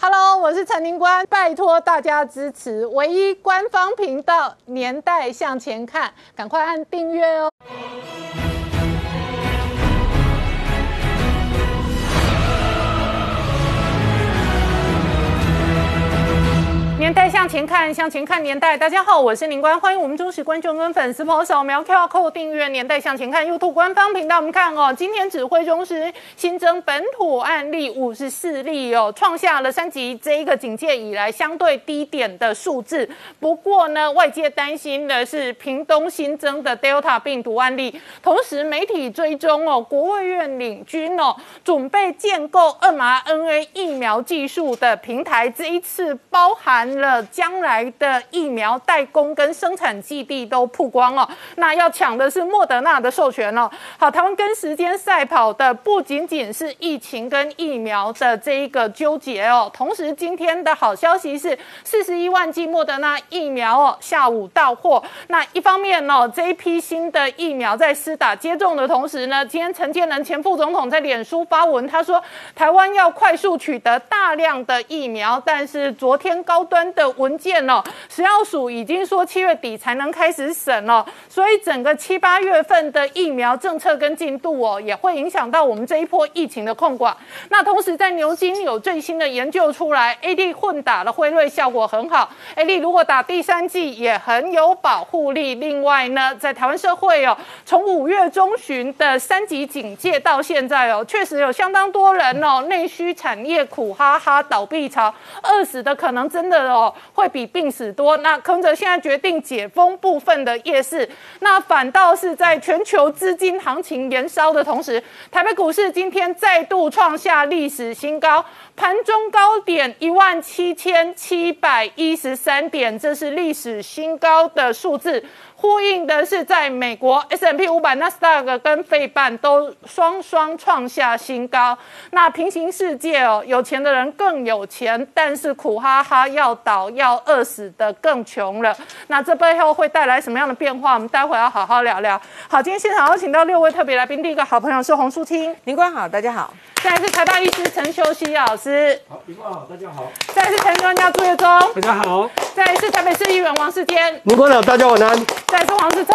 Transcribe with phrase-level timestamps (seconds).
[0.00, 7.50] Hello，我是陈宁官，拜托大家支持唯一官方频道《年代向前看》，赶快按订阅哦。
[17.08, 18.76] 年代向前看，向前看年代。
[18.76, 24.36] 大家好，我是林官，欢迎我们忠实观众跟粉丝朋友扫描 QR Code 订阅《年代向前看》YouTube 官方频道。
[24.36, 33.08] 我们看哦，今天指挥中心新增本土案例五十四例哦，创下了三级这一个警戒以来相对低点的数字。
[33.40, 41.34] 不过呢，外界担心的是屏东新增的 Delta 病毒案例，同时媒体追踪哦，国卫院领军哦，
[41.64, 46.97] 准备建构 mRNA 疫苗技术的平台，这一次包含。
[47.00, 53.70] 了将来的疫苗代工跟生产基地都曝光了，那要抢的是莫德纳的授权哦。
[53.98, 65.02] 好，台湾跟时间赛跑的不仅仅是疫情跟疫苗的这一个纠结哦，同时今天的好消息是四十一万剂莫德纳疫苗哦，下午到货。
[65.28, 72.22] 那一方面哦，这一批新的疫苗在施打接种的同时呢，今天陈建仁前副总统在脸书发文，他说
[72.54, 76.87] 台湾要快速取得大量的疫苗，但是昨天高端。
[76.94, 87.16] 的文件哦，食药署已经说七月底才能开始审了，所以整个七八月份的疫苗政策跟进度哦，也会影响到我们这一波疫情的控管。
[87.48, 95.56] 那同时在牛津有最新的研究出来，A D 混打的辉瑞效果很好，A D 如果打第三剂也很有保护力。
[95.56, 106.77] 另外呢，在台湾社会哦，从五月中旬的三级警戒到现在哦，确实有相当多人哦，内需产业苦哈哈倒闭潮，饿死的可能真的哦。
[106.78, 108.16] 哦，会比病死多。
[108.18, 111.08] 那坑着现在决定解封部分的夜市，
[111.40, 118.44] 那反倒是在全球资金行情燃烧的同时，台北股市今天再度创下历史新高，
[118.76, 125.24] 盘中高点一万七千七百一十三点，这是历史新高的数字。
[125.60, 131.76] 呼应的是，在美国 S M P 五百、纳斯达克跟费半都双双创下新高。
[132.12, 138.72] 那平行世界哦，有钱的人更有钱，但是苦哈哈要倒要饿死的更穷了。
[139.08, 140.94] 那这背后会带来什么样的变化？
[140.94, 142.20] 我们待会要好好聊聊。
[142.48, 146.54] 好，今天现场邀请到六位特别来宾，第一个好朋友是洪淑清，林官好，大家好。
[146.82, 150.06] 再来是台大医师陈秋熙老师，好，林官好，大家好。
[150.32, 152.30] 再来是陈专家朱月忠，大家好。
[152.54, 155.26] 再来是台北市议员王世坚，林官好，大家晚安。
[155.48, 156.14] 再来是王世聪，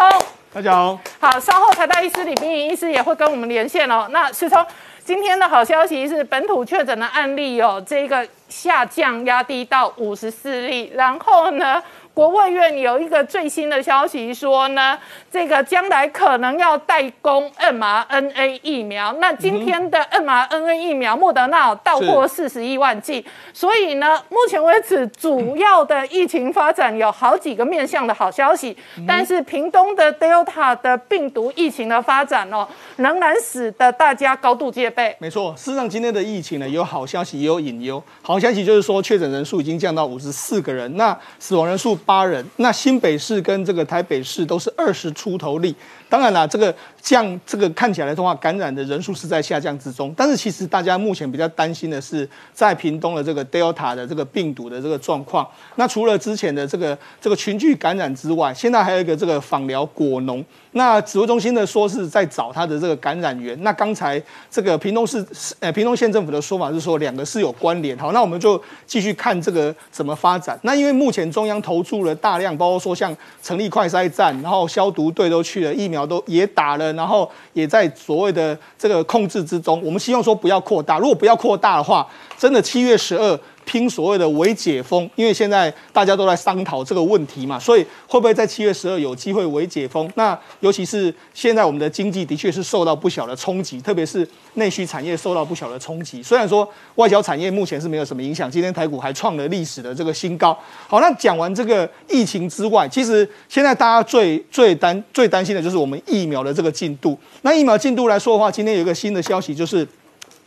[0.54, 0.98] 大家好。
[1.20, 4.08] 好，稍后台大医师李冰颖医师也会跟我们连线哦。
[4.10, 4.64] 那世聪，
[5.04, 11.82] 今天的好消息是本土确诊的案例哦，这个下降压低到五十四例，然后呢？
[12.14, 14.96] 国务院有一个最新的消息说呢，
[15.32, 19.12] 这个将来可能要代工 mRNA 疫苗。
[19.14, 23.26] 那今天的 mRNA 疫苗，莫德纳到货四十亿万剂。
[23.52, 28.76] 所以呢，目前为止主要的疫情发展有好几个面向的好消息。
[29.08, 32.64] 但是屏东的 Delta 的病毒疫情的发展哦，
[32.94, 35.16] 仍然使得大家高度戒备。
[35.18, 38.00] 没错，事实上今天的疫情呢，有好消息也有隐忧。
[38.22, 41.98] 好消息就是说，确诊人数已经降到五十四个人，那死亡人数。
[42.04, 45.74] 八人，那新北市跟这个台北市都是二十出头例。
[46.14, 50.14] 当然啦，这个降这个看起来的话，感染的人数是在下降之中。
[50.16, 55.44] 但是其实大家目前比较担心的是，在屏东的这个 Delta 的这个病毒的这个状况。
[55.74, 60.44] 那除了之前的这个这个群聚感染之外，现在还有一个这个访疗果农。
[60.76, 63.60] 那指挥中心的说是在找他的这个感染源。
[63.62, 64.20] 那刚才
[64.50, 65.24] 这个屏东市
[65.60, 67.96] 呃屏东县政府的说法是说两个是有关联。
[67.98, 70.58] 好，那我们就继续看这个怎么发展。
[70.62, 79.80] 那因为目前中央投注了大量，包括说像成立快筛站，然后消毒队都去了，疫苗都也打了，然后也在所谓的这个控制之中。
[79.84, 82.06] 我们希望说不要扩大，如果不要扩大的话，
[82.38, 83.38] 真的七月十二。
[83.64, 90.10] 拼所谓的微解封，因为现在大家都在商讨这个问题嘛，所以会不会在七月十二有机会微解封？
[90.14, 96.22] 那尤其是现在我们的经济的确是受到不小的冲击，特别是内需产业受到不小的冲击。
[96.22, 100.56] 虽然说外销产业目前是没有什么影响，今天台股还创了历史的这个新高。
[100.86, 107.18] 好，那讲完这个疫情之外，其实现在大家最最担最担心的就是我们疫苗的这个进度。
[107.42, 109.86] 那疫苗进度来说的话，今天有一个新的消息就是。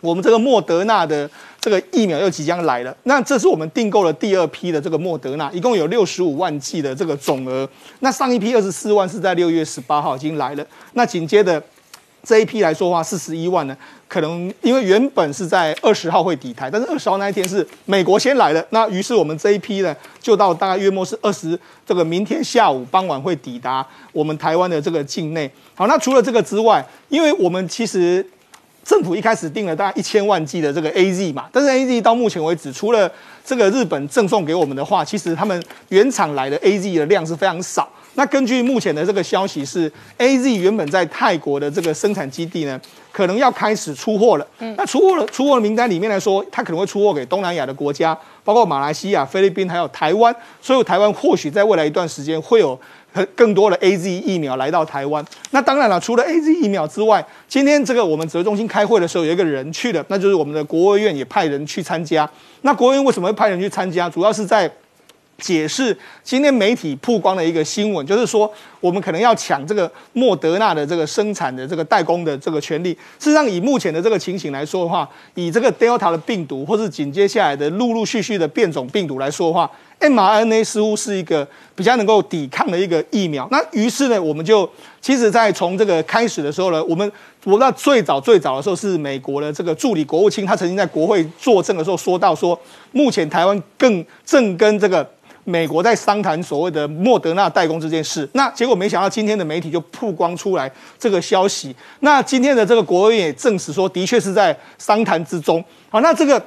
[0.08, 7.68] 我们这个莫德纳的这个疫苗又即将来了，那这是我们订购了第二批的这个莫德纳，一共有六十五万剂的这个总额。
[8.00, 11.62] 那上一批二十四万是在六月十八号已经来了，那紧接着
[12.24, 13.76] 这一批来说话四十一万呢，
[14.08, 25.52] 可能因为原本是在二十号会抵台，但是二十号那一天是美国先来了，那于是我们这一批呢就到大概约莫是二十这个明天下午傍晚会抵达我们台湾的这个境内。
[25.76, 28.26] 好，那除了这个之外，因为我们其实。
[28.88, 33.12] 政府一开始定了大概一千万剂的这个 A Z 嘛，但是 A Z 到目前为止，除了
[33.44, 37.90] 这个日本赠送给我们的话，其实他们原厂来的 A Z 的量是非常少。
[38.14, 42.80] 那根据目前的这个消息是，A Z 原本在泰国的这个生产基地呢，
[43.12, 44.48] 可能要开始出货了。
[44.60, 50.34] 嗯那出货了，出货的名单里面来说，它可能会出货给东南亚的国家，包括马来西亚、菲律宾还有台湾。
[50.62, 52.80] 所以台湾或许在未来一段时间会有
[53.36, 55.24] 更多的 A Z 疫苗来到台湾。
[55.52, 62.30] 那当然了，除了 A Z 疫苗之外，今天这个我们指挥中心开会的时候，有一个人去了，那就是我们的国务院也派人去参加。
[62.62, 64.10] 那国务院为什么会派人去参加？
[64.10, 64.72] 主要是在。
[65.40, 72.92] 解释今天媒体曝光的一个新闻，就是说我们可能要抢这个莫德纳的这个生产的这个代工的这个权利。
[73.20, 79.70] 事实上，以目前的这个情形来说的话，以这个 Delta 的病毒，或是紧接下来的陆陆续续的变种病毒来说的话
[80.00, 83.48] ，mRNA 似乎是一个比较能够抵抗的一个疫苗。
[83.52, 84.70] 那于是呢，我们就
[85.02, 87.12] 其实，在从这个开始的时候呢，我们
[87.44, 92.60] 我那最早最早的时候是美国的这个助理国务卿，他曾经在国会作证的时候说到说，
[92.92, 95.08] 目前台湾更正跟这个。
[95.50, 100.70] 美国在商谈所谓的莫德纳代工这件事，那结果没想到今天的媒体就曝光出来
[101.00, 101.74] 这个消息。
[102.02, 105.64] 那今天的这个国务院也证实说，的确是在商谈之中。
[105.90, 106.46] 好，那这个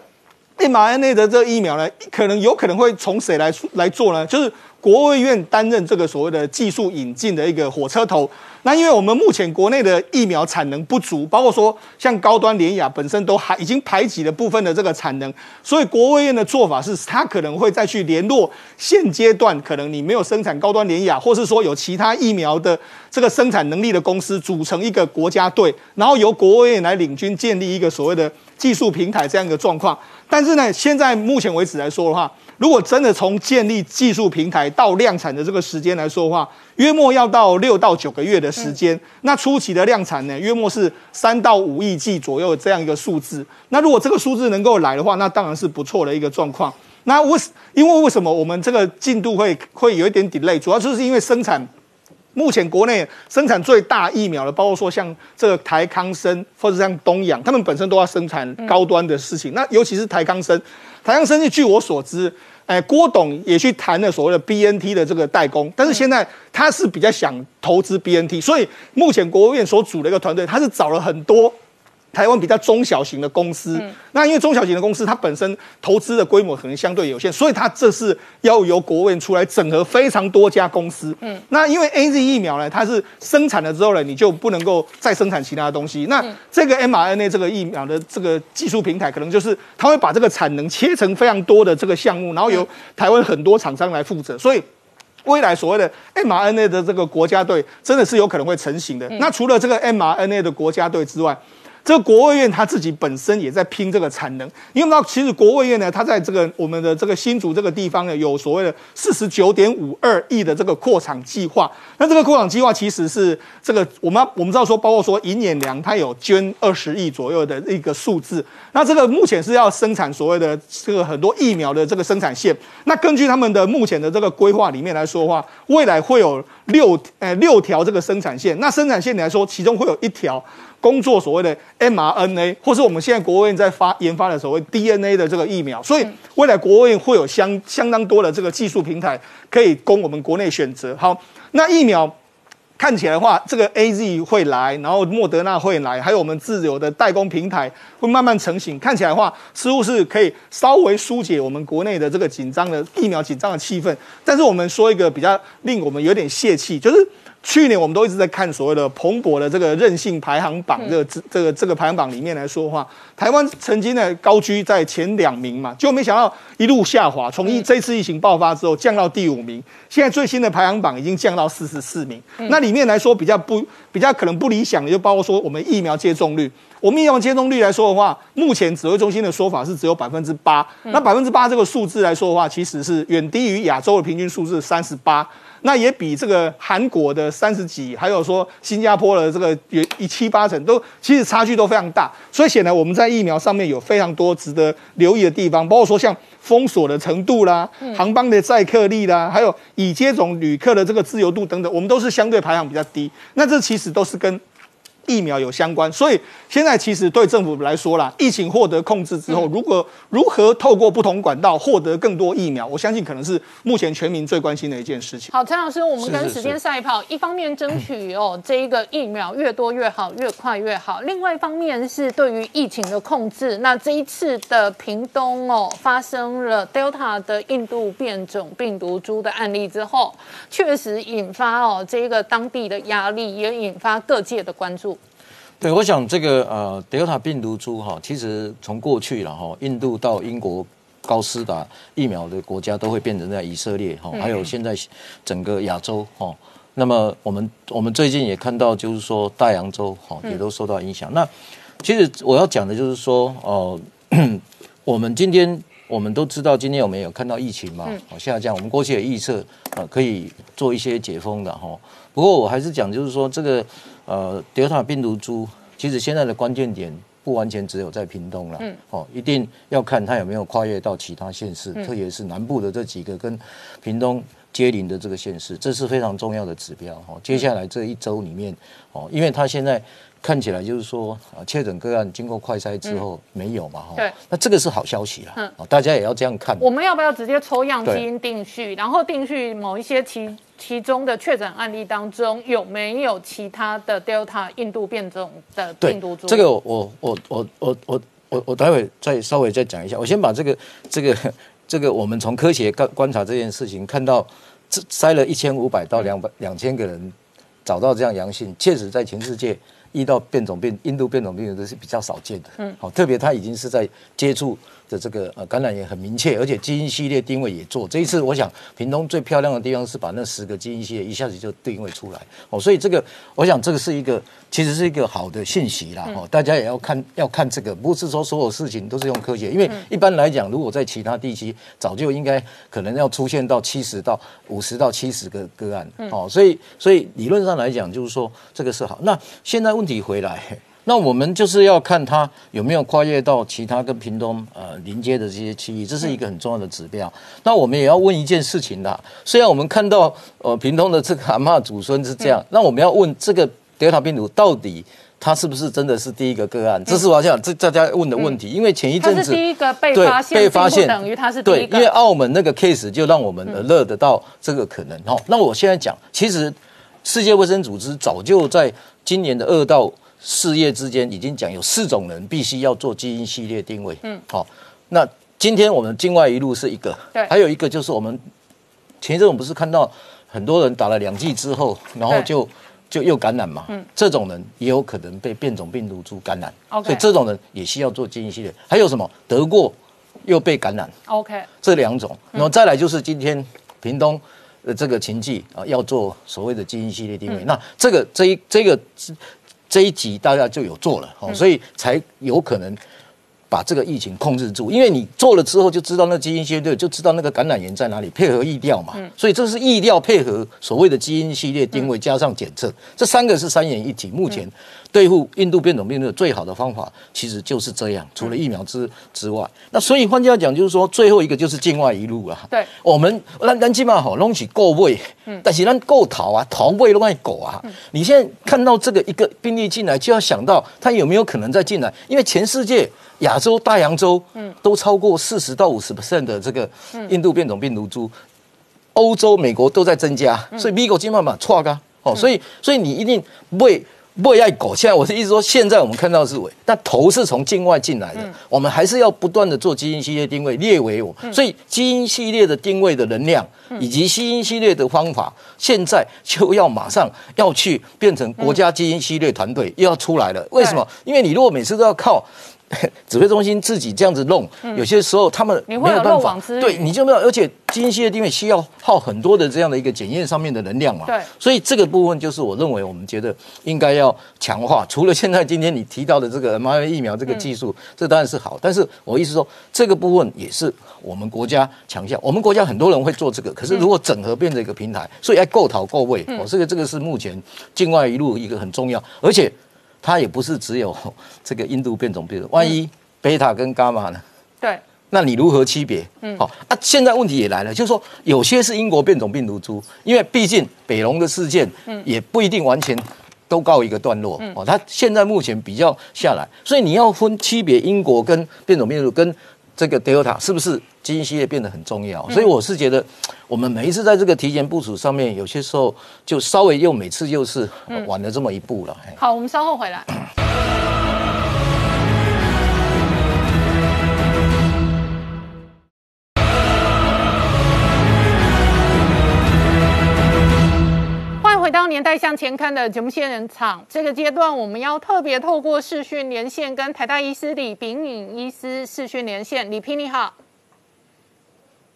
[0.60, 4.26] mRNA 的这疫苗呢，可能有可能会从谁来来做呢？
[4.26, 8.30] 就是国务院担任这个所谓的技术引进的一个火车头。
[8.62, 22.78] 那因为我们目前国内的疫苗产能不足，包括说像高端联雅本身都还已经排挤了部分的这个产能，所以国务院的做法是，他可能会再去联络现阶段可能你没有生产高端联雅，或是说有其他疫苗的
[23.10, 29.98] 这个生产能力的公司，组成一个国家队，然后由国务院来领军建立一个所谓的技术平台这样一个状况。
[30.30, 38.98] 但是呢，现在目前为止来说的话，如果真的从建立技术平台到量产的这个时间来说的话，约莫要到六到九个月的时间。
[39.22, 43.44] 那初期的量产呢，约莫是三到五亿剂左右这样一个数字。
[43.70, 46.72] 那如果这个数字能够来的话，那当然是不错的一个状况。
[47.04, 47.38] 那为
[47.74, 50.58] 因为为什么我们这个进度会会有一点 delay？
[50.58, 51.66] 主要就是因为生产
[52.34, 59.52] 目前国内生产最大疫苗的，包括说像这个台康生或者像东阳，他们本身都要生产高端的事情。
[59.54, 60.56] 那尤其是台康生，
[61.02, 62.32] 台康生据我所知。
[62.66, 71.52] 哎，郭董也去谈了所谓的 BNT 的这个代工，但是现在他是比较想投资 BNT，所以目前国务院所组的一个团队，他是找了很多。
[72.12, 73.80] 台湾比较中小型的公司，
[74.12, 81.14] 那因为中小型的公司它本身投资的规模可能相对有限，所以它这是要由国务院出来整合非常多家公司。
[81.20, 86.06] 嗯，那因为 A Z 疫苗呢，它是生产了之后呢，你就不能够再生产其他的东西。
[86.06, 92.66] 那这个 mRNA 这个疫苗的这个技术平台，可能就是它会把这个产能切成非常多的这个项目，然后由
[92.96, 94.36] 台湾很多厂商来负责。
[94.36, 94.62] 所以
[95.24, 99.08] 未来所谓的 mRNA 的这个国家队，真的是有可能会成型的。
[99.20, 101.36] 那除了这个 mRNA 的国家队之外，
[101.84, 111.70] 这个国务院他自己本身也在拼这个产能，因为我们知道，其实国务院呢，它在这个我们的这个新竹这个地方呢，有所谓的四十九点五二亿的这个扩厂计划。
[111.98, 118.44] 那这个扩厂计划其实是这个我们我们知道说，包括说银眼良它有捐二十亿左右的一个数字。
[118.72, 122.54] 那这个目前是要生产所谓的这个很多疫苗的这个生产线。
[122.84, 128.58] 那根据他们的目前的这个规划里面来说的话，未来会有六呃六条这个生产线。
[128.60, 130.42] 那生产线来说，其中会有一条。
[130.80, 136.06] 工作所谓的 mRNA，或是我们现在国务院在发研发的所谓 DNA 的这个疫苗，所以
[136.36, 139.20] 未来国务院会有相相当多的这个技术平台
[139.50, 140.96] 可以供我们国内选择。
[140.96, 141.20] 好，
[141.50, 142.10] 那疫苗
[142.78, 148.78] 看起来的话，这个 A Z 会来，然后莫德纳会来，还有我们自有的代工平台会慢慢成型。
[148.78, 153.94] 看起来的话，似乎是可以稍微疏解我们国内的这个紧张的疫苗紧张的气氛。
[154.24, 157.06] 但是我们说一个比较令我们有点泄气，就是。
[157.42, 172.22] 去年我们都一直在看所谓的蓬勃的这个韧性排行榜，这个这个这个排行榜里面来说的话，台湾曾经呢高居在前两名嘛，就没想到一路下滑，从一这次疫情爆发之后降到第五名，现在最新的排行榜已经降到四十四名。
[172.50, 185.26] 那里面来说比较不比较可能不理想的，就包括说我们疫苗接种率，我们疫苗接种率来说的话，目前指挥中心的说法是只有百分之八，那百分之八这个数字来说的话，其实是远低于亚洲的平均数字三十八。
[185.62, 192.10] 那也比这个韩国的三十几，还有说新加坡的这个有一七八成，都其实差距都非常大。
[192.32, 203.10] 所以显然我们在疫苗上面有非常多值得留意的地方，包括说像封锁的程度啦，航班的载客率啦，还有已接种旅客的这个自由度等等，我们都是相对排行比较低。
[203.34, 204.40] 那这其实都是跟
[205.06, 215.30] 疫苗有相关，所以现在其实对政府来说啦，疫情获得控制之后，如果如何透过不同管道获得更多疫苗，我相信可能是目前全民最关心的一件事情。
[215.32, 223.58] 好，陈老师，我们跟时间赛跑，一方面争取哦这一个疫苗越多越好，越快越好；另外一方面是对于疫情的控制。
[223.58, 230.14] 那这一次的屏东哦发生了 Delta 的印度变种病毒株的案例之后，
[230.48, 234.96] 确实引发哦这一个当地的压力，也引发各界的关注。
[235.60, 240.66] 对，我想这个呃，德尔塔病毒株哈，其实从过去了哈，印度到英国
[241.02, 244.74] 高斯达疫苗的国家都会变成在以色列哈，还有现在
[245.22, 246.34] 整个亚洲哈。
[246.72, 251.12] 那么我们我们最近也看到，就是说大洋洲哈也都受到影响。
[251.12, 251.28] 那
[251.82, 253.78] 其实我要讲的就是说，哦，
[254.84, 258.54] 我们今天我们都知道，今天我们有看到疫情嘛，哦下降。
[258.54, 259.44] 我们过去也预测
[259.76, 261.76] 呃可以做一些解封的哈。
[262.14, 263.62] 不过我还是讲，就是说这个。
[264.10, 265.48] 呃，德尔塔病毒株
[265.78, 273.38] 其实现在的关键点不完全只有在屏东了，嗯，哦，一定要看它有没有跨越到其他县市，特别是南部的这几个跟
[273.80, 274.20] 屏东
[274.52, 276.96] 接邻的这个县市，这是非常重要的指标。
[277.06, 278.52] 哈，接下来这一周里面，
[278.90, 279.80] 哦，因为它现在
[280.22, 286.54] 看起来就是说，啊，确诊个案经过快筛之后没有嘛，哈，对，那这个是好消息啦，啊，大家也要这样看。
[286.60, 296.14] 我们要不要直接抽样基因定序，然后定序某一些其其中的确诊案例当中有没有其他的 Delta 印度变种的病毒？
[296.26, 296.60] 这个我
[297.00, 300.56] 我我我我我我待会再稍微再讲一下，我先把这个
[300.90, 301.16] 这个
[301.66, 304.26] 这个我们从科学观观察这件事情，看到
[304.70, 307.10] 筛了一千五百到两百两千个人，
[307.64, 309.56] 找到这样阳性，确实在全世界。
[309.92, 312.50] 遇到变种病印度变种病毒都是比较少见的。
[312.58, 314.56] 嗯，好，特别他已经是在接触。
[314.90, 317.86] 的这个呃感染也很明确，而且基因系列定位也做。
[317.86, 322.20] 这一次，我想屏东最漂亮的地方是把那十个基因系列一下子就定位出来
[322.50, 323.02] 哦，所以这个
[323.36, 324.20] 我想这个是一个
[324.50, 334.18] 其实是一个好的信息啦哦，大家也要看要看这个，不是说所有事情都是用科学，因为一般来讲，如果在其他地区早就应该可能要出现到七十到
[334.48, 338.98] 五十到七十个个案哦，所以所以理论上来讲，就是说这个是好。
[339.02, 340.58] 那现在问题回来。
[340.84, 347.12] 那我们就是要看它有没有跨越到其他跟屏东呃临接的这些区域，这是一个很重要的指标。
[347.44, 353.46] 那我们也要问一件事情啦，虽然我们看到呃屏东的这个阿妈祖孙是这样，那我们要问这个
[353.78, 354.84] 德尔塔病毒到底
[355.18, 356.82] 它是不是真的是第一个个案？
[356.84, 360.88] 这是我想这大家问的问题，因为前一阵子第一个被发现，被发现。
[360.88, 365.14] 等于它是对，因为澳门那个 case 就让我们乐得到这个可能哈。
[365.26, 366.52] 那我现在讲，其实
[367.04, 368.72] 世界卫生组织早就在
[369.04, 373.96] 今年的二到事业之间已经讲有四种人必须要做基因系列定位。
[374.02, 374.46] 嗯，好，
[374.90, 375.08] 那
[375.38, 378.18] 今天我们境外一路是一个，对，还有一个就是我们
[379.00, 379.90] 前一阵我们不是看到
[380.28, 382.46] 很多人打了两剂之后，然后就
[382.90, 383.64] 就又感染嘛。
[383.68, 386.52] 嗯，这种人也有可能被变种病毒株感染。
[386.68, 388.54] OK，所以这种人也需要做基因系列。
[388.68, 389.72] 还有什么得过
[390.26, 393.42] 又被感染？OK，这两种，然后再来就是今天
[393.80, 394.20] 屏东
[394.66, 397.42] 的这个情境啊，要做所谓的基因系列定位。
[397.44, 398.78] 那这个这一这个。
[399.70, 402.76] 这一集大家就有做了，哦，所以才有可能
[403.50, 404.70] 把这个疫情控制住。
[404.70, 408.94] 因为你做了之后，就知道那基因序列，就知道那个感染源在哪里，配合疫调嘛。
[409.14, 414.10] 所以这是疫调配合所谓的基因系列定位，加上检测，这三个是三元一体。
[414.10, 414.48] 目前。
[414.92, 422.36] 对付印度变种病毒最好的方法其实就是这样，除了疫苗之之外，那所以换句话讲，就是说最后一个就是境外一路啊。
[422.50, 427.62] 对，我们咱咱起码好弄起够位，嗯，但是咱够逃啊，逃位都爱狗啊。
[427.92, 432.90] 你现在看到这个一个病例进来，就要想到它有没有可能再进来，因为全世界
[433.20, 436.68] 亚洲、大洋洲，嗯，都超过四十到五十 percent 的这个
[437.08, 438.10] 印度变种病毒株，
[438.92, 443.82] 欧洲、美国都在增加，所以美国今晚嘛错噶，哦，所以所以你一定不会。
[444.20, 453.46] 不爱狗，现在我是意思说，现在我们看到是尾，但头是从境外进来的，我们还是要不断的做基因系列定位，列为我，所以基因系列的定位的能量
[453.78, 460.46] 以及基因系列的方法，现在就要马上要去变成国家基因系列团队又要出来了。
[460.50, 460.86] 为什么？
[461.04, 462.22] 因为你如果每次都要靠。
[463.08, 473.34] 指挥中心自己这样子弄，有些时候他们没有办法，对，你就没有，而且基因系列定位需要耗很多的这样的一个检验上面的能量嘛，对，所以这个部分就是我认为我们觉得
[473.64, 474.86] 应该要强化。
[474.88, 480.72] 除了现在今天你提到的这个 mRNA 疫苗这个技术，这当然是好，但是我意思说这个部分也是
[481.02, 482.16] 我们国家强项。
[482.22, 487.42] 我们国家很多人会做这个，可是如果整合变成一个平台，所以要够讨够位，哦，这个这个是目前
[487.74, 489.52] 境外一路一个很重要，而且。
[490.02, 490.96] 它也不是只有
[491.44, 492.88] 这个印度变种病毒，万一
[493.20, 494.20] 贝塔跟伽马呢？
[494.60, 494.78] 对，
[495.10, 496.06] 那你如何区别？
[496.22, 502.96] 嗯，好啊，现在问题也来了，就是说有些是英国变种病毒株，因为毕竟北龙的事件，嗯，也不一定完全
[503.48, 504.64] 都告一个段落哦。
[504.64, 509.34] 它现在目前比较下来，所以你要分区别英国跟变种病毒跟
[509.80, 512.28] 这个 Delta 是不是基因系列变得很重要？
[512.28, 513.02] 所以我是觉得，
[513.48, 515.94] 我们每一次在这个提前部署上面，有些时候
[516.26, 517.66] 就稍微又每次又是
[518.06, 518.94] 晚了这么一步了。
[519.16, 520.04] 好，我们稍后回来。
[532.30, 539.68] 向前看的节目现场，这个阶段我们要特别透过视讯连线，跟台大医师李炳颖医师视讯连线。
[539.68, 540.32] 李平你好，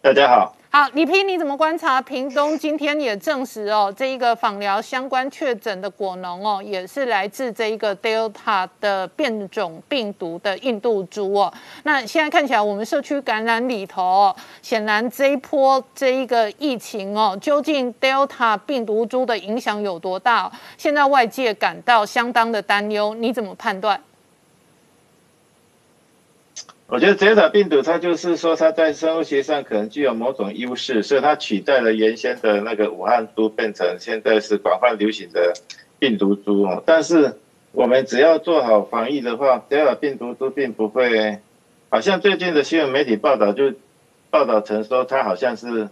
[0.01, 0.53] 大家好。
[0.75, 2.01] 好，李平，你怎么观察？
[2.01, 11.53] 屏东今天也证实哦，这一个访疗相关确诊的果农哦，也是来自这一个 Delta 的变种病毒的印度猪哦。
[11.83, 20.51] 那现在看起来，我们社区感染里头，哦，显然这一波这一个疫情哦，究竟 Delta 病毒株的影响有多大？
[20.77, 23.97] 现在外界感到相当的担忧，你怎么判断？
[26.87, 35.53] 我觉得德尔塔病毒它就是说它在生物学上可能具有某种优势，所以它取代了原先的那个武汉株，变成现在是广泛流行的
[35.97, 36.83] 病毒株哦。
[36.85, 37.37] 但是
[37.71, 41.39] 我们只要做好防疫的话，德尔塔病毒株并不会，
[41.89, 43.73] 好像最近的新闻媒体报道就
[44.29, 45.89] 报道成说它好像是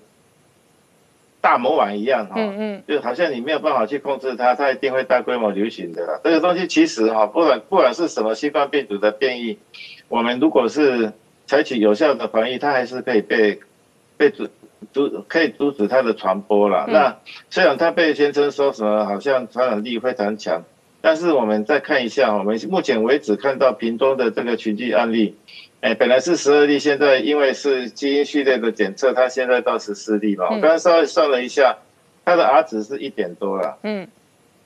[1.41, 6.21] 大魔王一样哈，嗯，就好像你没有办法去控制它，它一定会大规模流行的。
[6.23, 9.57] 这个东西其实哈，不管不管是什么新冠病毒的变异。
[10.13, 11.11] 我们如果是
[11.47, 13.59] 采取有效的防疫，它还是可以被
[14.15, 14.47] 被阻
[14.91, 16.85] 阻可以阻止它的传播了。
[16.87, 17.17] 那
[17.49, 20.61] 虽然它被宣称说什么好像传染力非常强，
[21.01, 25.35] 但是我们再看一下，我们目前为止看到屏东的这个群聚案例，
[25.81, 30.45] 哎，本来是十二例，现在因为是基因序列的检测，它现在到十四例嘛。
[30.45, 31.75] 我刚刚稍微算了一下，
[32.23, 33.79] 它的 R 值是一点多了。
[33.81, 34.07] 嗯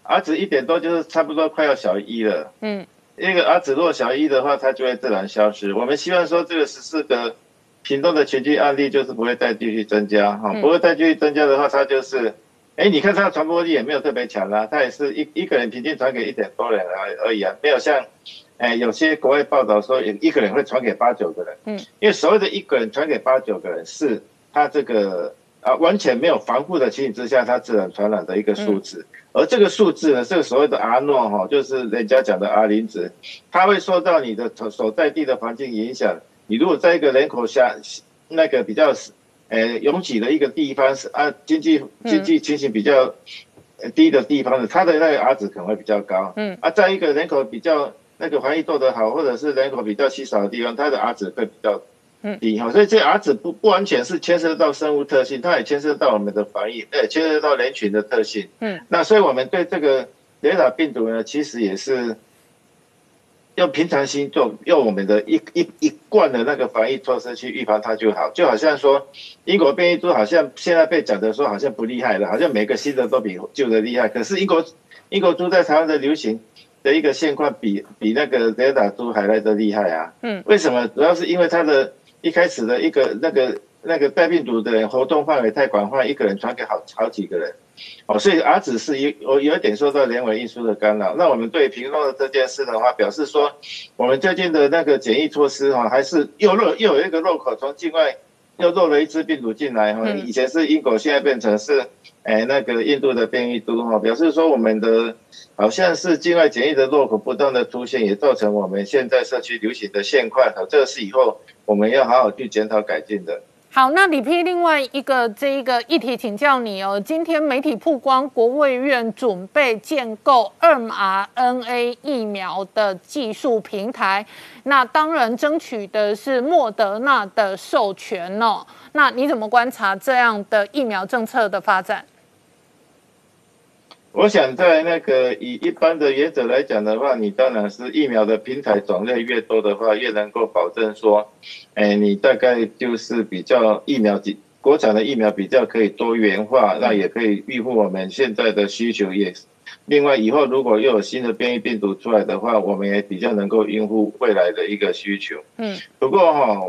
[0.03, 2.51] ，R 值一点多就是差不多快要小一了。
[2.59, 2.85] 嗯。
[3.17, 5.73] 一个阿紫若小一的话，它就会自然消失。
[5.73, 7.35] 我们希望说这个十四个
[7.83, 12.35] 行动的群聚案例就是不会再继续增加哈，不会再继续增加的话，它就是，
[12.75, 18.05] 哎，你看它的传播力也没有特别强啊，它也是一一个人平均传给一点多人而而已啊，没有像，
[18.57, 24.21] 哎，有些国外报道说一个人会传给八九个人，嗯，因为所谓的一个人传给八九个人是
[24.53, 25.33] 他这个。
[25.61, 29.05] 啊，完全没有防护的情形之下，它自然传染的一个数字。
[29.33, 33.11] 而这个数字呢，这个所谓的阿诺哈，就是人家讲的阿林值，
[33.51, 36.19] 它会受到你的所在地的环境影响。
[36.47, 37.75] 你如果在一个人口下
[38.29, 38.93] 那个比较
[39.49, 43.13] 呃拥挤的一个地方是啊，经济经济情形比较
[43.93, 46.33] 低的地方的，它的那个 R 值可能会比较高。
[46.37, 46.57] 嗯。
[46.61, 51.81] 啊，在一个人口比较那个防疫做得好，或者是人口比较稀少的地方，它的 R 值会比较。
[52.39, 58.47] 低哈，所以这儿子不不完全是牵涉到生物特性，它也牵涉到我们的防疫，呃，牵涉到人群的特性。
[58.59, 60.09] 嗯，那所以我们对这个
[60.41, 62.17] 雷达病毒呢，其实也是
[63.55, 68.29] 用平常心做，用我们的一一一贯的那个防疫措施去预防它就好。
[68.31, 69.07] 就好像说，
[69.45, 74.09] 英国变异株好像现在被讲的说好像不厉害了，好像每个新的都比旧的厉害。
[74.09, 74.65] 可是英国
[75.09, 76.39] 英国株在台湾的流行
[76.83, 80.13] 的一个现况，比比那个雷达株还来的厉害啊。
[80.21, 80.87] 嗯，为什么？
[80.87, 87.53] 主要是因为它的一开始的一个那个那个带病毒的人活动范围太广泛，一个人传给好好几个人，
[88.07, 91.15] 哦，所以 R 指是有有有一点受到人为因素的干扰。
[91.15, 93.53] 那我们对平东的这件事的话，表示说，
[93.95, 98.17] 我们最近的那个检疫措施哈，还是又漏又有一个漏口，从境外
[98.57, 100.09] 又漏了一只病毒进来哈。
[100.09, 101.85] 以前是英国，现在变成是
[102.23, 105.15] 哎那个印度的变异株哈，表示说我们的
[105.55, 110.51] 好像是境外检疫的漏口不断的出现，也造成我们现在社区流行的现况。
[110.55, 111.39] 好，这个是以后。
[111.67, 113.41] 我们要好好去检讨改进的。
[113.69, 116.97] 好，那李批另外一个这一个议题，请教你哦。
[116.99, 124.25] 今天媒体曝光，国卫院准备建构 mRNA 疫苗的技术平台，
[124.63, 128.65] 那当然争取的是莫德纳的授权哦。
[128.93, 132.03] 那你怎么观察这样的疫苗政策的发展？
[134.17, 141.31] 我想在那个以一般的原则来讲的话，你当然是疫苗的平台种类越多的话，越能够保证说，
[141.75, 144.19] 哎，你大概就是比较疫苗
[144.59, 149.13] 国产的疫苗比较可以多元化，那也可以预付我们现在的需求。
[149.13, 149.35] 也
[149.85, 155.35] 另外以后如果又有新的变异病毒出来的话，我们也比较能够应付未来的一个需求。
[155.57, 156.59] 嗯，不过哈，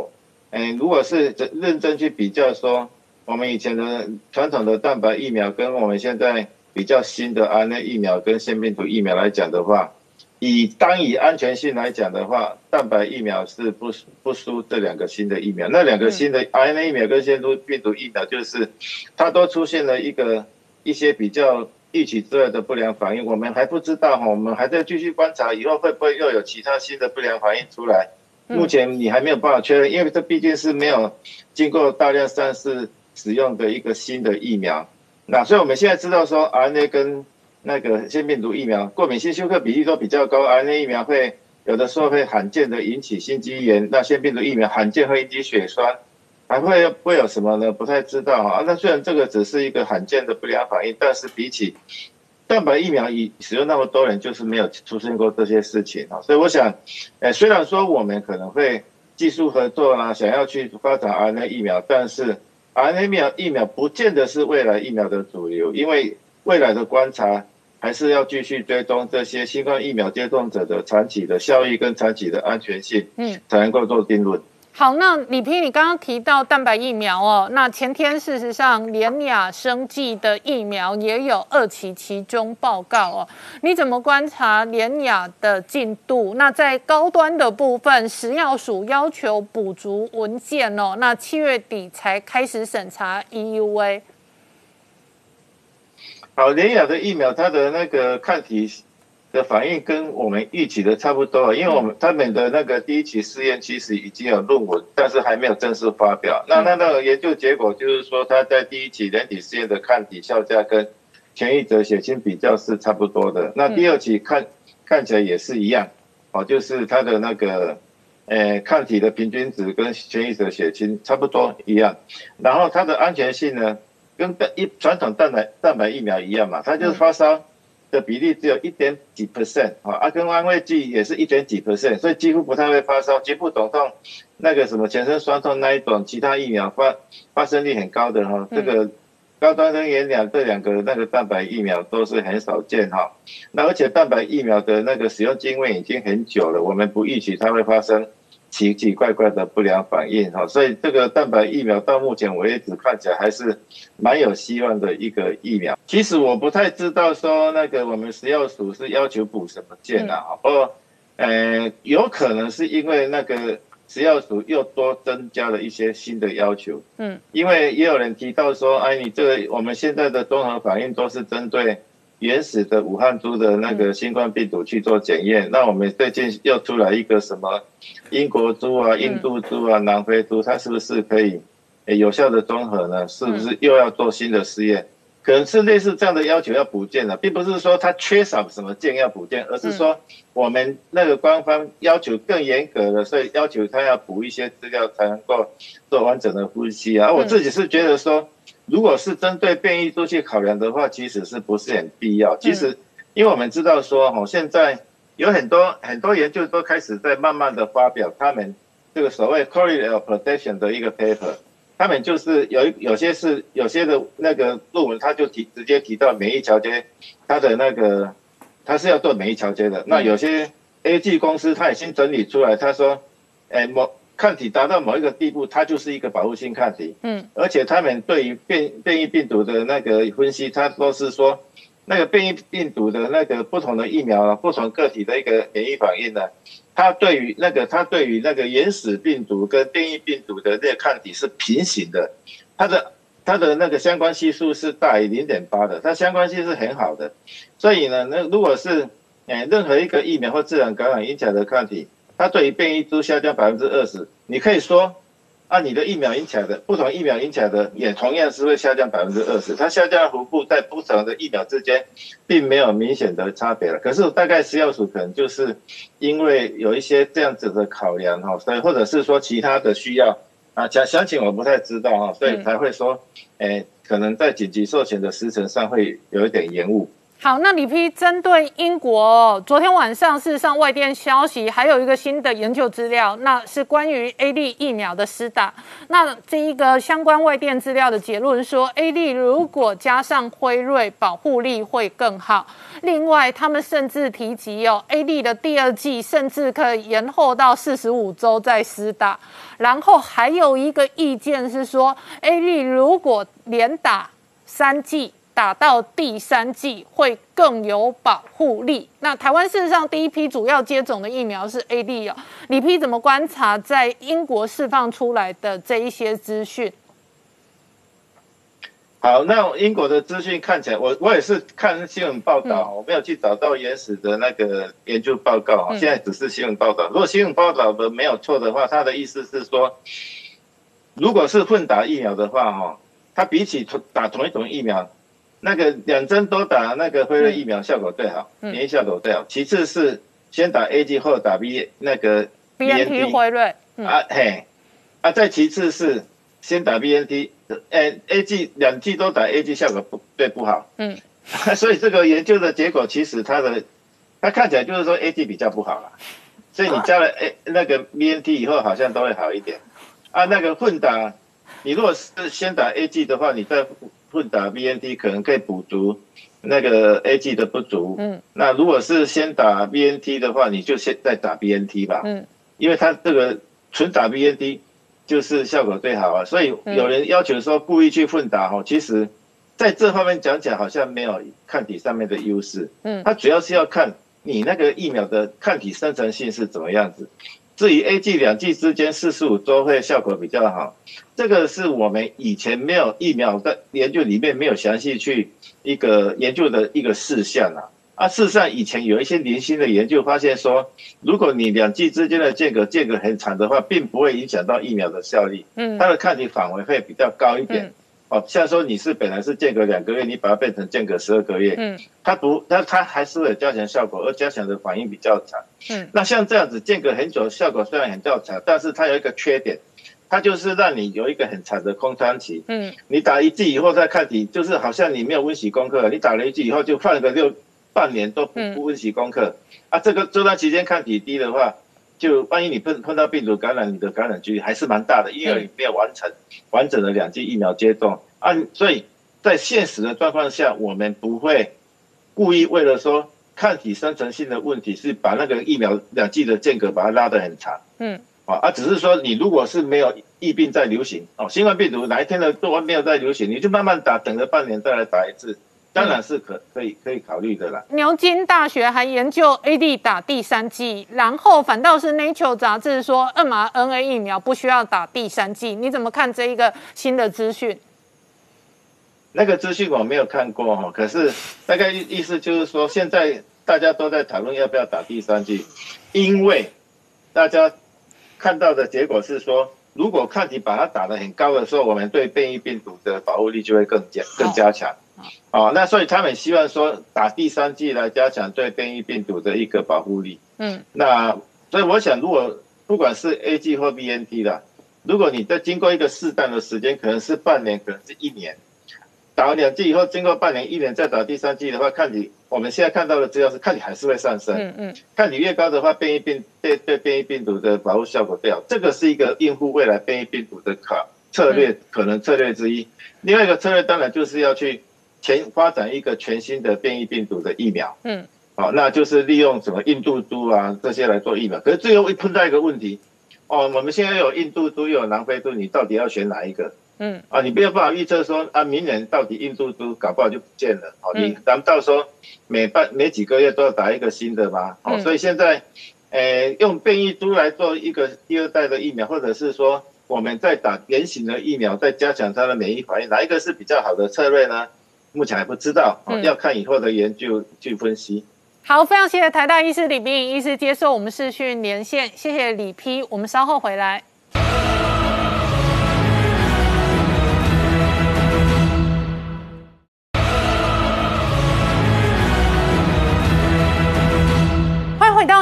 [0.50, 2.90] 哎，如果是认真去比较说，
[3.24, 6.48] 我们以前的传统的蛋白疫苗跟我们现在。
[6.78, 9.94] 比较新的 RNA 疫苗跟腺病毒疫苗来讲的话，
[10.38, 13.90] 以单以安全性来讲的话，蛋白疫苗是不
[14.22, 15.68] 不输这两个新的疫苗。
[15.68, 18.70] 那两个新的 RNA 疫苗跟腺病毒疫苗，就是
[19.16, 20.46] 它都出现了一个
[20.84, 28.10] 一些比较预期之外的不良反应，我们还不知道哈，我们还在继续观察，以后会不会又有其他新的不良反应出来？
[28.46, 31.18] 目前你还没有办法确认，因为这毕竟是没有
[31.54, 34.88] 经过大量上市使用的一个新的疫苗。
[35.30, 37.26] 那所以我们现在知道说，RNA 跟
[37.60, 41.36] 那个腺病毒疫苗过敏性休克比例都比较高，RNA 疫苗会
[41.66, 45.98] 有的时候会罕见的引起心肌炎，那腺病毒疫苗罕见会引起血栓，
[46.48, 47.70] 还会会有什么呢？
[47.72, 48.64] 不太知道啊。
[48.66, 51.76] 那虽然这个只是一个罕见的不良反应，但是比起
[52.46, 56.22] 蛋白疫苗已使用那么多人，就是没有出现过这些事情啊。
[56.22, 56.72] 所以我想，
[57.20, 58.82] 诶，虽然说我们可能会
[59.14, 62.38] 技术合作啦，想要去发展 RNA 疫苗，但是
[62.78, 67.44] RNA 疫苗疫苗不见得是未来疫苗的主流，因为未来的观察
[67.80, 74.40] 还是要继续追踪这些新冠疫苗接种者的长期的效益跟长期的安全性，嗯，才能够做定论。
[74.78, 83.28] 好，那李平，你刚刚提到蛋白疫苗哦，那前天事实上联雅生技的疫苗也有二期其中报告哦，
[83.62, 86.34] 你怎么观察联雅的进度？
[86.36, 94.02] 那在高端的部分，食药署要求补足文件哦，那七月底才开始审查 EUA。
[96.36, 98.72] 好，联雅的疫苗，它的那个抗体。
[99.30, 106.44] 的反应跟我们预期的差不多，因为我们他们的那个第一期试验其实已经有论文，但是还没有正式发表。
[106.48, 110.88] 那那那个研究结果就是说，他在第一期人体试验的抗体效价跟
[111.34, 113.52] 前一者血清比较是差不多的。
[113.54, 114.46] 那第二期看
[114.86, 115.88] 看起来也是一样，
[116.32, 117.78] 哦，就是它的那个
[118.24, 121.96] 呃抗体的平均值跟前一者血清差不多一样。
[122.38, 123.76] 然后它的安全性呢，
[124.16, 127.44] 跟一传统蛋白蛋白疫苗一样嘛，它就是发烧。
[127.90, 133.92] 的比例只有一点几 percent 啊，啊，跟安慰剂也是一点几 percent，所以几乎不太会发烧，局部肿痛，
[134.36, 136.96] 那个什么全身酸痛那一种，其他疫苗发
[137.34, 138.90] 发生率很高的哈，这个
[139.38, 143.12] 高端跟原两这两个那个蛋白疫苗都是很少见哈，
[143.52, 148.06] 那而且蛋白疫苗的那个使用经验已经很久了，我们不预期它会发生。
[148.50, 153.58] 奇奇怪怪的不良反应哈，所以这个蛋白疫苗到目前为止看起来还是
[153.96, 155.78] 蛮有希望的一个疫苗。
[155.86, 160.22] 其实我不太知道说那个我们食药署是要求补什么件啊？
[160.42, 160.74] 不过，
[161.16, 166.82] 呃，有可能是因为那个食药署又多增加了一些新的要求。
[166.96, 171.82] 嗯，因为也有人提到说，哎，你这个我们现在的综合反应都是针对。
[172.20, 177.62] 原始的武汉猪的那个新冠病毒去做检验，那我们最近又出来一个什么
[178.10, 181.40] 英国猪啊、印度猪啊、南非猪，它是不是可以
[181.86, 183.06] 有效的综合呢？
[183.06, 184.88] 是不是又要做新的试验？
[185.22, 190.00] 可能是类似这样的要求要补件的，并不是说它缺少什么件要补件，而是说
[190.32, 195.50] 我们那个官方要求更严格了，所以要求它要补一些资料才能够
[195.88, 197.12] 做完整的呼吸啊。
[197.12, 198.28] 我自己是觉得说。
[198.70, 202.36] 如果是针对变异株去考量的话，其实是不是很必要？
[202.36, 202.78] 其实，
[203.14, 204.80] 因为我们知道说，哈，现在
[205.16, 208.54] 有很多很多研究都开始在慢慢的发表他们
[208.94, 211.36] 这个所谓 correlate protection 的一个 paper，
[211.78, 216.84] 他们就是有有些是有些的那个论文，他就提直接提到免疫桥接，
[217.26, 218.14] 它的那个
[218.64, 219.84] 它是要做免疫桥接的。
[219.86, 220.52] 那有些
[220.82, 223.02] A G 公司他已经整理出来，他说，
[223.48, 223.97] 哎某。
[224.18, 226.96] 抗体达到某一个地步，它就是一个保护性抗体。
[227.02, 231.44] 嗯，而且他们对于变变异病毒的那个分析，它都是说，
[231.84, 236.30] 那个变异病毒的那个不同的疫苗啊，不同个体的一个免疫反应呢，
[236.74, 242.10] 它对于那个它对于那个原始病毒跟变异病毒的那个抗体是平行的，
[242.56, 242.92] 它的
[243.24, 247.12] 它的那个相关系数是大于零点八的，它相关性是很好的。
[247.56, 248.88] 所以呢，那如果是
[249.26, 251.86] 诶任何一个疫苗或自然感染引起来的抗体。
[252.18, 254.96] 它对于变异株下降百分之二十，你可以说，
[255.46, 259.54] 按你的疫苗引起来的，不同疫苗引起来的也同样是会下降百分之二十。
[259.54, 261.86] 它下降幅度在不同的疫苗之间，
[262.26, 263.78] 并没有明显的差别了。
[263.78, 265.56] 可是大概食药署可能就是
[266.00, 270.18] 因为有一些这样子的考量哈，所以或者是说其他的需要
[270.54, 273.00] 啊，详详情我不太知道哈，所以才会说，
[273.38, 276.90] 诶，可能在紧急授权的时程上会有一点延误。
[277.20, 285.52] 好，那李批针对英国，昨天晚上事实上外电消息还有一个新的研究资料，那是关于 A D 疫苗的施打。
[285.88, 292.46] 那这一个相关外电资料的结论说，A D 如果加上辉瑞，保护力会更好。
[292.82, 299.18] 另外，他们甚至提及哦，A D 的第二季甚至可以延后到四十五周再施打。
[299.56, 304.08] 然后还有一个意见是说，A D 如果连打
[304.46, 305.12] 三剂。
[305.38, 308.88] 打到第三季会更有保护力。
[308.98, 312.16] 那台湾事实上第一批主要接种的疫苗是 A D 哦，
[312.48, 316.72] 李批怎么观察在英国释放出来的这一些资讯？
[318.98, 326.88] 好好，那英国的资讯看起来，我我也是看新闻报道，我没有去找到原始的那个研究报告，现在只是新闻报道。
[326.88, 329.78] 如果新闻报道的没有错的话，他的意思是说，
[330.94, 332.78] 如果是混打疫苗的话，哈，
[333.14, 334.90] 它比起同打同一种疫苗，
[335.40, 339.24] 那个两针都打那个辉瑞疫苗效果最好，免疫效果最好。
[339.28, 344.44] 其次是先打 A G 后打 B 那个 B N T 辉瑞啊嘿，
[345.00, 346.04] 啊再其次是
[346.40, 347.32] 先打 B N T。
[347.70, 350.98] 哎，A G 两剂都打 A G 效果不对不好，嗯，
[351.56, 353.62] 所以这个研究的结果其实它的，
[354.20, 355.92] 它看起来就是说 A G 比较不好了，
[356.52, 359.60] 所以你加了 A 那个 B N T 以后好像都会好一点，
[360.10, 361.14] 啊，那个混打，
[361.62, 363.64] 你如果是先打 A G 的话，你再
[364.10, 366.00] 混打 B N T 可能可以补足
[366.40, 373.38] 那个 A G 的不足，嗯，那如果是先打 B N T 的话，你就先再打 B N T 吧，嗯，因为它这个
[373.72, 374.60] 纯打 B N T。
[375.08, 379.08] 就是效果最好啊，所以有人要求说故意去混打哈，其实
[379.56, 382.70] 在这方面讲起来好像没有抗体上面的优势。
[382.82, 387.08] 嗯，它主要是要看你那个疫苗的抗体生成性是怎么样子。
[387.58, 390.76] 至于 A G 两剂之间四十五周会效果比较好，
[391.16, 395.32] 这个是我们以前没有疫苗的研究里面没有详细去
[395.64, 397.66] 一个研究的一个事项啊。
[397.96, 405.44] 啊，事实上，以前有一些零星的研究发现说，如果你两剂之间的间隔间隔很长的话，并不会影响到疫苗的效力。
[405.56, 407.74] 嗯，它的抗体反而会比较高一点。
[408.08, 415.44] 哦，像说你是本来是间隔两个月，你把它变成间隔十二个月，嗯，它不，它它还是有加强效果，而加强的反应比较长。
[415.70, 419.58] 嗯，那像这样子间隔很久，效果虽然很较长，但是它有一个缺点，
[420.08, 422.44] 它就是让你有一个很长的空窗期。
[422.48, 427.34] 嗯，你打一剂以后再看体，就是好像你没有温习功课，你打了一剂以后就放个六。
[427.70, 429.36] 半年都不不温习功课
[429.68, 431.54] 啊，这个这段期间抗体低的话，
[431.98, 436.10] 就万一你碰碰到病毒感染，你的感染几率还是蛮大的，因为你没有完成
[436.50, 438.34] 完整的两剂疫苗接种啊。
[438.54, 438.84] 所以
[439.22, 441.52] 在现实的状况下，我们不会
[442.14, 447.60] 故意为了说抗体生成性的问题，是把那个疫苗两剂的间隔把它拉得很长。
[447.78, 455.38] 嗯，啊啊，只是说你如果是没有疫病在流行哦，新冠病毒哪一天的都没有在流行，你就慢慢打，等了半年再来打一次。
[455.78, 457.64] 当然是可可以可以考虑的啦。
[457.70, 465.54] 牛津大学还研究 A D 打第三剂，然后反倒是 Nature 杂志说 mRNA 疫苗不需要打第三剂。
[465.54, 467.58] 你怎么看这一个新的资讯？
[469.12, 471.12] 那个资讯我没有看过哈，可是
[471.46, 475.46] 大概意思就是说，现在大家都在讨论要不要打第三剂，
[475.92, 476.52] 因为
[477.12, 477.52] 大家
[478.18, 484.76] 看到的结果是说，如果抗体把它打得很高的时候，我们对变异病毒的保护力就会更加更加强。
[485.30, 490.18] 哦，那所以他们希望说打第三剂来加强对变异病毒的一个保护力。
[490.38, 491.16] 嗯，那
[491.50, 494.42] 所以我想，如果不管是 A G 或 B N T 的，
[494.82, 498.36] 如果你在经过一个适当的时间，可能是半年，可能是一年，
[499.14, 504.36] 打完两剂以后，经过半年、一年再打第三剂的话，看你我们现在看到的资料是，看你还是会上升。
[504.36, 508.42] 嗯嗯，看你越高的话，变异病对对变异病毒的保护效果最好。
[508.48, 512.68] 这个是一个应付未来变异病毒的可策略，可能策略之一。
[513.00, 514.62] 另外一个策略当然就是要去。
[515.00, 518.06] 全发展一个全新的变异病毒的疫苗，嗯，
[518.36, 521.40] 好，那就是利用什么印度猪啊这些来做疫苗。
[521.40, 522.80] 可是最后会碰到一个问题，
[523.26, 526.52] 哦，我们现在有印度猪又有南非猪，你到底要选哪一个？
[526.80, 531.84] 嗯，啊，你不要不好预测说啊，明年到底印度猪搞不好就不见了，好，你咱们到时候
[532.28, 534.58] 每半每几个月都要打一个新的吧？
[534.62, 535.42] 好，所以现在，
[535.90, 544.46] 诶，用变异株来做一个第二代的疫苗，或者是说我们在打原型的疫苗，再加强它的免疫反应，哪一个是比较好的策略呢？
[544.92, 548.04] 目前还不知道，要看以后的研究去分析。
[548.44, 553.82] 好，非常谢谢台大医师李斌医师接受我们视讯连线，谢谢李批，我们稍后回来。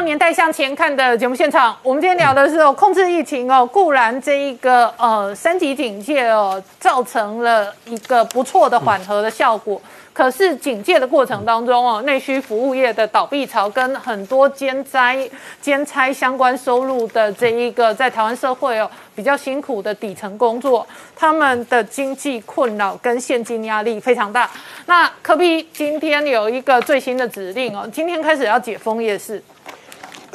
[0.07, 9.83] 年代向前看的节目现场，我们今天聊的是哦，控制疫情哦，固然这一个呃三级警戒哦，造成了一个不错的缓和的效果。
[10.13, 15.29] 可是警戒的过程当中哦，内需服务业的倒闭潮跟很多兼灾
[15.61, 24.49] 兼差相关收入的这一个在台湾社会哦比较辛苦的底层工作，他们的经济困扰跟现金压力非常大。
[24.87, 29.43] 那科比今天有一个最新的指令哦，今天开始要解封夜市。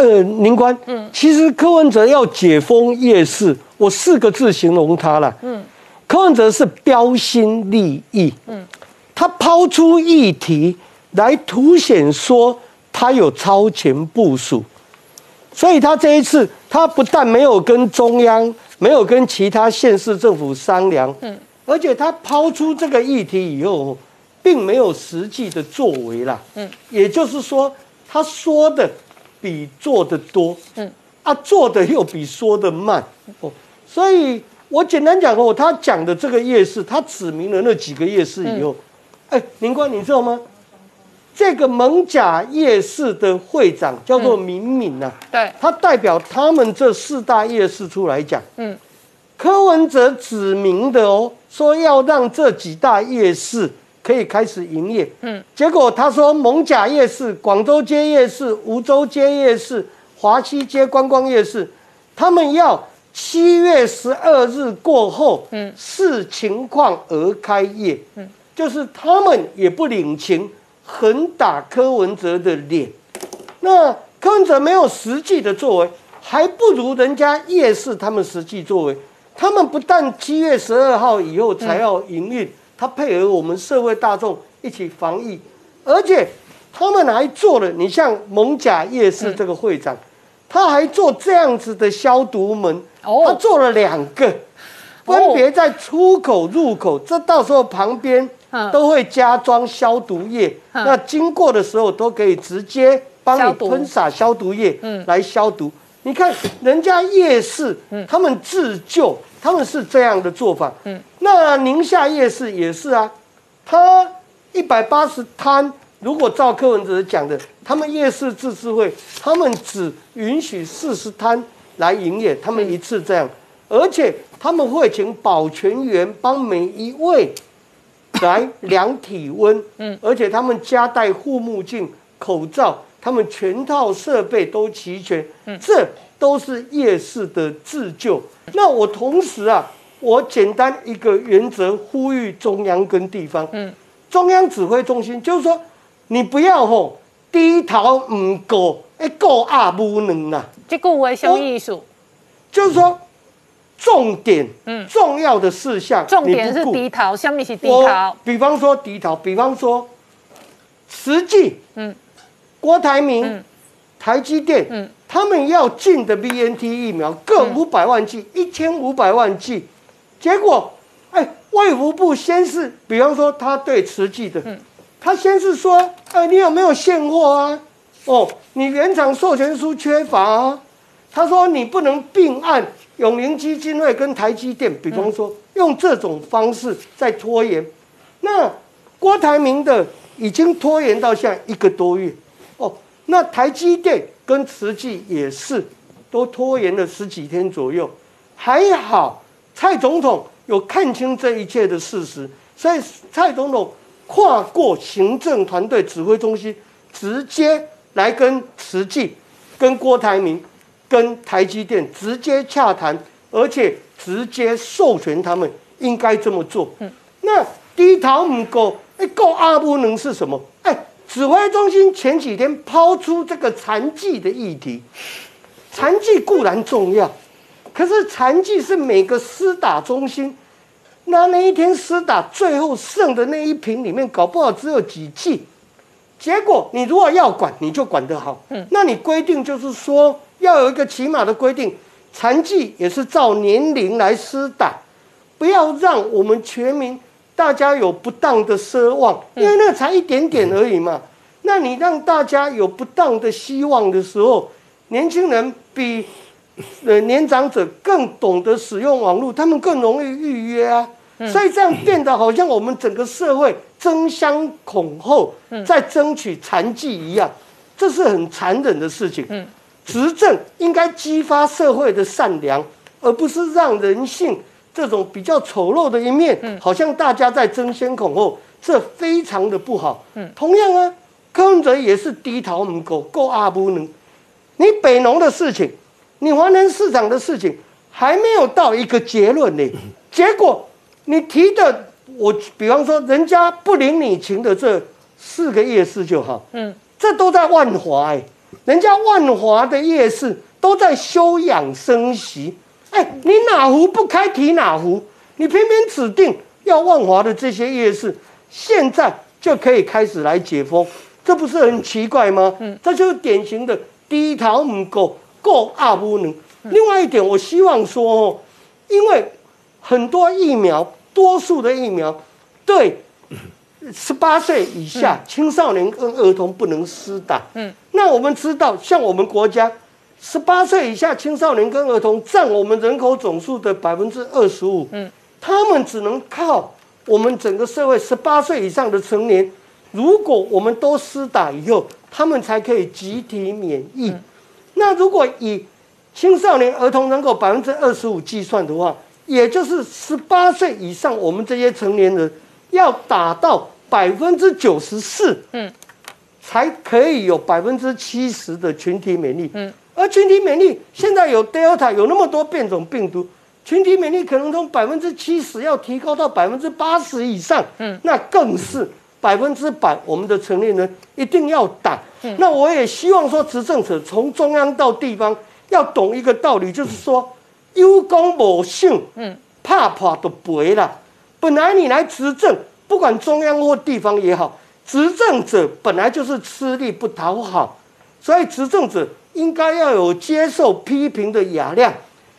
[0.02, 5.64] 呃，宁官，嗯，其实柯文哲要解封夜市，我四个字形容他了，嗯，
[6.08, 8.66] 柯文哲是标新立异，嗯，
[9.14, 10.76] 他抛出议题
[11.12, 12.58] 来凸显说
[12.92, 14.64] 他有超前部署，
[15.54, 21.38] 所以他这一次他不但没有跟中央，没有跟其他县市政府商量，嗯，
[21.68, 23.96] 而且他抛出这个议题以后，
[24.42, 26.40] 并没有实际的作为啦。
[26.56, 27.72] 嗯，也就是说，
[28.10, 28.90] 他说的
[29.42, 30.56] 比做的多。
[30.76, 30.92] 嗯，
[31.24, 33.04] 啊，做的又比说的慢。
[33.42, 33.52] 哦，
[33.86, 38.76] 所以我简单讲哦，他讲的这个夜市，他指明了那几个夜市以后，
[39.30, 40.40] 哎，林官，你知道吗？
[41.34, 48.78] 这个蒙甲夜市的会长叫做敏敏呐，对，他代表他们这四大夜市出来讲，嗯，
[49.38, 53.70] 柯文哲指明的哦，说要让这几大夜市
[54.04, 59.88] 可以开始营业，嗯，结果他说蒙甲夜市、广州街夜市、梧州街夜市、
[60.18, 61.70] 华西街观光夜市，
[62.16, 62.82] 他们要
[63.14, 70.50] 七月十二日过后，嗯，视情况而开业，嗯，就是他们也不领情。
[70.84, 72.90] 狠打柯文哲的脸，
[73.62, 78.98] 那柯文哲没有实际的作为，还不如人家夜市他们实际作为。
[79.34, 82.52] 他们不但七月十二号以后才要营运，
[82.82, 85.40] 他配合我们社会大众一起防疫，
[85.84, 86.28] 而且
[86.74, 87.70] 他们还做了。
[87.74, 89.96] 你像蒙甲夜市这个会长，
[90.50, 94.34] 他还做这样子的消毒门，他做了两个，
[95.06, 98.28] 分别在出口入口，这到时候旁边。
[98.70, 105.72] 都会加装消毒液，那经过的时候都可以直接帮你喷洒消毒液来消毒。
[106.04, 107.74] 你看人家夜市，
[108.06, 110.72] 他们自救，他们是这样的做法。
[110.86, 113.12] 嗯那宁夏夜市也是啊，
[113.66, 114.08] 他
[114.54, 121.44] 一百八十摊，如果照柯文哲讲的，他们夜市自治会，他们只允许四十摊
[121.78, 123.30] 来营业，他们一次这样，
[123.68, 127.34] 而且他们会请保全员帮每一位。
[128.22, 135.88] 来量体温，嗯，而且他们加戴护目镜、口罩，他们全套设备都齐全，嗯，这
[136.20, 138.22] 都是夜市的自救。
[138.54, 143.74] 那我同时啊，我简单一个原则呼吁中央跟地方，嗯，
[144.10, 145.62] 中央指挥中心就是说，
[146.08, 147.00] 你不要吼
[147.32, 151.80] 低头唔过，一过阿不能呐，这个为什么意思？
[152.52, 153.00] 就是说。
[153.84, 158.16] 重点，嗯，重要的事项，重点是低头，下面是低头。
[158.24, 159.90] 比方说低头，比方说，
[160.88, 161.96] 实际，嗯，
[162.60, 163.44] 郭台铭，
[163.98, 169.66] 台积电，嗯，他们要进的 BNT 疫苗各五百万剂，一千五百万剂，
[170.22, 170.72] 结果，
[171.12, 174.58] 哎，卫福部先是，比方说他对慈济的，嗯，
[175.02, 177.60] 他先是说，哎，你有没有现货啊？
[178.06, 180.62] 哦，你原厂授权书缺乏啊？
[181.12, 182.66] 他说你不能并案。
[182.98, 187.66] 永宁基金会跟台积电，比方说用这种方式在拖延，
[188.22, 188.50] 那
[189.00, 189.86] 郭台铭的
[190.18, 192.14] 已经拖延到现在一个多月
[192.58, 192.72] 哦。
[193.08, 195.62] 那台积电跟慈济也是
[196.10, 197.90] 都拖延了十几天左右，
[198.38, 199.22] 还好
[199.54, 202.80] 蔡总统有看清这一切的事实，所以
[203.12, 203.74] 蔡总统
[204.08, 206.56] 跨过行政团队指挥中心，
[206.94, 209.14] 直接来跟慈济、
[209.58, 210.42] 跟郭台铭。
[210.88, 212.98] 跟台积电直接洽谈，
[213.32, 216.70] 而且直接授权他们应该这么做。
[216.80, 216.92] 嗯，
[217.22, 217.46] 那
[217.78, 220.38] 低头唔够，一，够阿不能是什么？
[221.12, 224.82] 哎，指挥中心前几天抛出这个残疾的议题，
[225.72, 227.12] 残疾固然重要，
[227.74, 230.36] 可是残疾是每个施打中心，
[231.06, 235.44] 那那一天施打最后剩的那一瓶里面，搞不好只有几剂。
[236.18, 238.44] 结果你如果要管，你就管得好。
[238.50, 240.20] 嗯，那你规定就是说。
[240.42, 241.72] 要有一个起码的规定，
[242.12, 244.76] 残疾也是照年龄来施打，
[245.38, 247.00] 不要让我们全民
[247.42, 251.02] 大家有不当的奢望，因为那才一点点而已嘛。
[251.42, 254.52] 那你让大家有不当的希望的时候，
[254.90, 256.06] 年轻人比
[256.86, 260.88] 呃年长者更懂得使用网络，他们更容易预约啊。
[261.32, 265.34] 所以这样变得好像我们整个社会争相恐后，
[265.66, 267.28] 在争取残疾一样，
[267.76, 269.26] 这是很残忍的事情。
[269.84, 272.64] 执政应该激发社会的善良，
[273.02, 274.40] 而不是让人性
[274.74, 280.04] 这种比较丑陋的一面，好像大家在争先恐后，这非常的不好。
[280.36, 280.94] 同样啊，
[281.32, 283.88] 柯文哲也是低头唔够，够阿不能。
[284.58, 285.72] 你北农的事情，
[286.20, 287.58] 你华南市场的事情，
[287.90, 289.70] 还没有到一个结论呢。
[290.12, 290.68] 结果
[291.06, 294.82] 你提的，我比方说，人家不领你情的这
[295.18, 298.22] 四个夜市就好，嗯，这都在万华哎。
[298.66, 302.56] 人家万华的夜市都在休养生息，
[302.92, 305.04] 哎，你哪壶不开提哪壶，
[305.38, 308.16] 你偏偏指定要万华的这些夜市，
[308.50, 309.12] 现在
[309.42, 310.86] 就可以开始来解封，
[311.26, 312.54] 这不是很奇怪吗？
[312.60, 313.78] 嗯，这就是典型的
[314.08, 316.34] 低头唔够，够阿不能。
[316.64, 318.38] 另外一点，我希望说哦，
[318.88, 319.26] 因为
[319.80, 322.22] 很多疫苗多数的疫苗
[322.66, 323.02] 对
[323.92, 327.42] 十八岁以下青少年跟儿童不能施打。
[327.56, 329.72] 嗯，那我们知道，像我们国家
[330.22, 334.88] 十八岁以下青少年跟儿童占我们人口总数的百分之二十五。
[334.92, 335.12] 嗯，
[335.42, 336.72] 他们只能靠
[337.08, 339.52] 我们整个社会十八岁以上的成年，
[339.92, 344.14] 如果我们都施打以后，他们才可以集体免疫。
[344.76, 345.66] 那如果以
[346.14, 348.96] 青少年儿童人口百分之二十五计算的话，
[349.26, 352.32] 也就是十八岁以上，我们这些成年人
[352.70, 355.72] 要打到百分之九十四，嗯，
[356.42, 359.50] 才可以有百分之七十的群体免疫。
[359.54, 363.28] 嗯，而群体免疫现在有 Delta 有那么多变种病毒，
[363.64, 367.64] 群体免疫可能从百分之七十要提高到百分之八十以上。
[367.78, 368.90] 嗯，那更是
[369.20, 372.00] 百分之百，我们的成年人一定要打。
[372.24, 375.36] 嗯，那我也希望说，执政者从中央到地方
[375.70, 377.32] 要懂一个道理，就是说。
[377.74, 379.34] 有功无赏，嗯，
[379.64, 381.00] 怕怕都赔了。
[381.40, 382.54] 本来你来执政，
[382.86, 387.80] 不管中央或地方也好，执政者本来就是吃力不讨好，
[388.20, 391.94] 所以执政者应该要有接受批评的雅量。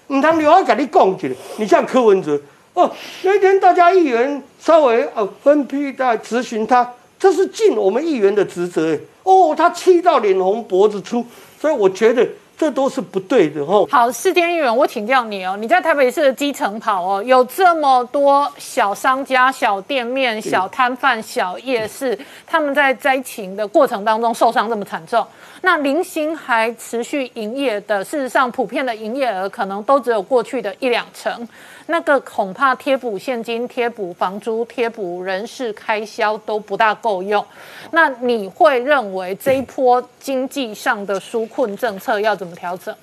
[0.08, 2.40] 唔通留我跟你讲起来，你像柯文哲
[2.74, 2.90] 哦，
[3.22, 6.88] 那天大家议员稍微啊分批在咨询他，
[7.18, 8.98] 这是尽我们议员的职责。
[9.22, 11.24] 哦，他气到脸红脖子粗，
[11.60, 12.28] 所以我觉得。
[12.62, 13.84] 这都是不对的哦。
[13.90, 25.26] 好，世间议员，我请教你哦，你在台北市的基层跑哦，有这么多小商家、小店面、小摊贩、小夜市，他们在灾情的过程当中受伤这么惨重，
[25.62, 31.48] 那零星还持续营业的，事实上普遍的营业额可能都只有过去的一两成。
[31.92, 37.44] 那个恐怕贴补现金、贴补房租、贴补人事开销都不大够用。
[37.90, 42.94] 那你会认为这一波经济上的纾困政策要怎么调整？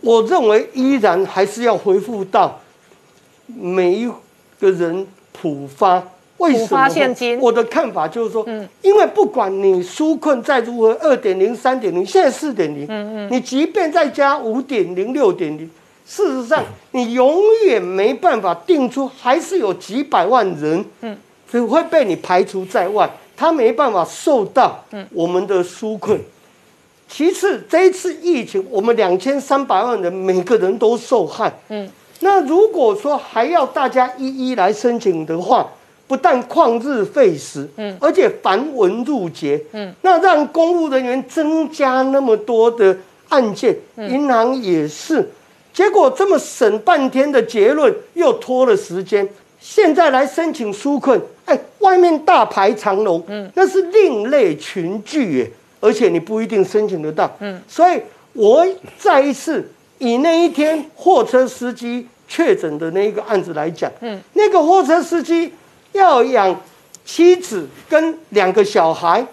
[0.00, 2.58] 我认为依然还是要恢复到
[3.46, 4.10] 每一
[4.58, 6.02] 个人普发。
[6.38, 7.38] 为什么？
[7.38, 15.70] 我的看法就是说，嗯，因为不管你纾困再如何，二点零、三点零，现在四点零，嗯嗯，你即便再加五点零、六点零。
[16.08, 21.14] 事实上，你永远没办法定出，还是有几百万人，嗯，
[21.50, 24.82] 只会被你排除在外，他没办法受到
[25.12, 26.18] 我们的纾困。
[27.06, 31.86] 其次，这一次疫情，我们两千三百万人每个人都受害，嗯，
[32.20, 35.68] 那如果说还要大家一一来申请的话，
[36.06, 42.96] 不但旷日费时，嗯，而且繁文缛节，嗯，那让公务人员增加那么多的
[43.28, 45.30] 案件，银行也是。
[45.78, 49.28] 结果这么审半天的结论又拖了时间，
[49.60, 58.02] 现在来申请纾困，哎，外面大排长龙，嗯，那是另类群聚耶，而且你不一定申请得到，嗯，所以
[58.32, 58.66] 我
[58.98, 65.54] 再一次以那一天货车司机确诊的那一个案子来讲，嗯，那个货车司机
[65.92, 66.60] 要养
[67.04, 69.24] 妻子跟两个小孩，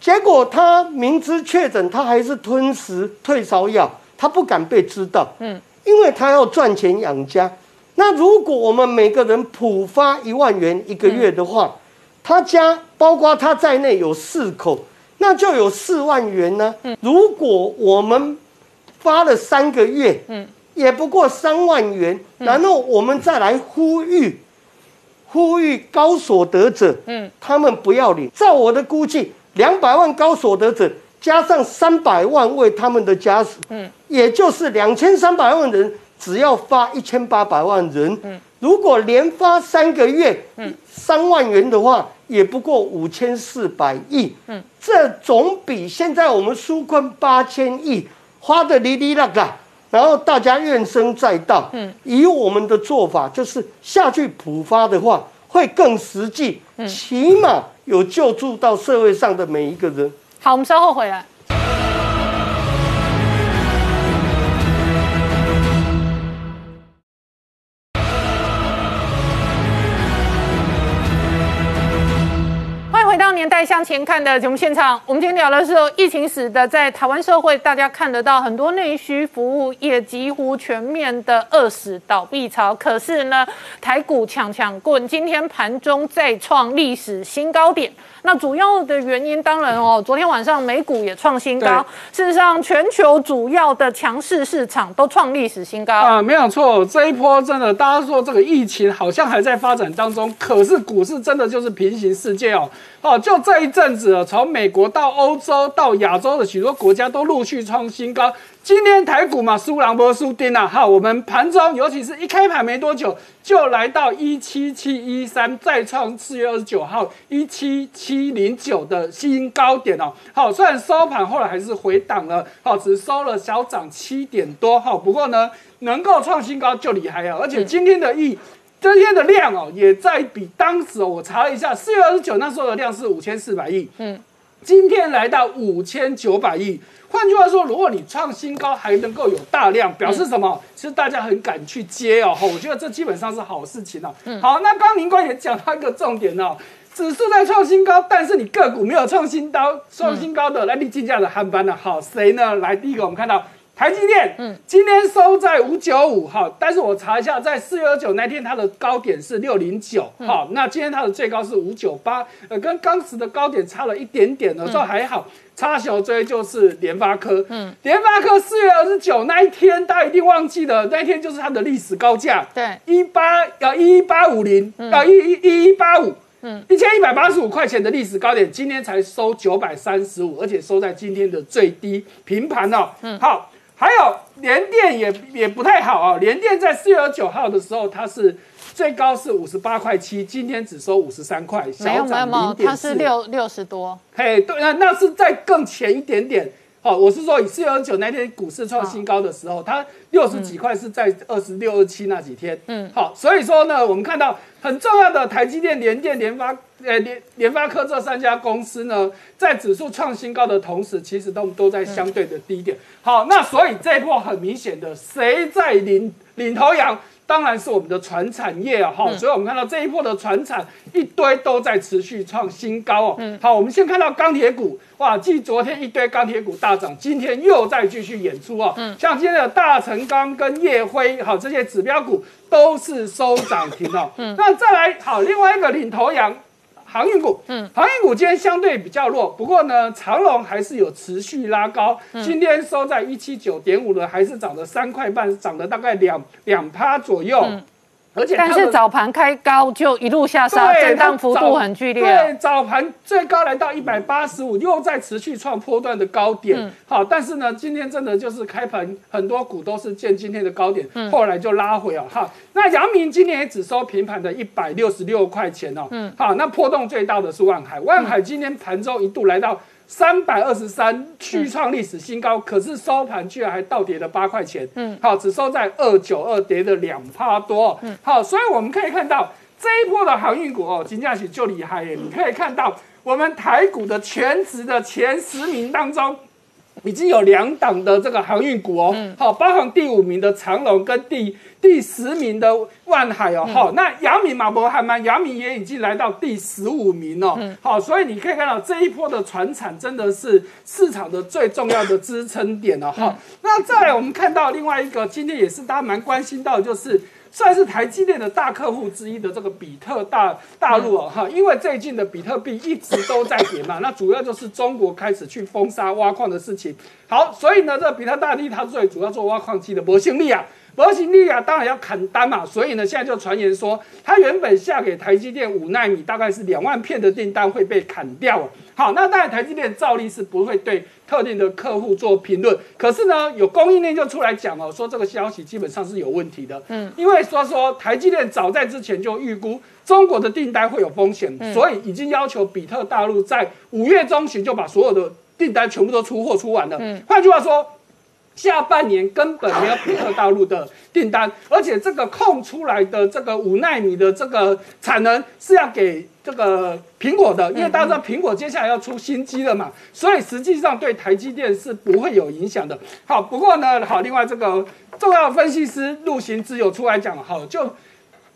[0.00, 5.60] 结果他明知确诊，他还是吞食退烧药，他不敢被知道，嗯。
[5.90, 7.50] 因为他要赚钱养家，
[7.96, 11.74] 那如果我们每个人普发一万元一个月的话，
[12.22, 14.78] 他家包括他在内有四口，
[15.18, 16.72] 那就有四万元呢。
[17.00, 18.38] 如果我们
[19.00, 24.40] 发了三个月，嗯，也不过三万元，然后我们再来呼吁，
[25.26, 28.30] 呼吁高所得者，嗯，他们不要领。
[28.32, 30.88] 照我的估计，两百万高所得者。
[31.20, 48.08] 加上三百万位他们的家属，嗯，也就是两千三百万人，只要发一千八百万人，嗯，如果连发三个月，嗯，三万元的话，也不过五千四百亿，嗯，这总比现在我们纾困八千亿
[48.40, 49.56] 花的哩哩啦啦，
[49.90, 56.88] 然后大家怨声载道，嗯，以我们的做法就是下去普发的话，会更实际，嗯。
[56.88, 60.10] 起码有救助到社会上的每一个人。
[60.42, 61.22] 好，我们稍后回来。
[73.40, 82.74] 年代向前看的节目现场，我们今天聊的是疫情使得在台湾社会，大家看得到很多内需服务业几乎全面的饿死倒闭潮。
[82.74, 83.46] 可是呢，
[83.80, 87.90] 台股抢抢棍，今天盘中再创历史新高点。
[88.22, 91.82] 那主要的原因当然哦，昨天晚上美股也创新高。
[92.12, 96.84] 事实上，全球主要的强势市场都创历史新高啊，没有错。
[96.84, 102.68] 这一波真的，大家说这个疫情好像还在发展当中，可是股市真的就是平行世界哦，
[103.00, 103.29] 哦就。
[103.30, 108.32] 就这一阵子，从美国到欧洲到亚洲的许多国家都陆续创新高。
[108.64, 120.12] 今天台股嘛，输狼波输丁啊，好，我们盘中尤其是一开盘没多久，就来到一七七一三，再创四月二十九号一七七零九的新高点哦。
[120.32, 128.36] 好，虽然收盘后来还是回档了，好，只收了小涨七点多，好，不过呢，能够创新高就厉害啊，而且今天的亿。
[128.80, 134.18] 今天的量哦，也在比当时我查了一下，四月二十九那时候的量是五千四百亿，嗯，
[134.62, 136.80] 今天来到五千九百亿。
[137.10, 140.62] 换句话说，如果你创新高还能够有大量，表示什么？
[140.74, 144.14] 其实大家很敢去接哦，我觉得这基本上是好事情哦。
[144.40, 146.56] 好，那刚宁官也讲到一个重点哦，
[146.94, 151.76] 指数在创新高，但是你个股没有创新高，创新高的来你竞价的航班呢？
[151.78, 152.54] 好，谁呢？
[152.54, 153.44] 来，第一个我们看到。
[153.80, 165.26] 台积电，嗯，今天收在五九五，哈，但是我查一下，在四月二九那天它的高点是六零九，好，那今天它的最高是五九八，呃，跟当时的高点差了一点点的，说还好，
[165.56, 176.12] 插小追就是联发科，嗯，联发科四月二十九那一天，大家一定忘记了，那一天就是它的历史高价，对，一八呃一八五零，要一一一一八五，
[176.42, 183.49] 嗯，一千一百八十五块钱的历史高点，今天才收九百三十五，而且收在今天的最低平盘哦，嗯，好。
[183.80, 188.36] 还有联电也也不太好啊，联电在四月九号的时候，它是
[188.74, 193.98] 最高是五十八块七，今天只收五十三块，小涨零点它是六六十多。
[194.14, 196.46] 嘿，对，那那是再更前一点点。
[196.82, 202.58] 好，我是说以四月九那天股市创新高的时候，它六十几块是在二十六、二七那几天。
[202.66, 206.56] 嗯，好，所以说呢，我们看到很重要的台积电、联电、联发。
[206.82, 212.74] 呃，联联发科这三家公司呢，在指数创新高的同时，其实都都在相对的低点。
[213.02, 216.98] 好，那所以这一波很明显的，谁在领领头羊？
[217.30, 218.90] 当然是我们的船产业啊！
[218.90, 223.14] 哈，所以我们看到这一波的船产一堆都在持续创新高哦。
[223.18, 228.74] 嗯，好，我们先看到钢铁股，哇，继昨天一堆钢铁股大涨，今天又在继续演出哦。
[228.76, 234.10] 嗯，像今天的大成钢跟叶辉，好，这些指标股都是收涨停哦。
[234.16, 236.34] 嗯，那再来，好，另外一个领头羊。
[236.90, 247.44] 航运股，嗯，航运股今天相对比较弱，不过呢，长龙还是有持续拉高，今天收在一七九点五呢，还是涨了三块半，涨了大概两两趴左右。
[248.12, 252.02] 而且，但是早盘开高就一路下杀，震荡幅度很剧烈。
[252.02, 256.70] 对，早盘最高来到一百八十五，又在持续创波段的高点。
[256.88, 262.04] 好，但是呢，今天真的就是开盘很多股都是见今天的高点，后来就拉回啊。
[262.10, 265.86] 哈，那阳明今年也只收平盘的一百六十六块钱哦。
[265.92, 269.60] 嗯，好，那波动最大的是万海，万海今天盘中一度来到。
[269.90, 274.66] 三百二十三续创历史新高，可是收盘居然还倒跌了八块钱。
[274.76, 277.76] 嗯，好，只收在二九二，跌了两趴多。
[277.82, 281.98] 嗯，好，所以我们可以看到这一波的航运股哦，金价起就厉害耶。
[282.00, 286.16] 你可以看到我们台股的全值的前十名当中。
[286.84, 292.50] 已经有两档的这个航运股哦，好，包含第五名的长龙跟第第十名的
[292.86, 303.14] 万海哦，好，那阳明马博海嘛，阳明也已经来到第十五名哦，好，所以你可以看到这一波的船产真的是市场的最重要的支撑点了哈。
[303.42, 307.00] 那再来我们看到另外一个，今天也是大家蛮关心到，就是。
[307.30, 316.74] 算是台积电的大客户之一的这个比特大大陆哦哈，因为最近的比特币一直都在跌嘛， 那主要就是中国开始去封杀挖矿的事情。
[317.08, 328.48] 好，所以呢，这比特大帝它最主要做挖矿机的博兴利啊，博兴利啊，当然要砍单嘛，所以呢，现在就传言说，他原本下给台积电五纳米大概是两万片的订单会被砍掉。
[328.80, 330.82] 好，那当然台积电照例是不会对。
[331.06, 336.62] 特定的客户做评论，可是呢，有供应链就出来讲哦，说这个消息基本上是有问题的。
[336.68, 346.78] 嗯，因为说说台积电早在之前就预估中国的订单会有风险，所以已经要求比特大陆在五月中旬就把所有的订单全部都出货出完了。
[346.80, 347.66] 嗯，换句话说。
[348.36, 362.78] 下半年根本没有比特大陆的订单，而且这个空出来的这个五纳米的这个产能是要给这个苹果的，因为大家知道苹果接下来要出新机了嘛，所以实际上对台积电是不会有影响的。
[363.04, 364.64] 好，不过呢，好，另外这个
[364.98, 367.76] 重要分析师陆行之有出来讲，好，就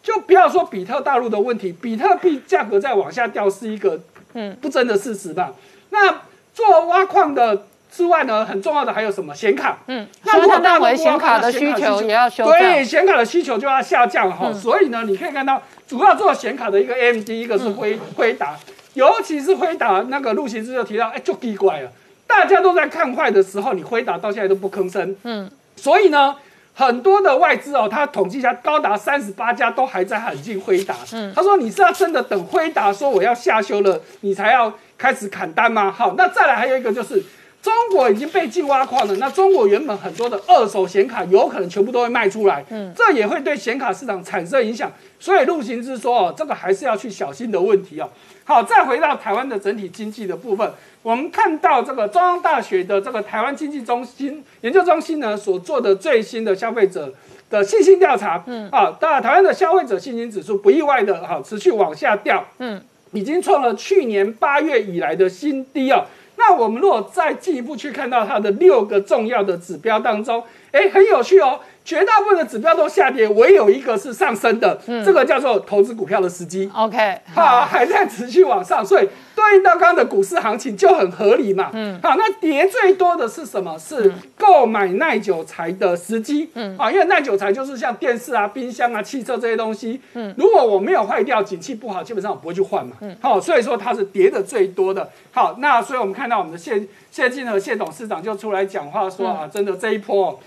[0.03, 3.99] 就不要说比特大陆的问题，比特币价格再往下掉是一个
[4.35, 5.55] 嗯不争的事实吧。
[5.89, 6.21] 那
[6.53, 7.67] 做挖矿的。
[7.95, 9.79] 之外呢，很重要的还有什么显卡？
[9.87, 14.53] 嗯，那如果认为显卡的需求也要修对，显卡的需求就要下降哈。
[14.53, 18.57] 所以呢，你可以看到主要做显卡的一个 AMD，一个是辉辉达，
[18.95, 21.91] 尤其是辉达那个陆行之就提到，哎，就奇怪了，
[22.27, 25.15] 大家都在看坏的时候，你辉达到现在都不吭声。
[25.23, 26.35] 嗯，所以呢，
[26.75, 30.97] 很多的外资哦，他统计一下，高达三十八家都还在喊进辉达。
[31.13, 35.93] 嗯，他说你是要真的等辉达说我要下修了，你才要开始砍单吗？
[35.93, 37.23] 好，那再来还有一个就是。
[37.65, 44.93] 中国已经被禁挖矿了，那中国原本很多的二手显卡有可能全部都会卖出来，嗯，这也会对显卡市场产生影响。
[45.19, 48.11] 所以陆行之说哦，这个还是要去小心的问题哦。
[48.45, 57.11] 好，再回到台湾的整体经济的部分，我们看到这个中央大学的这个台湾经济中心研究中心呢所做的最新的消费者
[57.49, 66.05] 的信心调查，嗯，啊，当然台湾的消费者信心指数不意外的哈持续往下掉，嗯，已经创了去年八月以来的新低哦。
[66.37, 71.61] 那我们如果再进一步去看到它的六个重要的指标当中，哎，很有趣哦。
[71.85, 76.71] 绝大部分的指标都下跌，唯有一个是上升的，这个叫做投资股票的时机。
[76.75, 81.71] OK，好，还在持续往上，所以对应到刚刚的股市行情就很合理嘛。
[81.73, 83.79] 嗯，好，那跌最多的是什么？
[83.79, 86.49] 是购买耐久材的时机。
[86.55, 90.01] 嗯，啊，因为耐久材就是像电视啊、冰箱啊、汽车这些东西。
[90.15, 92.97] 嗯，如果我没有坏掉，景气不好，基本上我不会去换嘛。
[93.01, 95.11] 嗯，好，所以说它是跌的最多的。
[95.33, 100.39] 好，那所以我们看到我们的谢谢金和谢董事长就出来讲话说啊，真的这一波。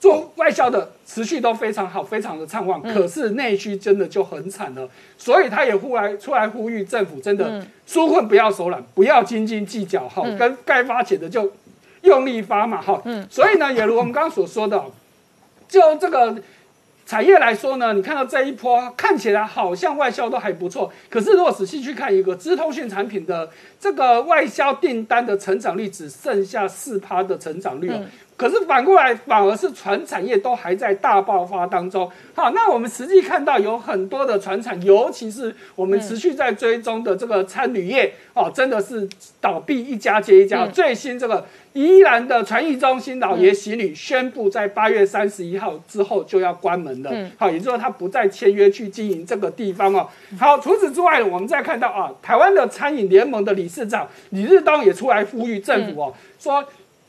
[0.00, 4.86] 做外销的持续都非常好，非常的畅旺，可是内需真的就很惨了，
[5.16, 11.50] 所以他也呼来出来呼吁政府真的纾困不要手软，不要斤斤计较，哈，跟该发钱的就
[12.02, 14.84] 用力发嘛，哈，所以呢，也如我们刚刚所说的，
[15.66, 16.36] 就这个
[17.06, 23.48] 产业来说呢，你看到这一波看起来好像外销都还不错，可是如果仔细去看一个资通讯产品的
[23.80, 28.00] 这个外销订单的成长率，只剩下四趴的成长率哦。
[28.36, 32.10] 可是反过来，反而是船产业都还在大爆发当中。
[32.34, 39.08] 好，那我们实际看到有很多的船产，尤其是我们持续在追踪的这个餐旅业，哦，真的是
[39.40, 40.66] 倒闭一家接一家。
[40.66, 47.12] 最新这个宜兰的传艺中心老爷喜旅宣布，在八月三十一号之后就要关门了。
[47.38, 50.08] 好，也就是说他不再签约去经营这个地方哦。
[50.36, 56.64] 好，除此之外，我们再看到啊，台湾的餐饮联盟的理事长李日东也出来呼吁政府哦，说。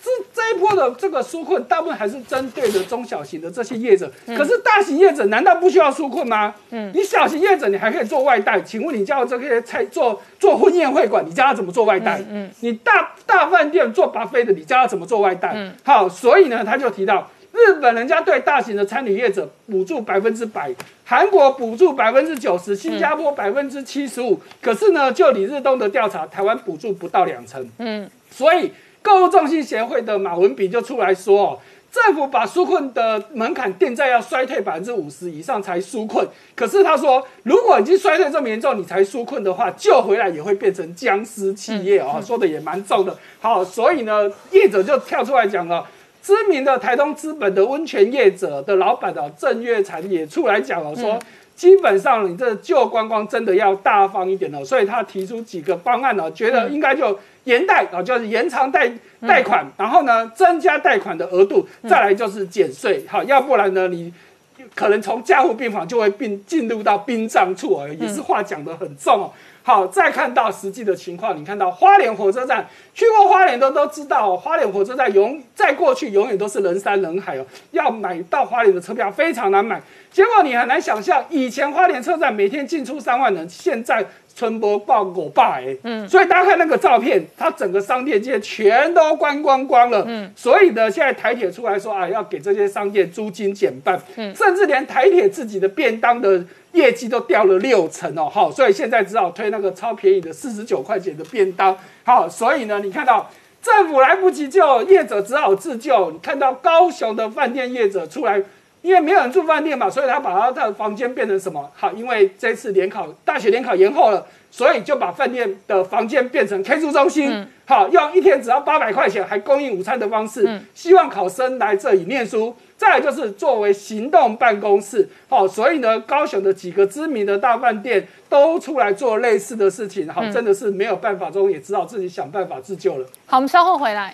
[0.05, 4.11] 这这一波的这个纾困，大部分还是针对的中小型的这些业者。
[4.27, 6.53] 可是大型业者难道不需要纾困吗？
[6.69, 12.21] 嗯，你小型业者你还可以做外带，请问你叫这些菜做做婚宴会馆，你叫他怎么做外带？
[12.29, 15.53] 嗯，你大大饭店做巴菲的，你叫他怎么做外带？
[15.55, 20.71] 嗯，好，所以呢，他就提到日本人家对大型的餐饮业者补助百分之百，
[21.03, 24.39] 韩国补助百分之九十，新加坡百分之七十五。
[24.61, 27.67] 可是呢，就李日东的调查，台湾补助不到两成。
[27.79, 28.71] 嗯，所以。
[29.05, 31.59] 购物中心协会的马文比就出来说，哦
[31.91, 36.27] 政府把纾困的门槛定在要衰退百分之五十以上才纾困。
[36.53, 42.21] 可是他说，如果已经衰退这么严重，你才纾困的话，救回来也会变成僵尸企业哦。
[42.21, 43.17] 说的也蛮重的。
[43.39, 45.85] 好，所以呢，业者就跳出来讲了，
[46.21, 51.17] 知名的台东资本的温泉业者的老板哦，郑月婵也出来讲了，说。
[51.55, 58.91] 基本上，你这旧观光真的要大方一点哦，所以他提出几个方案呢，觉得应该就延贷啊，就是延长贷
[59.25, 64.13] 贷款，然后呢增加贷款的额度，再来就是减税，好，要不然呢你
[64.73, 69.31] 可能从加护病房就会并进入到殡葬处哦，也是话讲得很重哦。
[69.63, 79.81] 好，再看到实际的情况，你看到花莲火车站，去过花莲的都知道，哦花莲火车站永在过去永远都是人山人海哦，要买到花莲的车票非常难买。
[80.15, 84.01] 结果你很难想象，以前花莲车站每天进出三万人，现在
[84.33, 96.45] 春波报我爸哎，嗯，所以大家看那个照片，它整个商店街全都关光光了，嗯，所以呢，现在台铁出来说啊，要给这些商店租金减半，嗯，甚至连台铁自己的便当的。
[96.71, 106.11] 业绩都掉了六成哦，好，所以现在只好推那个超便宜的四十九块钱的便当，好，所以呢，你看到政府来不及救，业者只好自救。
[106.11, 108.43] 你看到高雄的饭店业者出来，
[108.85, 111.67] 因为没有人住饭店嘛，所以他把他的房间变成什么？
[111.73, 122.55] 好，因为这次联考大学联考延后了，所以就把饭店的房间变成 K 书中心，好，用一天只要八百块钱还供应午餐的方式，希望考生来这里念书。
[122.77, 133.07] 再就是作为行动办公室，好，所以呢，高雄的几个知名的大饭店都出来做类似的事情，好，真的是没有办法中，也只好自己想办法自救了。
[133.25, 134.13] 好，我们稍后回来。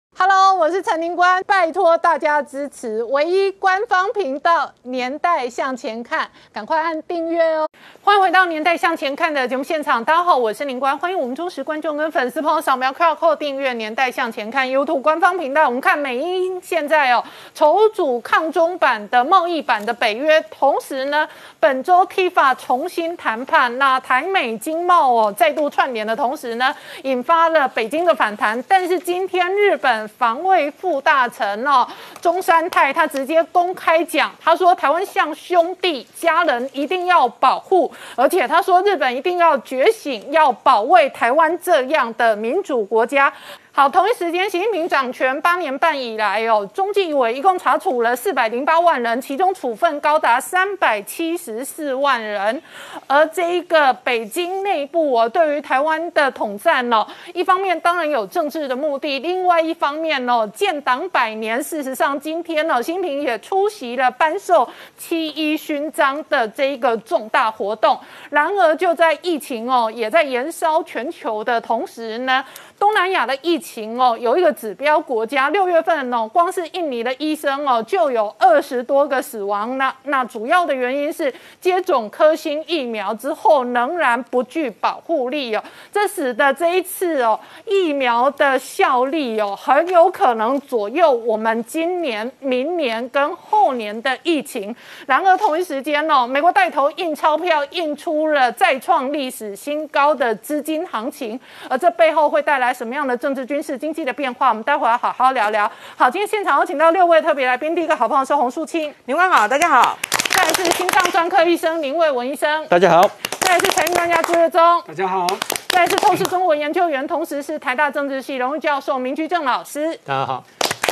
[0.23, 7.67] Hello，我是陈宁官，拜托大家支持唯一官方频道《年代向前看》，赶快按订阅哦！
[8.03, 15.65] 欢迎回到《年代向前看》的节目现场，大家好，我是宁官，欢迎我们忠实观众跟粉丝朋友扫描 QR Code 订阅《年代向前看》YouTube 官方频道。
[15.65, 17.23] 我们看美英现在哦
[17.55, 21.27] 筹组抗中版的贸易版的北约，同时呢，
[21.59, 28.63] 本周 TIFA 重新谈判，那台美经贸哦再度串联的同时呢，引发了北京的反弹。
[28.67, 31.87] 但是今天日本防卫副大臣哦，
[32.21, 43.31] 中山泰他直接公开讲，他说台湾像兄弟家人一定要保护，而且他说日本一定要觉醒，要保卫台湾这样的民主国家。
[43.73, 52.61] 好，同一时间，习近平掌权八年半以来哦，中纪委一共查处了四百零八万人，其中处分高达三百七十四万人。
[53.07, 64.67] 而这一个北京内部哦，对于台湾的统战哦，一方面当然有政治的目的，另外一方面哦，建党百年，事实上今天哦，习近平也出席了颁授
[64.97, 67.97] 七一勋章的这一个重大活动。
[68.29, 72.43] 然而就在疫情哦也在延烧全球的同时呢，
[72.77, 79.77] 东南亚的疫情哦，有一个指标国家，六月份哦，光是印尼的医生哦，就有二十多个死亡。
[79.77, 94.75] 那那主要的原因是接种科兴疫苗之后仍然不具保护力哦，这使得这一次哦疫苗的效力哦，很有可能左右我们今年、明年跟后年的疫情。
[95.05, 101.39] 然而同一时间哦，美国带头印钞票，印出了再创历史新高的资金行情，
[101.69, 103.41] 而这背后会带来什么样的政治？
[103.51, 105.69] 军事经济的变化，我们待会儿好好聊聊。
[105.97, 109.99] 好，今天现场有请到六位特别来宾，第一个好朋友是洪树清，林官好，大家好。
[110.33, 113.01] 再来是心脏专科医生林卫文医生，大家好。
[113.41, 115.27] 再来是财经专家朱月忠，大家好。
[115.67, 120.41] 再来是透视中文研究员，同时是台大政治系荣誉教授明居正老师，大家好。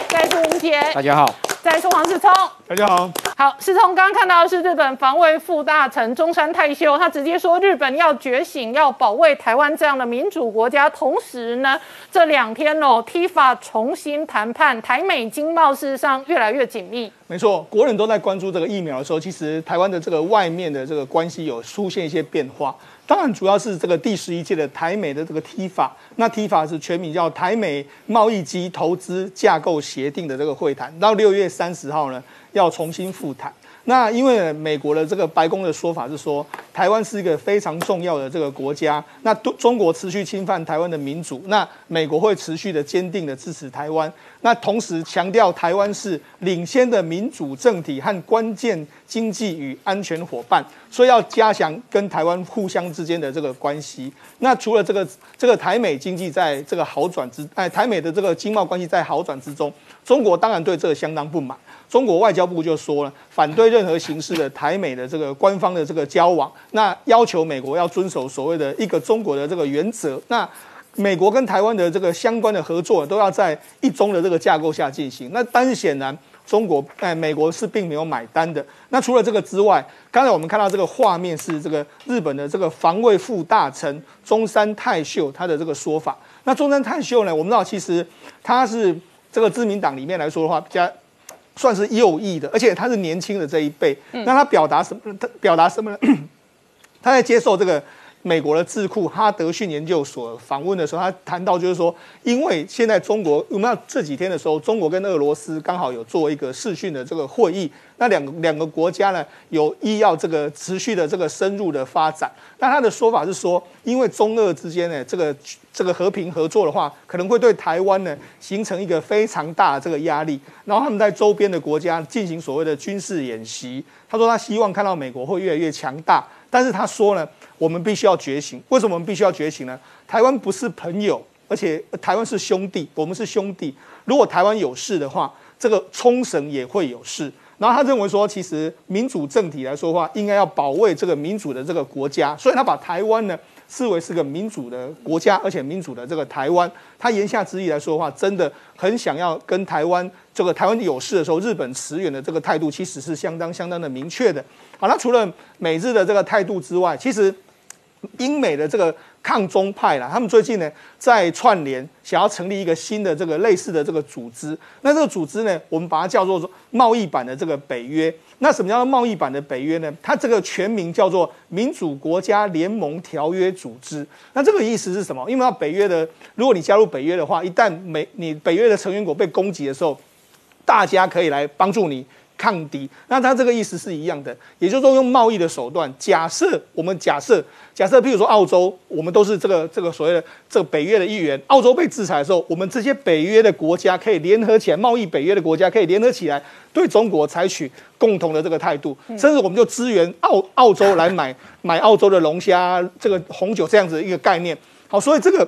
[0.10, 1.34] 再来是吴杰，大家好。
[1.64, 2.30] 再来是黄世聪，
[2.68, 3.10] 大家好。
[3.42, 10.90] 好，世聪刚刚看到的是日本防卫副大臣中山泰秀，他直接说日本要觉醒，要保卫台湾这样的民主国家。
[10.90, 11.80] 同时呢，
[12.12, 17.10] 这两天哦，TIFA 重新谈判，台美经贸事实上越来越紧密。
[17.28, 22.76] 没错，国人都在关注这个疫苗的时候，其实台湾的这个外面的这个关系有出现一些变化。
[23.08, 32.22] 当然，主要是这个第十一届的台美的这个 TIFA，那 TIFA 是全名叫台美贸易及投资架构协定的这个会谈，到六月三十号呢
[32.52, 33.52] 要重新复谈。
[33.86, 44.12] 那因为美国的这个白宫的说法是说，台湾是一个非常重要的这个国家，那中国持续侵犯台湾的民主，那美国会持续的坚定的支持台湾。
[44.41, 54.12] 那同时强调台湾是领先的民主政体和关键经济与安全伙伴，所以要加强跟台湾互相之间的这个关系。
[54.39, 59.74] 那除了这个这个台美经济在这个好转之哎，台美的这个经贸关系在好转之中，
[60.06, 61.58] 中国当然对这个相当不满。
[61.90, 70.22] 中国外交部就说了，反对任何形式的台美的这个官方的这个交往，那要求美国要遵守所谓的一个中国的这个原则。
[70.28, 70.48] 那
[70.96, 75.32] 美国跟台湾的这个相关的合作都要在一中的这个架构下进行。
[75.34, 76.16] 那但是显然
[76.46, 78.64] 中国哎，美国是并没有买单的。
[78.90, 86.16] 那除了这个之外，刚才我们看到这个画面是这个日本的这个防卫副大臣中山泰秀他的这个说法。
[86.44, 88.06] 那中山泰秀呢，我们知道其实
[88.44, 88.96] 他是
[89.32, 90.88] 这个自民党里面来说的话比较。
[91.60, 93.93] 算是右翼的，而且他是年轻的这一辈。
[94.24, 95.14] 那他表达什么？
[95.20, 95.97] 他表达什么呢？
[97.03, 97.84] 他在接受这个
[98.22, 101.93] 美国的智库哈德逊研究所访问的时候，他谈到就是说，
[102.24, 107.72] 因为现在中国，我们要这几天的时候，中国跟俄罗斯刚好有做一个视讯的这个会议。
[107.97, 112.32] 那两个两个国家呢，有意要这个持续的这个深入的发展。
[112.59, 115.36] 那他的说法是说，因为中俄之间呢，这个
[115.74, 120.39] 这个和平合作的话，可能会对台湾呢形成一个非常大的这个压力。
[120.65, 123.84] 然后他们在周边的国家进行所谓的军事演习。
[124.09, 127.28] 他说他希望看到美国会越来越强大，但是他说呢，
[127.60, 128.60] 我们必须要觉醒。
[128.70, 129.80] 为什么我们必须要觉醒呢？
[130.07, 133.76] 台湾不是朋友，而且台湾是兄弟，我们是兄弟。
[134.05, 137.32] 如果台湾有事的话，这个冲绳也会有事。
[137.60, 143.38] 然后他认为说，其实民主政体来说的话，应该要保卫这个民主的这个国家，所以他把台湾呢
[143.68, 154.41] 视为是个民主的国家，而且民主的这个台湾，他言下之意来说的话，真的很想要跟台湾这个台湾有事的时候，日本驰援的这个态度，其实是相当相当的明确的。
[154.78, 157.36] 好，那除了美日的这个态度之外，其实
[158.18, 164.58] 英美的这个抗中派啦，他们最近呢在串联，想要成立一个新的这个类似的这个组织。
[164.82, 168.14] 那这个组织呢，我们把它叫做贸易版的这个北约。
[168.41, 169.93] 那什么叫做贸易版的北约呢？
[170.02, 174.08] 它这个全名叫做民主国家联盟条约组织。
[174.32, 175.30] 那这个意思是什么？
[175.30, 180.00] 因为北约的，如果你加入北约的话，一旦美你北约的成员国被攻击的时候，
[180.66, 182.06] 大家可以来帮助你。
[182.40, 185.94] 抗敌，那他这个意思是一样的，也就是说用贸易的手段。
[186.00, 187.44] 假设我们假设
[187.76, 191.38] 假设，譬如说澳洲，我们都是这个这个所谓的这个北约的一员。
[191.48, 204.58] 澳洲被制裁的时候，我们这些北约的国家可以联合起来，贸易北约的国家可以联合起来，对中国采取共同的这个态度，甚至我们就支援澳澳洲来买买澳洲的龙虾、这个红酒这样子一个概念。
[204.88, 205.46] 好，所以这个。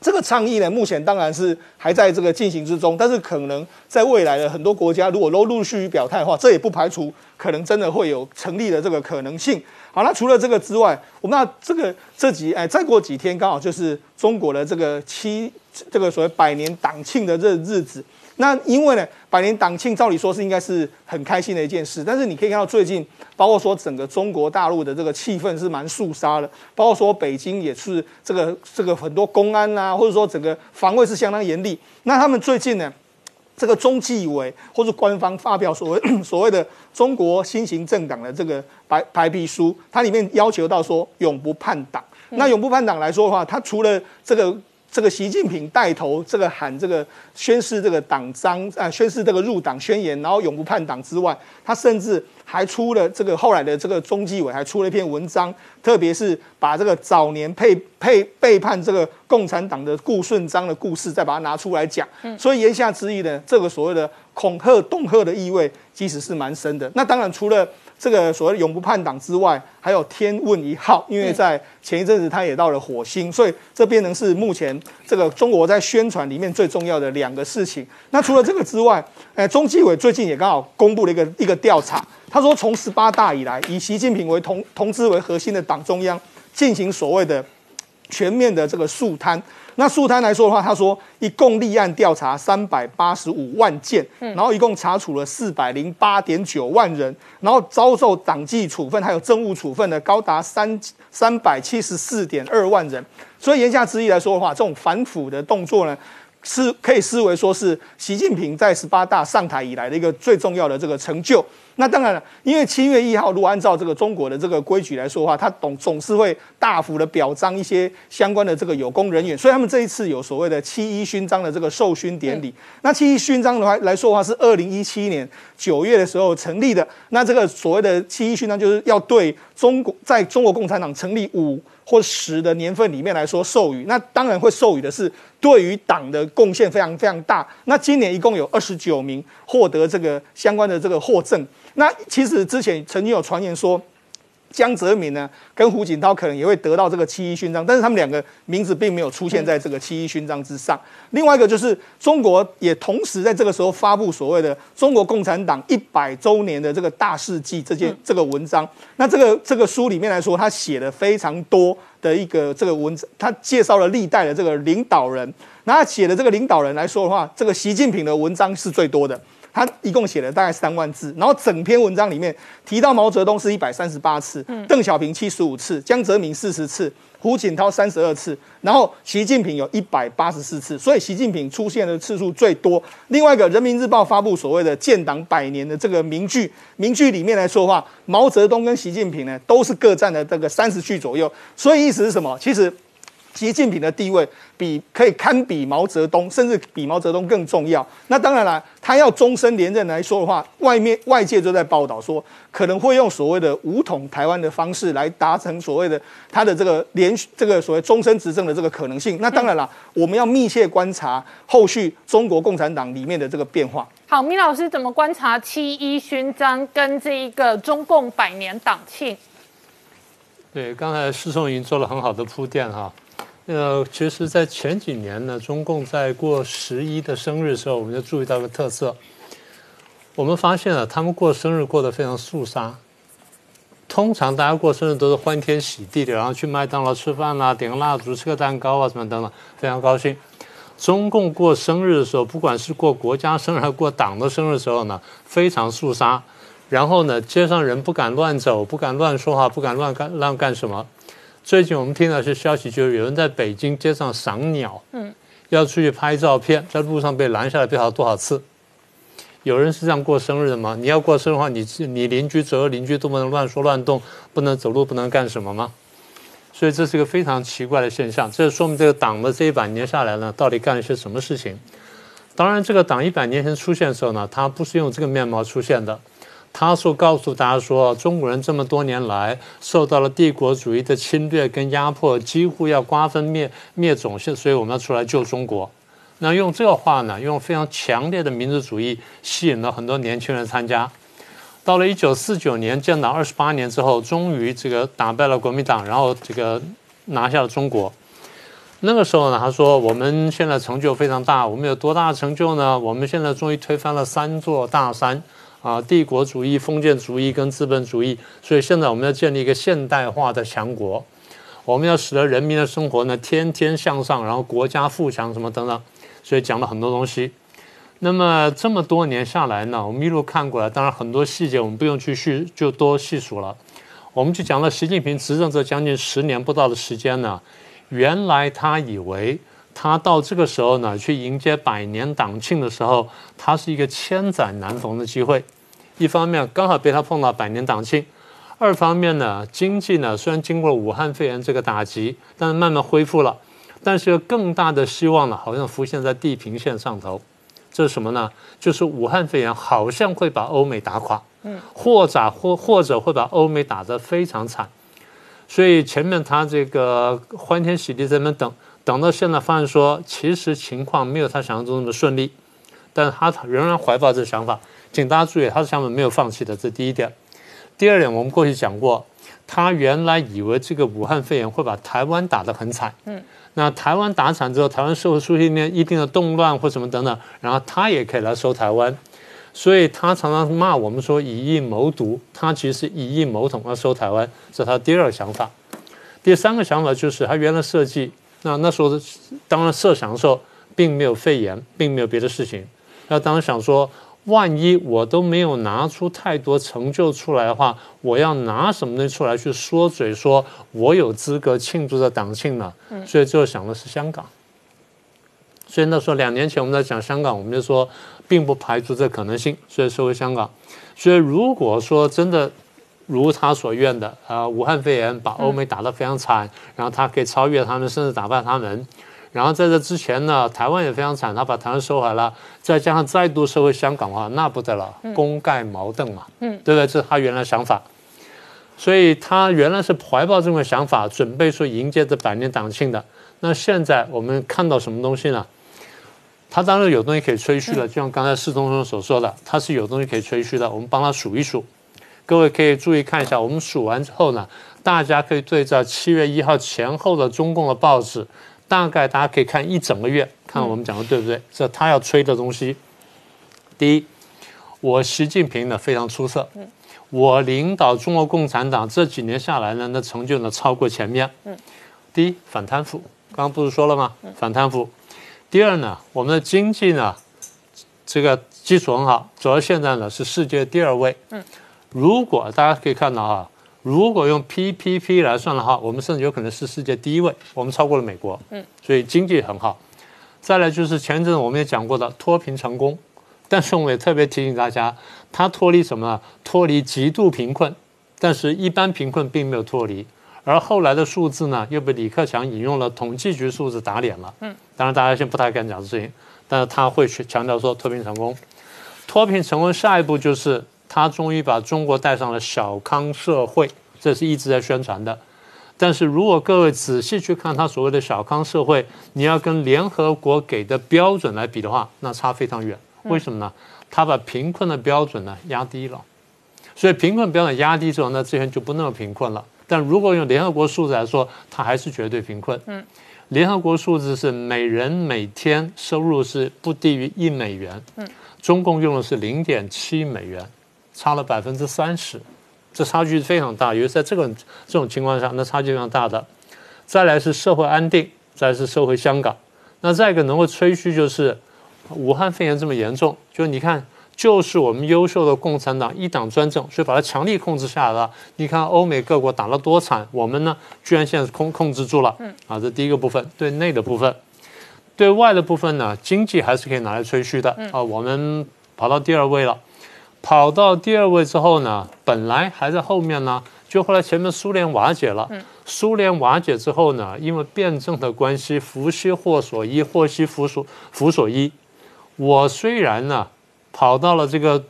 [0.00, 9.62] 这个倡议呢，目前当然是还在这个进行之中，但是可能在未来的很多国家，如果都陆续表态的话，这也不排除可能真的会有成立的这个可能性。
[9.92, 15.52] 好，那除了这个之外，我们那这个这几哎，再过几天刚好就是中国的这个七
[15.90, 18.02] 这个所谓百年党庆的这日子。
[18.40, 31.78] 那因为呢，百年党庆照理说是应该是很开心的一件事，但是你可以看到最近，包括说整个中国大陆的这个气氛是蛮肃杀的，包括说北京也是这个这个很多公安啊，或者说整个防卫是相当严厉。
[32.04, 32.90] 那他们最近呢，
[33.58, 42.02] 这个中纪委或者官方发表所谓所谓的中国新型政党的这个白白皮书，它里面要求到说永不叛党。
[42.30, 44.56] 那永不叛党来说的话，它除了这个。
[44.90, 62.06] 这个习近平带头，这个喊这个宣誓这个党章啊，宣誓这个入党宣言，然后永不叛党之外，他甚至还出了这个后来的这个中纪委还出了一篇文章，特别是把这个早年配配背叛这个共产党的顾顺章的故事，再把它拿出来讲。
[62.36, 66.90] 所以言下之意呢，这个所谓的恐吓恫吓的意味，其实是蛮深的。
[66.94, 67.68] 那当然除了。
[68.00, 77.86] 这个所谓永不叛党之外，还有天问一号，因为在前一阵子他也到了火星，所以这变成是目前这个中国在宣传里面最重要的两个事情。
[78.08, 86.18] 那除了这个之外，哎，中纪委最近也刚好公布了一个一个调查，他说从十八大以来，以习近平为同同志为核心的党中央
[86.54, 87.44] 进行所谓的
[88.08, 89.40] 全面的这个肃贪。
[89.80, 100.78] 那肃贪来说的话，他说一共立案调查三百八十五万件，然后一共查处了四百零八点九万人，然后遭受党纪处分还有政务处分的高达三
[101.10, 103.02] 三百七十四点二万人。
[103.38, 105.96] 所以言下之意来说的话，这种反腐的动作呢？
[106.42, 111.44] 是可以视为说是习近平在十八大上台以来的一个最重要的这个成就。
[111.76, 122.52] 那当然了，因为七月一号，如果按照这个中国的这个规矩来说的话，他总总是会大幅的表彰一些相关的这个有功人员，所以他们这一次有所谓的七一勋章的这个授勋典礼。
[122.82, 125.26] 那七一勋章的话来说的话，是二零一七年
[125.56, 126.86] 九月的时候成立的。
[127.10, 131.58] 那这个所谓的七一勋章，就是要对中国在中国共产党成立五。
[131.90, 135.10] 或十的年份里面来说授予，那当然会授予的是
[135.40, 137.44] 对于党的贡献非常非常大。
[137.64, 141.44] 那今年一共有二十九名获得这个相关的这个获赠。
[141.74, 143.82] 那其实之前曾经有传言说。
[144.50, 150.78] 江泽民呢，跟胡锦涛可能也会得到这个七一勋章，但是他们两个名字并没有出现在这个七一勋章之上。
[151.10, 158.68] 另外一个就是中国也同时在这个时候发布所谓的中国共产党一百周年的这个大事记这件这个文章。
[158.96, 165.32] 那这个这个书里面来说，他写了非常多的一个这个文章，他介绍了历代的这个领导人。
[165.64, 169.20] 那他写的这个领导人来说的话，这个习近平的文章是最多的。
[169.52, 172.34] 他一共写了大概三万字，然后整篇文章里面
[172.64, 182.82] 提到毛泽东是一百三十八次，邓小平七十五次，江泽民四十次，胡锦涛三十二次，然后习近平有一百八十四次，所以习近平出现的次数最多。
[183.08, 192.38] 另外一个人民日报发布所谓的建党百年的这个名句，名句里面来说话，毛泽东跟习近平呢都是各占了这个三十句左右，所以意思是什么？
[192.40, 192.72] 其实。
[193.34, 197.86] 习近平的地位比可以堪比毛泽东，甚至比毛泽东更重要。
[198.08, 206.00] 那当然了，他要终身连任来说的话，外面外界都在报道说，可能会用所谓的武统台湾的方式来达成所谓的
[206.30, 209.18] 他的这个连续这个所谓终身执政的这个可能性。
[209.20, 213.88] 那当然了，我们要密切观察后续中国共产党里面的这个变化。
[214.08, 219.16] 好，米老师怎么观察七一勋章跟这一个中共百年党庆？
[220.52, 222.92] 对，刚才施松云做了很好的铺垫哈。
[223.52, 228.94] 呃，其实，在前几年呢，中共在过十一的生日的时候，我们就注意到个特色。
[230.14, 232.76] 我们发现了他们过生日过得非常肃杀。
[233.88, 240.16] 通常大家过生日都是欢天喜地的，然后去麦当劳吃饭啦，点个蜡烛，吃个蛋糕啊，什么等等，非常高兴。
[240.78, 246.22] 中共过生日的时候，不管是过国家生日还是过党的生日的时候呢，非常肃杀。
[246.68, 250.86] 然后呢，街上人不敢乱走，不敢乱说话，不敢乱干乱干什么。
[251.50, 255.12] 最近我们听到一些消息，就是有人在北京街上赏鸟，嗯，
[255.48, 258.40] 要出去拍照片，在路上被拦下来，不知道多少次。
[259.42, 260.76] 有人是这样过生日的吗？
[260.78, 264.00] 你要过生日的话，你你邻居左右邻居都不能乱说乱动，
[264.32, 265.72] 不能走路，不能干什么吗？
[266.52, 268.30] 所以这是一个非常奇怪的现象。
[268.30, 271.58] 这说明这个党的这一百年下来呢，到底干了些什么事情？
[272.36, 275.98] 当然，这个党一百年前出现的时候呢，它不是用这个面貌出现的。
[276.52, 285.70] 他说告诉大家说，中国人这么多年来受到了帝国主义的侵略跟压迫，几乎要瓜分灭灭种，所以我们要出来救中国。
[286.18, 290.90] 那用这个话呢，用非常强烈的民族主义吸引了很多年轻人参加。
[291.64, 296.60] 到了一九四九年建党二十八年之后，终于这个打败了国民党，然后这个
[297.06, 297.90] 拿下了中国。
[298.80, 302.78] 那个时候呢，他说我们现在成就非常大，我们有多大的成就呢？
[302.78, 305.22] 我们现在终于推翻了三座大山
[305.62, 308.18] 啊，帝国主义、封建主义跟资本主义。
[308.40, 311.04] 所以现在我们要建立一个现代化的强国，
[311.64, 315.82] 我们要使得人民的生活呢天天向上，然后国家富强什么等等。
[316.22, 317.32] 所以讲了很多东西，
[318.00, 323.56] 那么这么多年下来呢，我们一路看过来，当然很多细节我们不用去叙就多细数了。
[324.12, 327.40] 我们就讲了习近平执政这将近十年不到的时间呢，
[327.90, 329.38] 原来他以为
[329.82, 333.08] 他到这个时候呢去迎接百年党庆的时候，
[333.38, 335.42] 他是一个千载难逢的机会。
[335.96, 338.04] 一方面刚好被他碰到百年党庆，
[338.58, 343.38] 二方面呢经济呢虽然经过武汉肺炎这个打击，但是慢慢恢复了。
[343.82, 347.18] 但是有更大的希望呢，好像浮现在地平线上头，
[347.72, 348.30] 这是什么呢？
[348.58, 354.68] 就是武汉肺炎好像会把欧美打垮，嗯，或者或或者会把欧美打得非常惨，
[355.48, 358.52] 所以前面他这个欢天喜地在那等，
[358.84, 362.32] 等到现在发现说，其实情况没有他想象中那么顺利，
[362.92, 364.58] 但是他仍然怀抱这个想法，
[364.92, 367.12] 请大家注意，他的想法没有放弃的，这第一点。
[367.76, 369.06] 第二点，我们过去讲过，
[369.46, 373.22] 他原来以为这个武汉肺炎会把台湾打得很惨，嗯。
[373.54, 378.96] 那台湾打惨之后，台湾社会出现一定的动乱或什么等等，然后他也可以来收台湾，
[379.52, 385.50] 所以他常常骂我们说以疫谋独，他其实是以疫谋统要收台湾，这是他第二个想法。
[386.22, 388.12] 第三个想法就是他原来设计，
[388.42, 388.90] 那那时候
[389.48, 390.40] 当然设想的时候，
[390.74, 392.66] 并没有肺炎，并没有别的事情，
[393.08, 393.90] 那当时想说。
[394.24, 402.70] 万一我都没有拿出太多成就出来的话，我要拿什么东西出来去说嘴，说我有资格庆祝这党庆呢？
[403.06, 404.24] 所以最后想的是香港。
[405.66, 407.88] 所以那时候两年前我们在讲香港，我们就说
[408.28, 410.48] 并不排除这可能性，所以说回香港。
[410.94, 412.52] 所以如果说真的
[413.10, 418.86] 如他所愿的，啊，武汉肺炎把欧美打得非常惨，然后他可以超越他们，甚至打败他们。
[419.32, 422.32] 然后在这之前呢，台湾也非常惨，他把台湾收回来了，
[422.62, 426.86] 再加上再度收回香港的话，那不得了，功盖茅盾嘛，嗯，对不对？
[426.86, 427.82] 这是他原来想法，
[428.76, 433.04] 所以他原来是怀抱这种想法，准备说迎接这百年党庆的。
[433.40, 435.46] 那现在我们看到什么东西呢？
[436.50, 440.68] 他当然有东西可以吹嘘了，就像刚才施东东所说的，他是有东西可以吹嘘的。
[440.68, 441.64] 我们帮他数一数，
[442.30, 444.48] 各位可以注意看一下，我们数完之后呢，
[444.84, 448.24] 大家可以对照七月一号前后的中共的报纸。
[448.68, 451.42] 大概大家可以看一整个月，看我们讲的对不对？
[451.52, 452.76] 这他要吹的东西。
[453.76, 454.06] 第一，
[454.80, 456.48] 我习近平呢非常出色，
[457.08, 461.28] 我领导中国共产党这几年下来呢，那成就呢超过前面。
[462.14, 463.02] 第一，反贪腐，
[463.34, 464.12] 刚刚不是说了吗？
[464.36, 464.88] 反贪腐。
[465.50, 467.16] 第二呢，我们的经济呢，
[468.06, 471.16] 这个基础很好，主要现在呢是世界第二位。
[471.92, 473.48] 如果大家可以看到啊。
[473.82, 478.38] 如果用 PPP 来算的话，我们甚至有可能是世界第一位，我们超过了美国。
[478.50, 479.78] 嗯，所以经济很好。
[480.42, 482.98] 再来就是前阵子我们也讲过的脱贫成功，
[483.48, 484.94] 但是我们也特别提醒大家，
[485.32, 486.20] 它脱离什么？
[486.44, 487.74] 脱离极度贫困，
[488.18, 490.06] 但是一般贫困并没有脱离。
[490.44, 494.34] 而后来的数字呢，又被李克强引用了统计局数字打脸了。
[494.40, 496.12] 嗯，当然大家现在不太敢讲这事情，
[496.46, 498.36] 但是他会去强调说脱贫成功。
[499.06, 500.62] 脱贫成功下一步就是。
[500.92, 503.70] 他终于把中国带上了小康社会，
[504.00, 505.16] 这是一直在宣传的。
[505.78, 512.76] 但是如果各位仔细去看他所谓的小康社会，你要跟联合国给的标准来比的话，那差非常远。
[513.04, 513.52] 为什么呢？
[513.88, 516.02] 他把贫困的标准呢压低了，
[516.74, 519.44] 所以贫困标准压低之后，那这些人就不那么贫困了。
[519.68, 522.60] 但如果用联合国数字来说，他还是绝对贫困。
[522.66, 522.84] 嗯，
[523.28, 527.80] 联合国数字是每人每天收入是不低于一美元。
[527.94, 528.08] 嗯，
[528.42, 530.44] 中共用的是零点七美元。
[530.94, 532.20] 差了百分之三十，
[532.72, 533.74] 这差距是非常大。
[533.74, 534.28] 尤其在这个
[534.66, 536.24] 这种情况下，那差距非常大的。
[536.86, 539.36] 再来是社会安定，再是社会香港。
[539.82, 541.38] 那再一个能够吹嘘就是
[541.90, 548.10] 武汉肺炎这么严重，就你看就是我们优秀的共产党一党专政，所以把它强力控制下来了。
[548.36, 552.14] 你看欧美各国打了多惨，我们呢居然现在控控制住了。
[552.18, 554.14] 嗯，啊，这第一个部分，对内的部分，
[554.96, 557.50] 对外的部分呢，经济还是可以拿来吹嘘的。
[557.72, 559.58] 啊，我们跑到第二位了，
[560.22, 565.26] 跑到第二位之后呢，本来还在后面呢，就后来前面苏联瓦解了。
[565.30, 571.52] 嗯，苏联瓦解之后呢，因为辩证的关系，福兮祸所依，祸兮福所福所依。
[572.16, 573.26] 我虽然呢。
[573.72, 574.60] 跑到了这个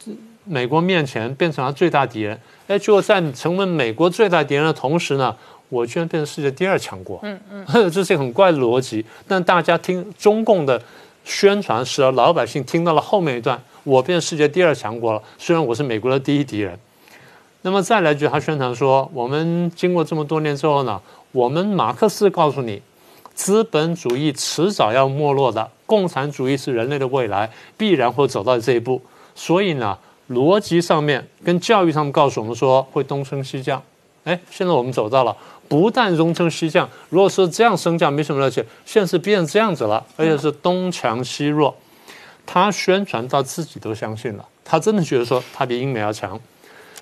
[0.44, 2.38] 美国面前，变成了最大敌人。
[2.68, 5.34] 哎，就在成为美国最大敌人的同时呢，
[5.70, 7.18] 我居然变成世界第二强国。
[7.22, 9.02] 嗯嗯， 这是一个很怪的逻辑。
[9.26, 10.80] 但大家听中共的
[11.24, 15.22] 宣传，使得老百姓听到了后面一段，我变世界第二强国了。
[15.38, 16.78] 虽然我是美国的第一敌人。
[17.62, 21.00] 那么再来句，他宣传说，我们经过这么多年之后呢，
[21.32, 22.80] 我们马克思告诉你，
[23.34, 25.70] 资本主义迟早要没落的。
[25.84, 29.02] 共产主义是人类的未来，必然会走到这一步。
[29.34, 29.98] 所以呢，
[30.30, 33.82] 逻辑上面跟教育上面告诉我们说会东升西降。
[34.24, 35.36] 哎，现在我们走到了，
[35.68, 41.74] 不但东升西降，如果说这样升降没什么了解，现在是变成这样子了，而且是东强西弱。
[42.52, 46.36] 他宣传到自己都相信了，他真的觉得说他比英美要强。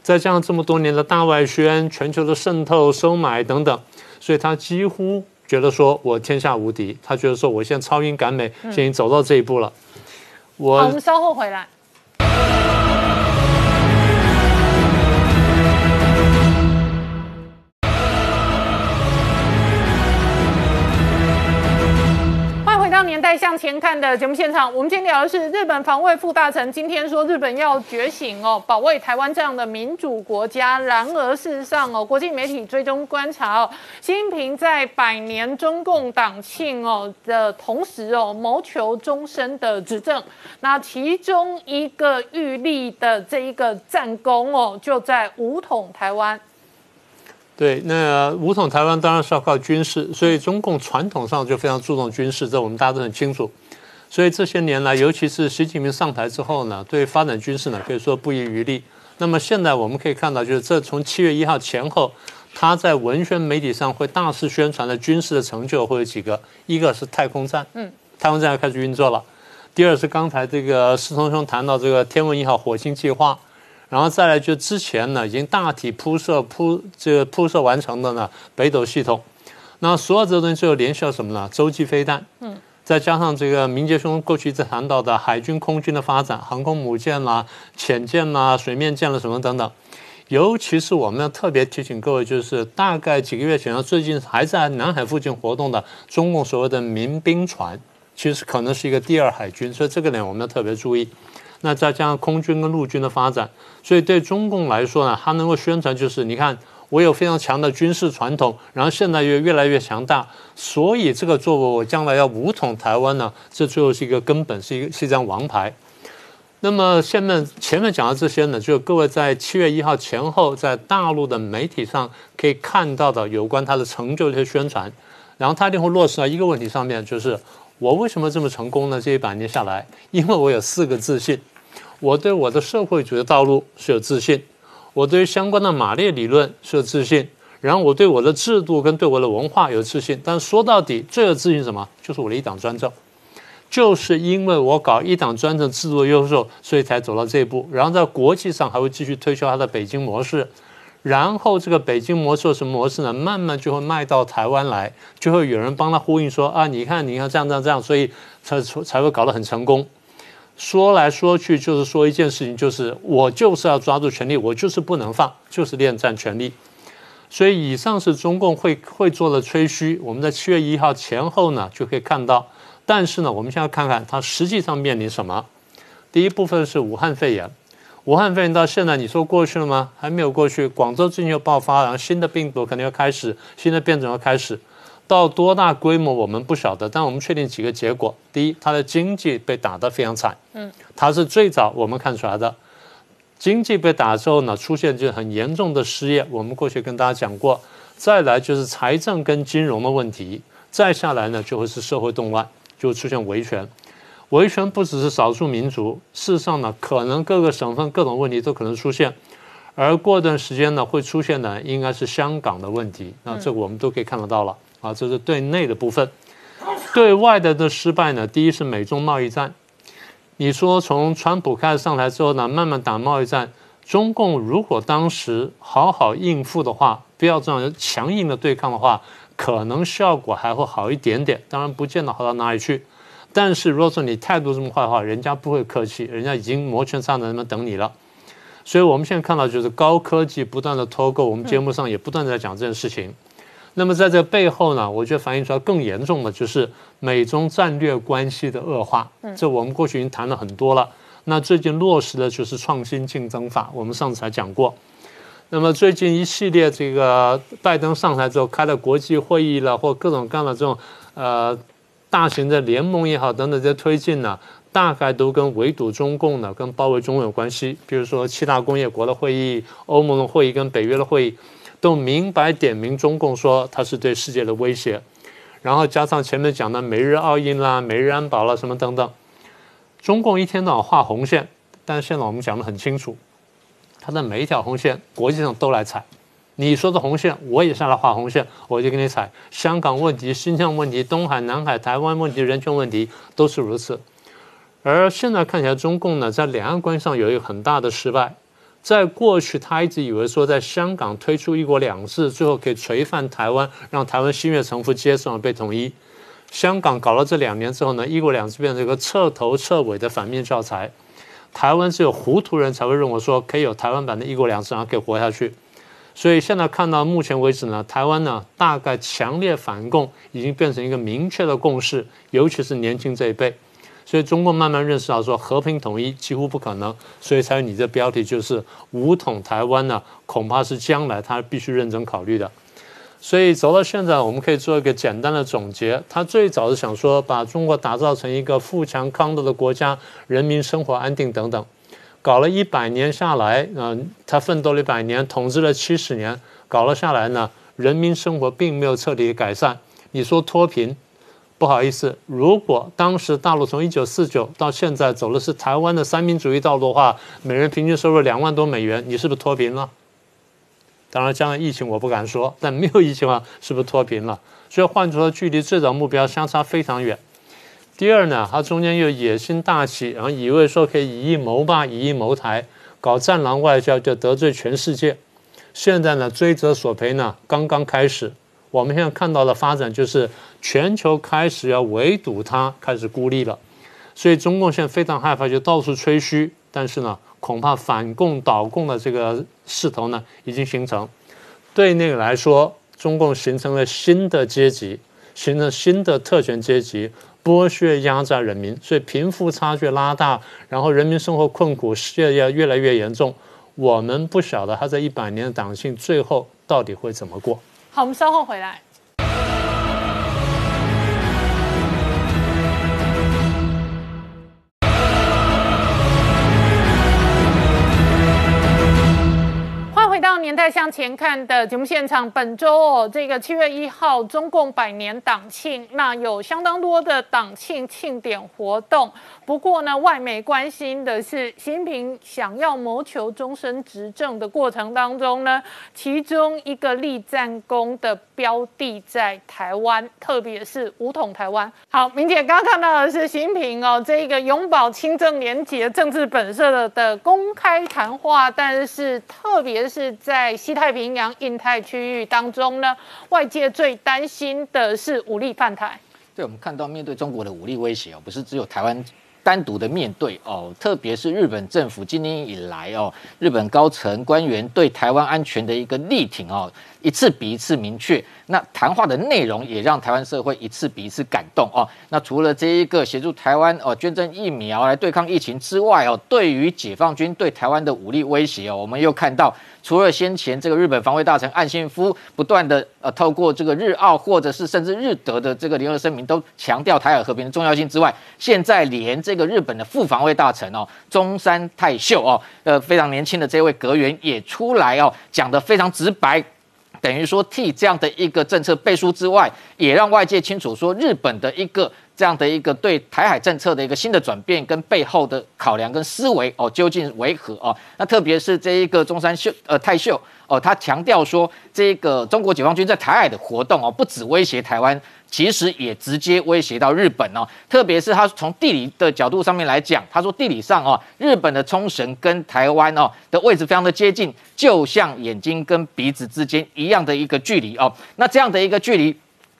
[0.02, 3.80] 再加上这么多年的大外宣、全球的渗透、收买等等，
[4.20, 5.24] 所以他几乎。
[5.46, 9.72] 觉得说我天下无敌，他觉得说我现在超英赶美，现在已经走到这一步了。
[10.58, 11.66] 我我们稍后回来。
[22.98, 30.80] 让年代向前看的节目现场，我们今天聊的是日本防卫副大臣今天说日本要觉醒哦，保卫台湾这样的民主国家。
[30.80, 33.70] 然而事实上哦，国际媒体追踪观察哦，
[34.00, 40.20] 习近平在百年中共党庆哦的同时哦，谋求终身的执政。
[40.58, 46.40] 那其中一个预立的这一个战功哦，就在武统台湾。
[47.58, 53.50] 对，那武统台湾当然是要靠军事，所以中共传统上就非常注重军事，这我们大家都很清楚。
[54.08, 58.84] 所以这些年来，尤其是习近平上台之后呢，对发展军事呢可以说不遗余力。
[59.16, 62.12] 那么现在我们可以看到，就是这从七月一号前后，
[62.54, 67.90] 他在文宣媒体上会大肆宣传的军事的成就会有几个，一个是太空站，嗯，
[68.20, 69.20] 太空站要开始运作了；
[69.74, 73.36] 第二是刚才这个施聪兄谈到这个天文一号火星计划。
[73.88, 79.22] 然后再来就之前呢，已经大体铺设铺这个铺设完成的呢，北斗系统，
[79.78, 81.48] 那所有这东西最后联系到什么呢？
[81.50, 89.70] 洲际飞弹，嗯，再加上这个明杰兄过去一直谈到的海军空军的发展，航空母舰啦、潜舰啦、水面舰啦什么等等，
[90.28, 97.80] 尤其是我们要特别提醒各位，就是大概几个月前，最近还在南海附近活动的中共所谓的民兵船，
[98.14, 101.08] 其实可能是一个第二海军，所以这个点我们要特别注意。
[101.62, 103.50] 那再加上空军跟陆军的发展，
[103.82, 106.56] 所以对中共来说呢，它能够宣传就是你看
[106.88, 115.74] 我有非常强的军事传统，然后现在又越来越强大，所以这个作为我将来要武统台湾呢，这最后是一个根本，是一个是一张王牌。
[116.60, 124.92] 那么下面前面讲的这些呢，就各位在七月一号前后在大陆的媒体上可以看到的有关他的成就这些宣传，
[125.36, 127.38] 然后他一定会落实到一个问题上面，就是。
[127.78, 129.00] 我为什么这么成功呢？
[129.00, 131.40] 这一百年下来，因为我有四个自信：
[132.00, 134.42] 我对我的社会主义道路是有自信，
[134.94, 137.28] 我对相关的马列理论是有自信，
[137.60, 140.20] 然后我对我的制度跟对我的文化有自信。
[140.24, 141.88] 但说到底，最有自信什么？
[142.02, 142.90] 就是我的一党专政，
[143.70, 147.68] 就是因为我搞一党专政制度优秀，所以才走到这一步。
[147.70, 150.48] 然后在国际上还会继续推销他的北京模式。
[151.02, 153.12] 然后这个北京模式什么模式呢？
[153.12, 158.10] 慢慢就会卖到台湾来，就会有人帮他呼应说啊，你看，你看这样这样这样，所以
[158.42, 159.86] 才才会搞得很成功。
[160.56, 166.52] 说来说去就是说一件事情，就是我就是要抓住权力，我就是不能放，就是恋战权力。
[167.30, 172.48] 所以以上是中共会会做的吹嘘，我们在七月一号前后呢就可以看到。
[172.84, 175.46] 但是呢，我们现在看看它实际上面临什么。
[176.10, 177.50] 第一部分是武汉肺炎。
[178.08, 179.90] 武汉肺炎到现在，你说过去了吗？
[180.00, 180.66] 还没有过去。
[180.66, 184.58] 广州最近又爆发，然后新的病毒可能要开始，新的变种要开始，
[185.06, 192.56] 到多大规模我们不晓得，但我们确定几个结果：第一，它的经济被打得非常惨，嗯，它是最早我们看出来的，
[193.38, 197.60] 经济被打之后呢，出现就很严重的失业，我们过去跟大家讲过。
[197.98, 200.40] 再来就是财政跟金融的问题，
[200.70, 202.48] 再下来呢就会是社会动乱，
[202.78, 203.68] 就会出现维权。
[204.30, 209.14] 维权不只是少数民族，事实上呢，可能各个省份各种问题都可能出现，
[209.74, 213.14] 而过段时间呢，会出现的应该是香港的问题。
[213.22, 216.10] 那这个我们都可以看得到了啊，这是对内的部分。
[216.92, 219.54] 对外的的失败呢，第一是美中贸易战，
[220.36, 223.50] 你说从川普开始上台之后呢，慢慢打贸易战，
[223.82, 229.00] 中共如果当时好好应付的话，不要这样强硬的对抗的话，
[229.36, 231.42] 可能效果还会好一点点。
[231.48, 232.84] 当然不见得好到哪里去。
[233.32, 237.92] 但是如果说你态度这么坏的话，人家不会客气，人家已经摩拳擦掌那么等你了。
[238.64, 243.14] 所以我们现在看到就是高科技不断的脱钩，我们节目上也不断的在讲这件事情。
[243.74, 246.68] 那么在这背后呢，我觉得反映出来更严重的就是
[246.98, 249.08] 美中战略关系的恶化。
[249.36, 250.88] 这我们过去已经谈了很多了。
[251.24, 254.74] 那最近落实的就是创新竞争法，我们上次才讲过。
[255.50, 260.76] 那么最近一系列这个拜登上台之后开了国际会议了，或各种各样的这种
[261.14, 261.56] 呃
[262.10, 264.38] 大型的联盟也好等等在推进呢，
[264.72, 267.76] 大概都跟围堵中共呢、跟包围中共有关系。
[267.86, 271.38] 比如说七大工业国的会议、欧盟的会议跟北约的会议。
[271.80, 275.00] 都明白点名中共说它是对世界的威胁，
[275.62, 279.10] 然后加上前面讲的美日澳印啦、美日安保啦什么等等，
[280.02, 281.46] 中共一天到晚画红线，
[281.84, 283.16] 但是现在我们讲的很清楚，
[284.00, 286.04] 它的每一条红线国际上都来踩，
[286.60, 289.30] 你说的红线我也下来画红线，我就给你踩。
[289.48, 294.00] 香港问题、新疆问题、东海、南海、台湾问题、人权问题都是如此，
[294.82, 298.34] 而现在看起来中共呢在两岸关系上有一个很大的失败。
[298.82, 305.92] 在过去，他一直以为说，在香港推出一国两制，最后可以垂范台湾，让台湾心悦诚服接受被统一。
[306.50, 310.90] 香港搞了这两年之后呢，一国两制变成一个彻头彻尾的反面教材。
[311.54, 315.54] 台湾只有糊涂人才会认为说，可以有台湾版的一国两制，然后可以活下去。
[316.20, 323.54] 所以现在看到目前为止呢，台湾呢大概强烈反共已经变成一个明确的共识，尤其是年轻这一辈。
[324.04, 332.50] 所以中共慢慢认识到说和平统一几乎不可能，所以才有你这标题就是武统台湾呢，恐怕是将来他必须认真考虑的。
[333.20, 339.96] 所以走到现在，我们可以做一个简单的总结：他最早是想说把中国打造成一个富强康德的国家，
[340.26, 341.64] 人民生活安定等等。
[342.22, 349.78] 搞了一百年下来，嗯，他奋斗了一百年，统治了七十年，搞了下来呢，人民生活并没有彻底改善。
[350.10, 350.96] 你说脱贫？
[351.58, 359.90] 不好意思，如果当时大陆从一九四九到现在走的是台湾的三民主义道路的话，每人平均收入两万多美元，你是不是脱贫了？
[361.10, 364.38] 当然，将来疫情我不敢说，但没有疫情啊，是不是脱贫了？
[364.70, 367.18] 所以换出了距离最早目标相差非常远。
[367.98, 372.64] 第二呢，他中间又野心大起，然后以为说可以以一谋霸，以一谋台，
[373.00, 375.18] 搞战狼外交，就得罪全世界。
[375.74, 378.32] 现在呢，追责索赔呢，刚刚开始。
[378.70, 380.30] 我们现在看到的发展就是
[380.62, 383.58] 全球开始要围堵它，开始孤立了，
[384.14, 386.52] 所以中共现在非常害怕，就到处吹嘘。
[386.70, 391.08] 但是呢，恐怕反共倒共的这个势头呢已经形成。
[391.74, 395.00] 对内来说，中共形成了新的阶级，
[395.34, 397.10] 形成新的特权阶级，
[397.48, 400.38] 剥削压榨人民，所以贫富差距拉大，
[400.68, 403.34] 然后人民生活困苦，失业要越来越严重。
[403.74, 407.58] 我们不晓得他在一百年的党性最后到底会怎么过。
[407.90, 408.78] 好，我们稍后回来。
[420.40, 429.10] 年代向前看的节目现场，本周哦，这个七月一号，中共百年党庆，那有相当多的党庆庆典活动。
[429.44, 435.60] 不过呢，外媒关心的是，习近平想要谋求终身执政的过程当中呢，
[435.92, 441.70] 其中一个立战功的标的在台湾，特别是武统台湾。
[441.90, 450.16] 好，明姐刚刚看到的是习近平哦，这个永葆清正廉洁政治本色的的公开谈话，但是特别是。
[450.28, 452.94] 在西太平洋、印太区域当中呢，
[453.30, 455.98] 外界最担心的是武力犯台。
[456.34, 459.02] 对，我们看到面对中国的武力威胁哦，不是只有台湾
[459.42, 466.70] 单独的面对哦，特别是日本政府今年以来哦，日本高层官员对台湾安全的一个力挺哦。
[467.02, 471.88] 一次比一次明确，那谈话的内容也让台湾社会一次比一次感动哦。
[472.08, 496.42] 那除了这一个协助台湾哦捐赠疫苗来对抗疫情之外哦，对于解放军对台湾的武力威胁哦，我们又看到，除了先前这个日本防卫大臣岸信夫不断的呃透过这个日澳或者是甚至日德的这个联合声明都强调台海和平的重要性之外，现在连这个日本的副防卫大臣哦中山泰秀哦呃非常年轻的这位阁员也出来哦讲的非常直白。
[497.00, 507.74] 等于说替这样的一个政策背书之外，也让外界清楚说，日本的一个这样的一个对台海政策的一个新的转变跟背后的考量跟思维哦，究竟为何哦？
[507.96, 515.00] 那特别是这一个中山秀呃泰秀哦，他强调说，这个中国解放军在台海的活动哦，不止威胁台湾。
[515.30, 527.92] 其实也直接威胁到日本哦，特别是他从地理的角度上面来讲，他说地理上哦，日本的冲绳跟台湾哦的位置非常的接近，就像眼睛跟鼻子之间一样的一个距离哦。
[528.16, 529.14] 那这样的一个距离，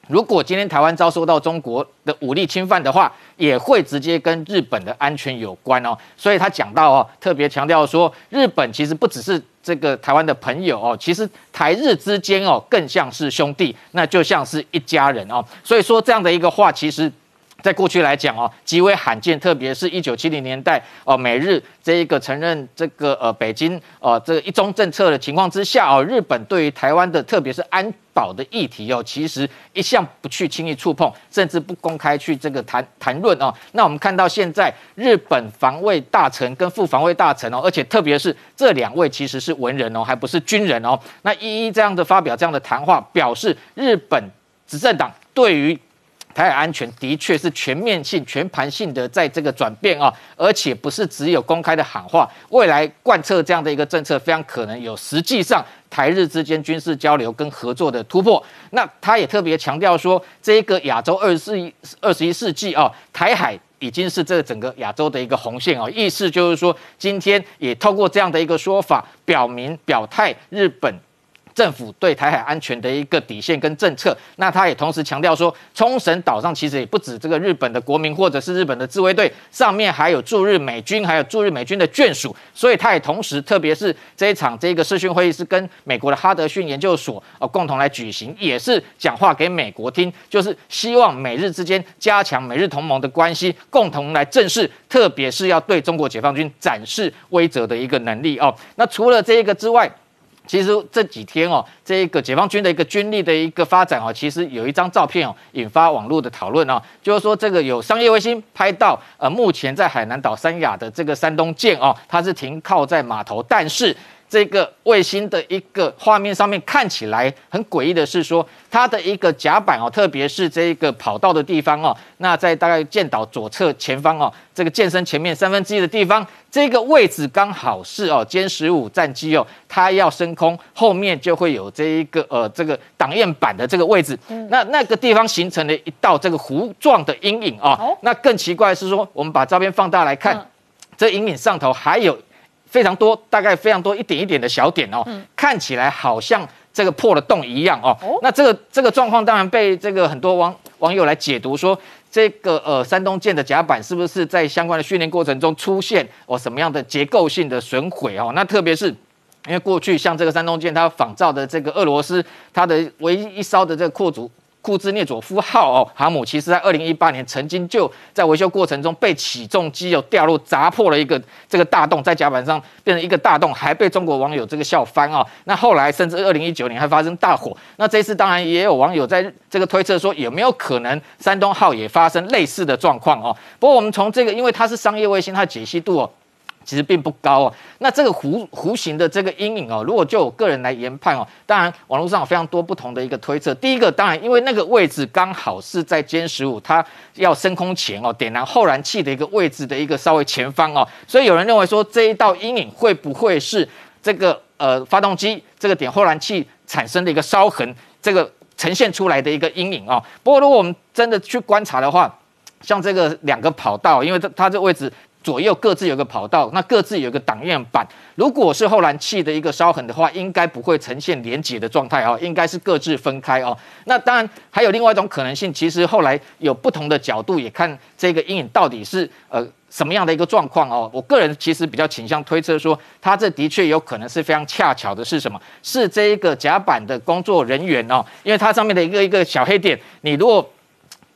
[0.09, 5.97] 如果今天台湾遭受到中国的武力侵犯的话，也会直接跟日本的安全有关哦。
[6.17, 9.43] 所以他讲到哦，特别强调说，日本其实不只是。
[9.61, 15.45] 这个台湾的朋友哦，其实台日之间哦，更像是兄弟，那就像是一家人哦。
[15.63, 17.13] 所以说这样的一个话，其实。
[17.61, 33.53] 在过去来讲哦，极为罕见，特别是一九七零年代哦，美日这一个承认这个呃北京哦这个一中政策的情况之下哦，日本对于台湾的特别是安保的议题哦，其实一向不去轻易触碰，甚至不公开去这个谈谈论哦。
[33.73, 44.23] 那我们看到现在日本防卫大臣跟副防卫大臣哦，而且特别是这两位其实是文人哦，还不是军人哦，那一一这样的发表这样的谈话，表示日本
[44.69, 45.77] 执政党对于。
[46.39, 55.61] 台海安全的确是全面性、全盘性的在这个转变啊，而且不是只有公开的喊话，未来贯彻这样的一个政策，非常可能有实际上
[55.91, 58.41] 台日之间军事交流跟合作的突破。
[58.71, 70.95] 那他也特别强调说，这个亚洲二十世二十一世纪啊，台海已经是这整个亚洲的一个红线啊，意思就是说，今天也透过这样的一个说法，表明表态日本。
[71.59, 98.55] 政府对台海安全的一个底线跟政策，那他也同时强调说，冲绳岛上其实也不止这个日本的国民或者是日本的自卫队，上面还有驻日美军，还有驻日美军的眷属，所以他也同时，特别是这一场这个视讯会议是跟美国的哈德逊研究所呃共同来举行，也是讲话给美国听，就是希望美日之间加强美日同盟的关系，共同来正视，特别是要对中国解放军展示威慑的一个能力哦。
[98.77, 99.91] 那除了这一个之外，
[100.49, 113.97] 其实这几天哦，这个解放军的一个军力的一个发展哦，其实有一张照片哦，引发网络的讨论哦，就是说这个有商业卫星拍到，呃，目前在海南岛三亚的这个山东舰哦，它是停靠在码头，但是。
[114.29, 134.19] 这个卫星的一个画面上面看起来很诡异的是说，它的一个甲板哦，特别是这个跑道的地方哦，那在大概舰岛左侧前方哦，这个舰身前面三分之一的地方，这个位置刚好是哦歼十五战机哦，它要升空，后面就会有这一个呃这个挡焰板的这个位置，
[134.51, 137.81] 那那个地方形成了一道这个弧状的阴影啊。
[138.03, 140.47] 那更奇怪的是说，我们把照片放大来看，
[140.99, 142.19] 这阴影上头还有。
[142.69, 145.03] 非常多，大概非常多，一点一点的小点哦，
[145.35, 147.97] 看起来好像这个破了洞一样哦。
[148.23, 151.79] 那这个这个状况当然被这个很多网网友来解读说，
[152.11, 158.33] 这个呃山东舰的甲板是不是在相关的训练过程中出现哦什么样的结构性的损毁哦？
[158.35, 158.89] 那特别是
[159.47, 164.31] 因为过去像这个山东舰，它仿造的这个俄罗斯它的唯一一艘的这个扩组。
[164.69, 171.19] 库兹涅佐夫号哦航母，其实在二零一八年曾经就在维修过程中被起重机有掉落砸破了一个
[171.49, 175.27] 这个大洞，在甲板上变成一个大洞，还被中国网友这个笑翻哦。
[175.45, 177.57] 那后来甚至二零一九年还发生大火。
[177.77, 183.35] 那这次当然也有网友在这个推测说，有没有可能山东号也发生类似的状况哦？
[183.59, 186.11] 不过我们从这个，因为它是商业卫星，它的解析度哦。
[186.69, 187.55] 其实并不高哦。
[187.79, 193.55] 那这个弧弧形的这个阴影哦，如果就我个人来研判哦，当然网络上有非常多不同的一个推测。
[193.55, 196.85] 第一个，当然因为那个位置刚好是在歼十五它
[197.15, 203.67] 要升空前哦，点燃后燃器的一个位置的一个稍微前方哦，所以有人认为说这一道阴影会不会是
[204.03, 210.05] 这个呃发动机这个点后燃器产生的一个烧痕，这个呈现出来的一个阴影哦。
[210.23, 212.15] 不过如果我们真的去观察的话，
[212.61, 214.93] 像这个两个跑道，因为它它这位置。
[215.29, 217.87] 左右各自有个跑道，那各自有个挡焰板。
[218.15, 223.55] 如果是后燃器的一个烧痕的话，应该不会呈现连接的状态哦，应该是各自分开哦。
[223.85, 230.91] 那当然还有另外一种可能性，其实后来有不同的角度也看这个阴影到底是呃什么样的一个状况哦。
[230.95, 235.39] 我个人其实比较倾向推测说，它这的确有可能是非常恰巧的是什么？
[235.63, 240.51] 是这一个甲板的工作人员哦，因为它上面的一个一个小黑点，你如果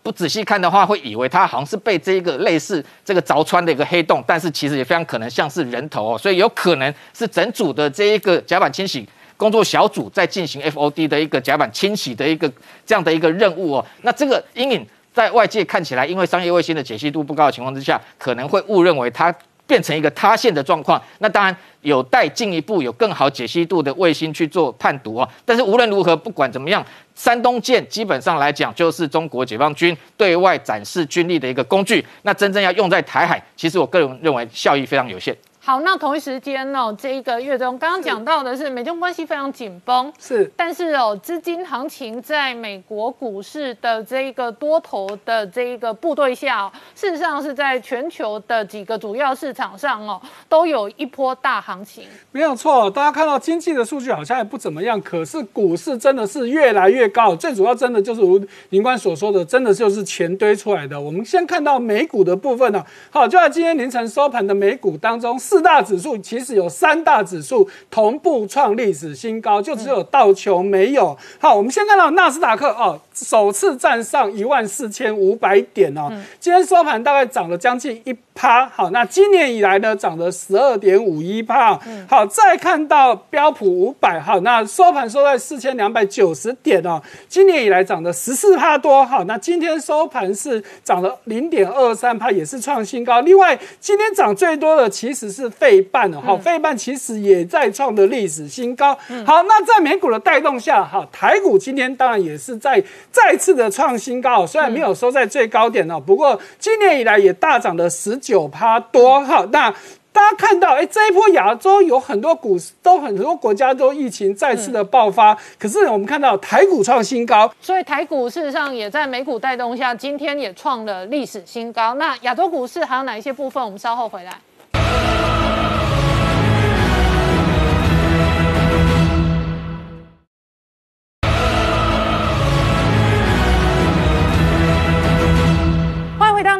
[0.03, 12.51] 不仔细看的话，会以为它好像是被这一个类似这个凿穿的一个黑洞，但是其实也非常可能像是人头哦，所以有可能是整组的这一个甲板清洗工作小组在进行 FOD 的一个甲板清洗的一个
[12.85, 13.87] 这样的一个任务哦。
[14.03, 19.33] 那这个阴影在外界看起来，因为商业卫星的解析度不高的情况之下，可能会误认为它。
[19.73, 21.01] 变成一个塌陷的状况。
[21.21, 25.27] 那当然有待进一步有更好解析度的卫星去做判读啊。
[25.47, 26.85] 但是无论如何，不管怎么样，
[27.15, 32.05] 山东舰基本上来讲就是中国解放军对外展示军力的一个工具。
[32.21, 35.35] 那真正要用在台海，其实我个人认为效益非常有限。
[35.65, 52.09] 好，那同一时间呢，这一个月中刚刚讲到的是美中关系非常紧绷，是，但是哦，资金行情在美国股市的这一个多头的这一个部队下，事实上是在全球的几个主要市场上哦，都有一波大行情。
[52.33, 57.37] 没有错，大家看到经济的数据好像也不怎么样，可是股市真的是越来越高。
[57.37, 61.01] 最主要真的就是如林官所说的，真的就是钱堆出来的。
[61.01, 65.39] 我们先看到美股的部分呢，好，就在今天凌晨收盘的美股当中。
[65.53, 71.15] 四大指数其实有三大指数同步创历史新高，就只有道琼没有。
[71.39, 76.11] 好，我们先看到纳斯达克哦，首次站上一万四千五百点哦，
[76.41, 78.67] 今天收盘大概涨了将近一趴。
[78.67, 81.79] 好，那今年以来呢，涨了十二点五一趴。
[82.09, 86.99] 好，再看到标普五百，好，那收盘收在四千两百九十点哦，
[87.29, 89.05] 今年以来涨了十四趴多。
[89.05, 93.21] 好，那今天收盘是涨了零点二三趴，也是创新高。
[93.21, 95.42] 另外，今天涨最多的其实是。
[95.43, 98.95] 是费半了哈，费半其实也在创的历史新高。
[99.27, 109.21] 好，那在美股的带动下，哈，台股今天当然也是在再次的创新高，虽然没有收在最高点哦，不过今年以来也大涨了十九趴多。
[109.25, 109.75] 哈，那
[110.13, 121.95] 大家看到，哎，这一波亚洲有很多股市都很多国家都疫情再次的爆发，可是我们看到台股创新高，所以台股事实上也在美股带动下，今天也创了历史新高。
[121.95, 123.65] 那亚洲股市还有哪一些部分？
[123.65, 124.39] 我们稍后回来。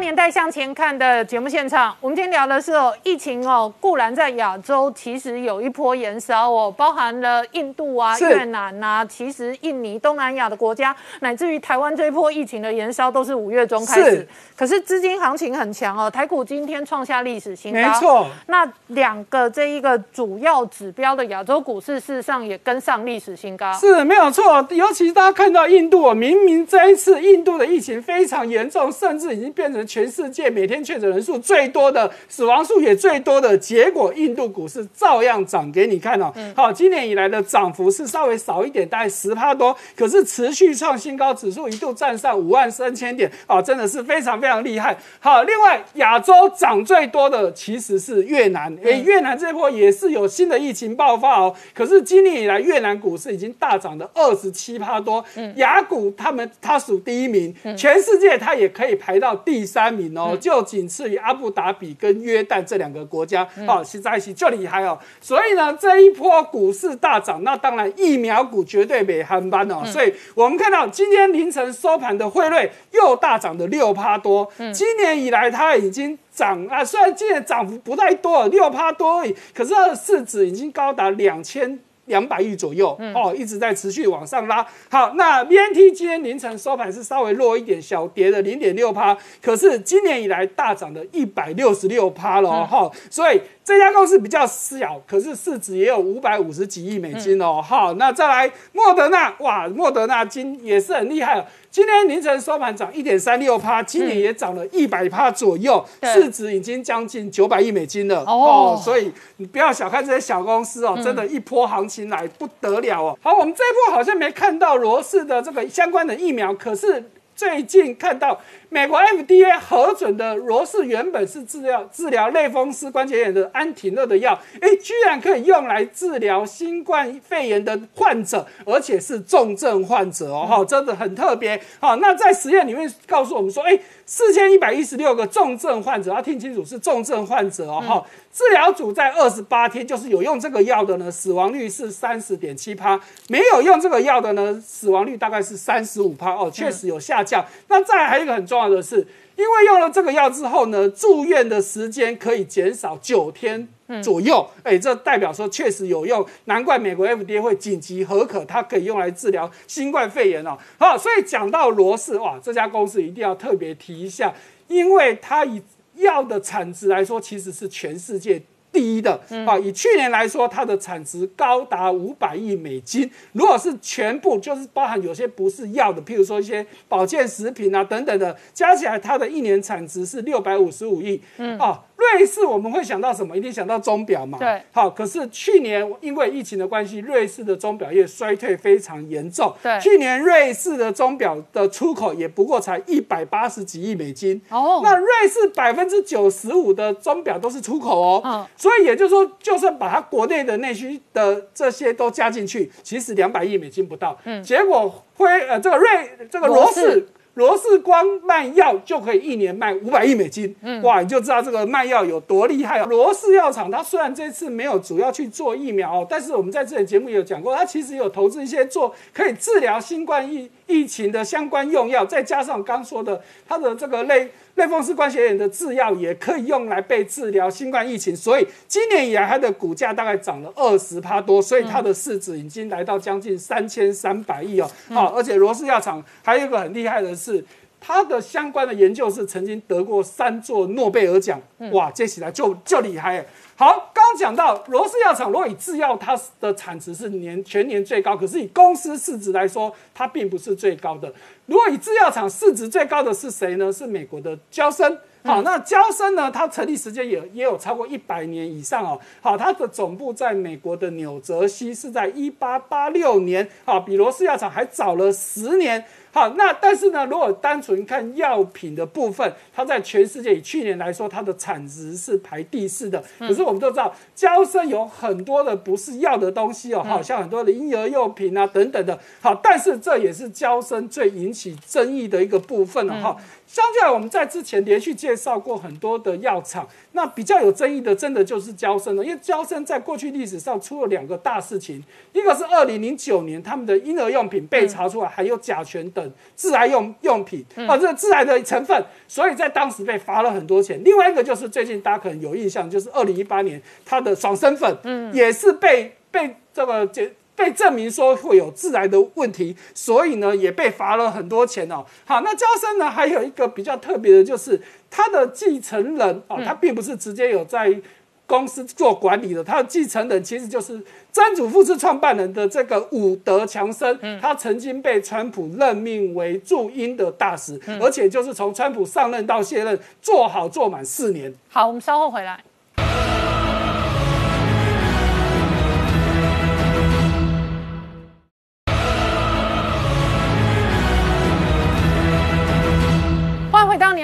[0.03, 14.27] 年代向前看的节目现场，我们今天聊的是哦，疫情哦，固然在亚洲其实有一波延烧哦，包含了印度啊、越南呐，其实印尼、东南亚的国家，乃至于台湾这一波疫情的延烧都是五月中开始。
[14.57, 17.79] 可是资金行情很强哦，台股今天创下历史新高。
[17.79, 23.71] 没错，那两个这一个主要指标的亚洲股市，事实上也跟上历史新高。
[23.73, 29.85] 是没有错，尤其大家看到印度，明明这一次印度的疫情非常严重，甚至已经变成。
[29.93, 36.33] 全世界每天确诊人数最多的，死亡数也最多的，结果印度股市照样涨给你看哦。
[36.55, 44.97] 好，今年以来的涨幅是稍微少一点，大概十趴多，可是持续创新高，指数一度站上五万三千点，啊，真的是非常非常厉害。
[45.19, 55.23] 好，另外亚洲涨最多的其实是越南，哎，越南这波也是有新的疫情爆发哦，可是今年以来越南股市已经大涨了二十七趴多，
[55.57, 59.83] 雅股他们它属第一名，全世界它也可以排到第三。
[59.83, 64.97] 三名哦，就仅次于阿布达比跟约旦这两个国家哦，是在一起就厉害哦。
[65.19, 69.83] 所以呢，这一波股市大涨，那当然疫苗股绝对没憨班哦。
[69.85, 81.77] 所以我们看到今天凌晨收盘的汇率又大涨的六趴多，今年以来它已经涨啊，虽然今年涨幅不太多，六趴多而已，可是它的市值已经高达两千。
[82.05, 84.65] 两百亿左右哦，一直在持续往上拉。
[84.89, 93.41] 好，那 BNT 今天凌晨收盘是稍微弱一点，小跌了零点六趴，可是今年以来大涨了一百六十六趴了哈，所以。
[93.65, 97.61] 这家公司比较小，可是市值也有五百五十几亿美金哦。
[97.61, 108.77] 好，那再来莫德纳，哇，莫德纳今也是很厉害今天凌晨收盘涨一点三六趴，今年也涨了一百趴左右，市值已经将近九百亿美金了哦。
[108.83, 113.17] 所以你不要小看这些小公司哦，真的，一波行情来不得了哦。
[113.21, 118.39] 好，我们这一波好像没看到罗氏的这个相关的疫苗，可是最近看到。
[118.73, 131.61] 美国 FDA 核准的罗氏原本是治疗治疗类风湿关节炎的安婷乐的药，哎，居然可以用来治疗新冠肺炎的患者，而且是重症患者哦，哈，真的很特别。
[131.79, 133.77] 好，那在实验里面告诉我们说，哎，
[134.07, 147.45] 四千一百一十六个重症患者，要听清楚是重症患者哦，哈，治疗组在二十八天就是有用这个药的呢，死亡率是三十点七趴，没有用这个药的呢，死亡率大概是三十五趴哦，确实有下降。
[147.67, 148.62] 那再还有一个很重要。
[148.69, 148.97] 的是，
[149.35, 153.67] 因为用了这个药之后呢，住院的时间可以减少九天
[154.01, 154.47] 左右。
[154.63, 160.57] 哎，这代表说确实有用，难怪美国 FDA 会紧急核可，它可以用来治疗新冠肺炎哦。
[160.77, 164.33] 好，所以讲到罗氏哇，这家公司一定要特别提一下，
[164.67, 165.61] 因为它以
[165.95, 168.41] 药的产值来说，其实是全世界。
[168.73, 173.09] 第一的啊，以去年来说，它的产值高达五百亿美金。
[173.33, 181.21] 如果是全部，就是包含有些不是药的，譬如说一些保健食品啊等等的，加起来它的一年产值是六百五十五亿。
[181.37, 183.35] 嗯啊，瑞瑞士我们会想到什么？
[183.35, 184.37] 一定想到钟表嘛。
[184.37, 184.61] 对。
[184.71, 189.53] 好，可是去年因为疫情的关系，瑞士的钟表业衰退非常严重。
[189.61, 189.79] 对。
[189.79, 194.39] 去年瑞士的钟表的出口也不过才一百八十几亿美金。
[194.49, 194.81] 哦。
[194.83, 198.21] 那瑞士百分之九十五的钟表都是出口哦。
[198.23, 198.45] 嗯。
[198.55, 204.17] 所以也就是说，就算把它国内的内需的这些都加进去，其实两百亿美金不到。
[204.25, 204.41] 嗯。
[204.43, 205.87] 结果辉呃这个瑞
[206.29, 207.07] 这个罗氏。
[207.35, 212.85] 罗氏光卖药就可以一年卖五百亿美金，哇，你就知道这个卖药有多厉害啊。
[212.85, 224.29] 罗氏药厂它虽然这次没有主要去做疫苗，但是我们在这里节目也有讲过，它其实有投资一些做可以治疗新冠疫疫情的相关用药，再加上刚说的它的这个类。
[224.55, 234.69] 类风湿关节炎的制药也可以用来被治疗新冠疫情，所以今年以来它的股价大概涨了二十趴多，所以它的市值已经来到将近三千三百亿哦。
[234.89, 237.43] 好，而且罗氏药厂还有一个很厉害的是，
[237.85, 241.41] 它的相关的研究是曾经得过三座诺贝尔奖，
[241.73, 243.25] 哇，接起来就就厉害。
[243.57, 251.13] 好，刚刚讲到罗氏药厂，如果以制药它的产值是年全年最高，可是以公司市值来说，它并不是最高的。
[251.45, 253.69] 如果以制药厂市值最高的是谁呢？
[253.71, 254.97] 是美国的交生。
[255.25, 256.31] 好，那交生呢？
[256.31, 258.99] 它成立时间也也有超过一百年以上哦。
[259.21, 263.47] 好，它的总部在美国的纽泽西，是在一八八六年。
[263.65, 265.83] 好，比罗氏药厂还早了十年。
[266.13, 273.03] 好，那但是呢，如果单纯看药品的部分，它在全世界以去年来说，它的产值是排第四的。
[273.17, 278.99] 可是我们都知道，娇生有很多的不是药的东西哦，好像很多的婴儿用品啊等等的。
[279.21, 283.17] 好，但是这也是娇生最引起争议的一个部分了哈。
[283.53, 289.05] 相较来，我们在之前连续介绍过很多的药厂，那比较有争议的，真的就是交生了。
[289.05, 300.83] 因为交生在过去历史上出了两个大事情，一个是二零零九年他们的婴儿用品被查出来含有甲醛等致癌用用品，啊，这个致癌的成分，所以在当时被罚了很多钱。
[300.83, 307.13] 另外一个就是最近大家可能有印象，就是二零一八年它的爽身粉，嗯，也是被被这个检。
[307.35, 311.85] 被证明说会有致癌的问题，所以呢也被罚了很多钱哦。
[312.05, 317.81] 好，那交生呢还有一个比较特别的，就是他的继承人哦，他并不是直接有在
[318.25, 320.81] 公司做管理的，他的继承人其实就是
[321.11, 331.33] 曾祖父是创办人的这个伍德强生，他曾经被川普任命为驻英的大使，而且就是从川普上任到卸任做好做满四年。
[331.49, 332.41] 好，我们稍后回来。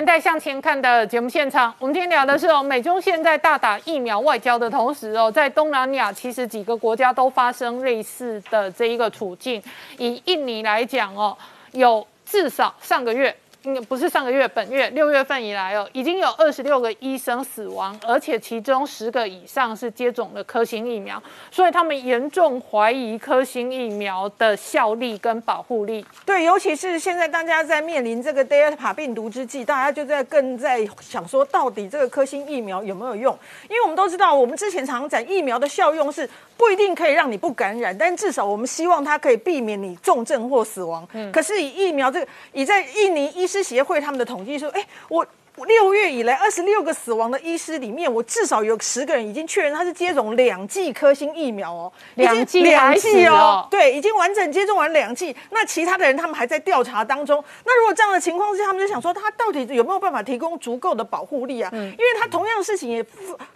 [0.09, 9.61] 在向前看的节目现场，我们今天聊的是哦，美中现在大打疫苗外交的同时哦，在东南亚其实几个国家都发生类似的这一个处境。
[9.99, 11.37] 以印尼来讲哦，
[11.73, 13.35] 有至少上个月。
[13.83, 21.21] 不是上个月，本月六月份以来哦，已经有二十六个医生死亡，而且其中十个以上是接种了科兴疫苗，
[21.51, 26.05] 所以他们严重怀疑科兴疫苗的效力跟保护力。
[26.25, 33.37] 对，尤其是现在大家在面临这个 Delta 病毒之际，大家就在更在想说，到底这个科兴疫苗有没有用？
[33.69, 41.07] 因为我们都知道，我们之前常讲疫苗的效用是不一定可以让你不感染，但至少我们希望它可以避免你重症或死亡。
[41.13, 45.25] 嗯，可是以疫苗这个，以在印尼医师协会他们的统计说，哎，我。
[45.65, 55.35] 六月以来，二十六个死亡的医师里面，我至少有十个人已经确认他是接种两剂科兴疫苗哦，两剂两剂哦，对，已经完整接种完两剂。
[55.49, 57.43] 那其他的人他们还在调查当中。
[57.65, 61.69] 那如果这样的情况之下，他们就想说，他到底有没有办法提供足够的保护力啊？
[61.73, 63.05] 嗯，因为他同样的事情也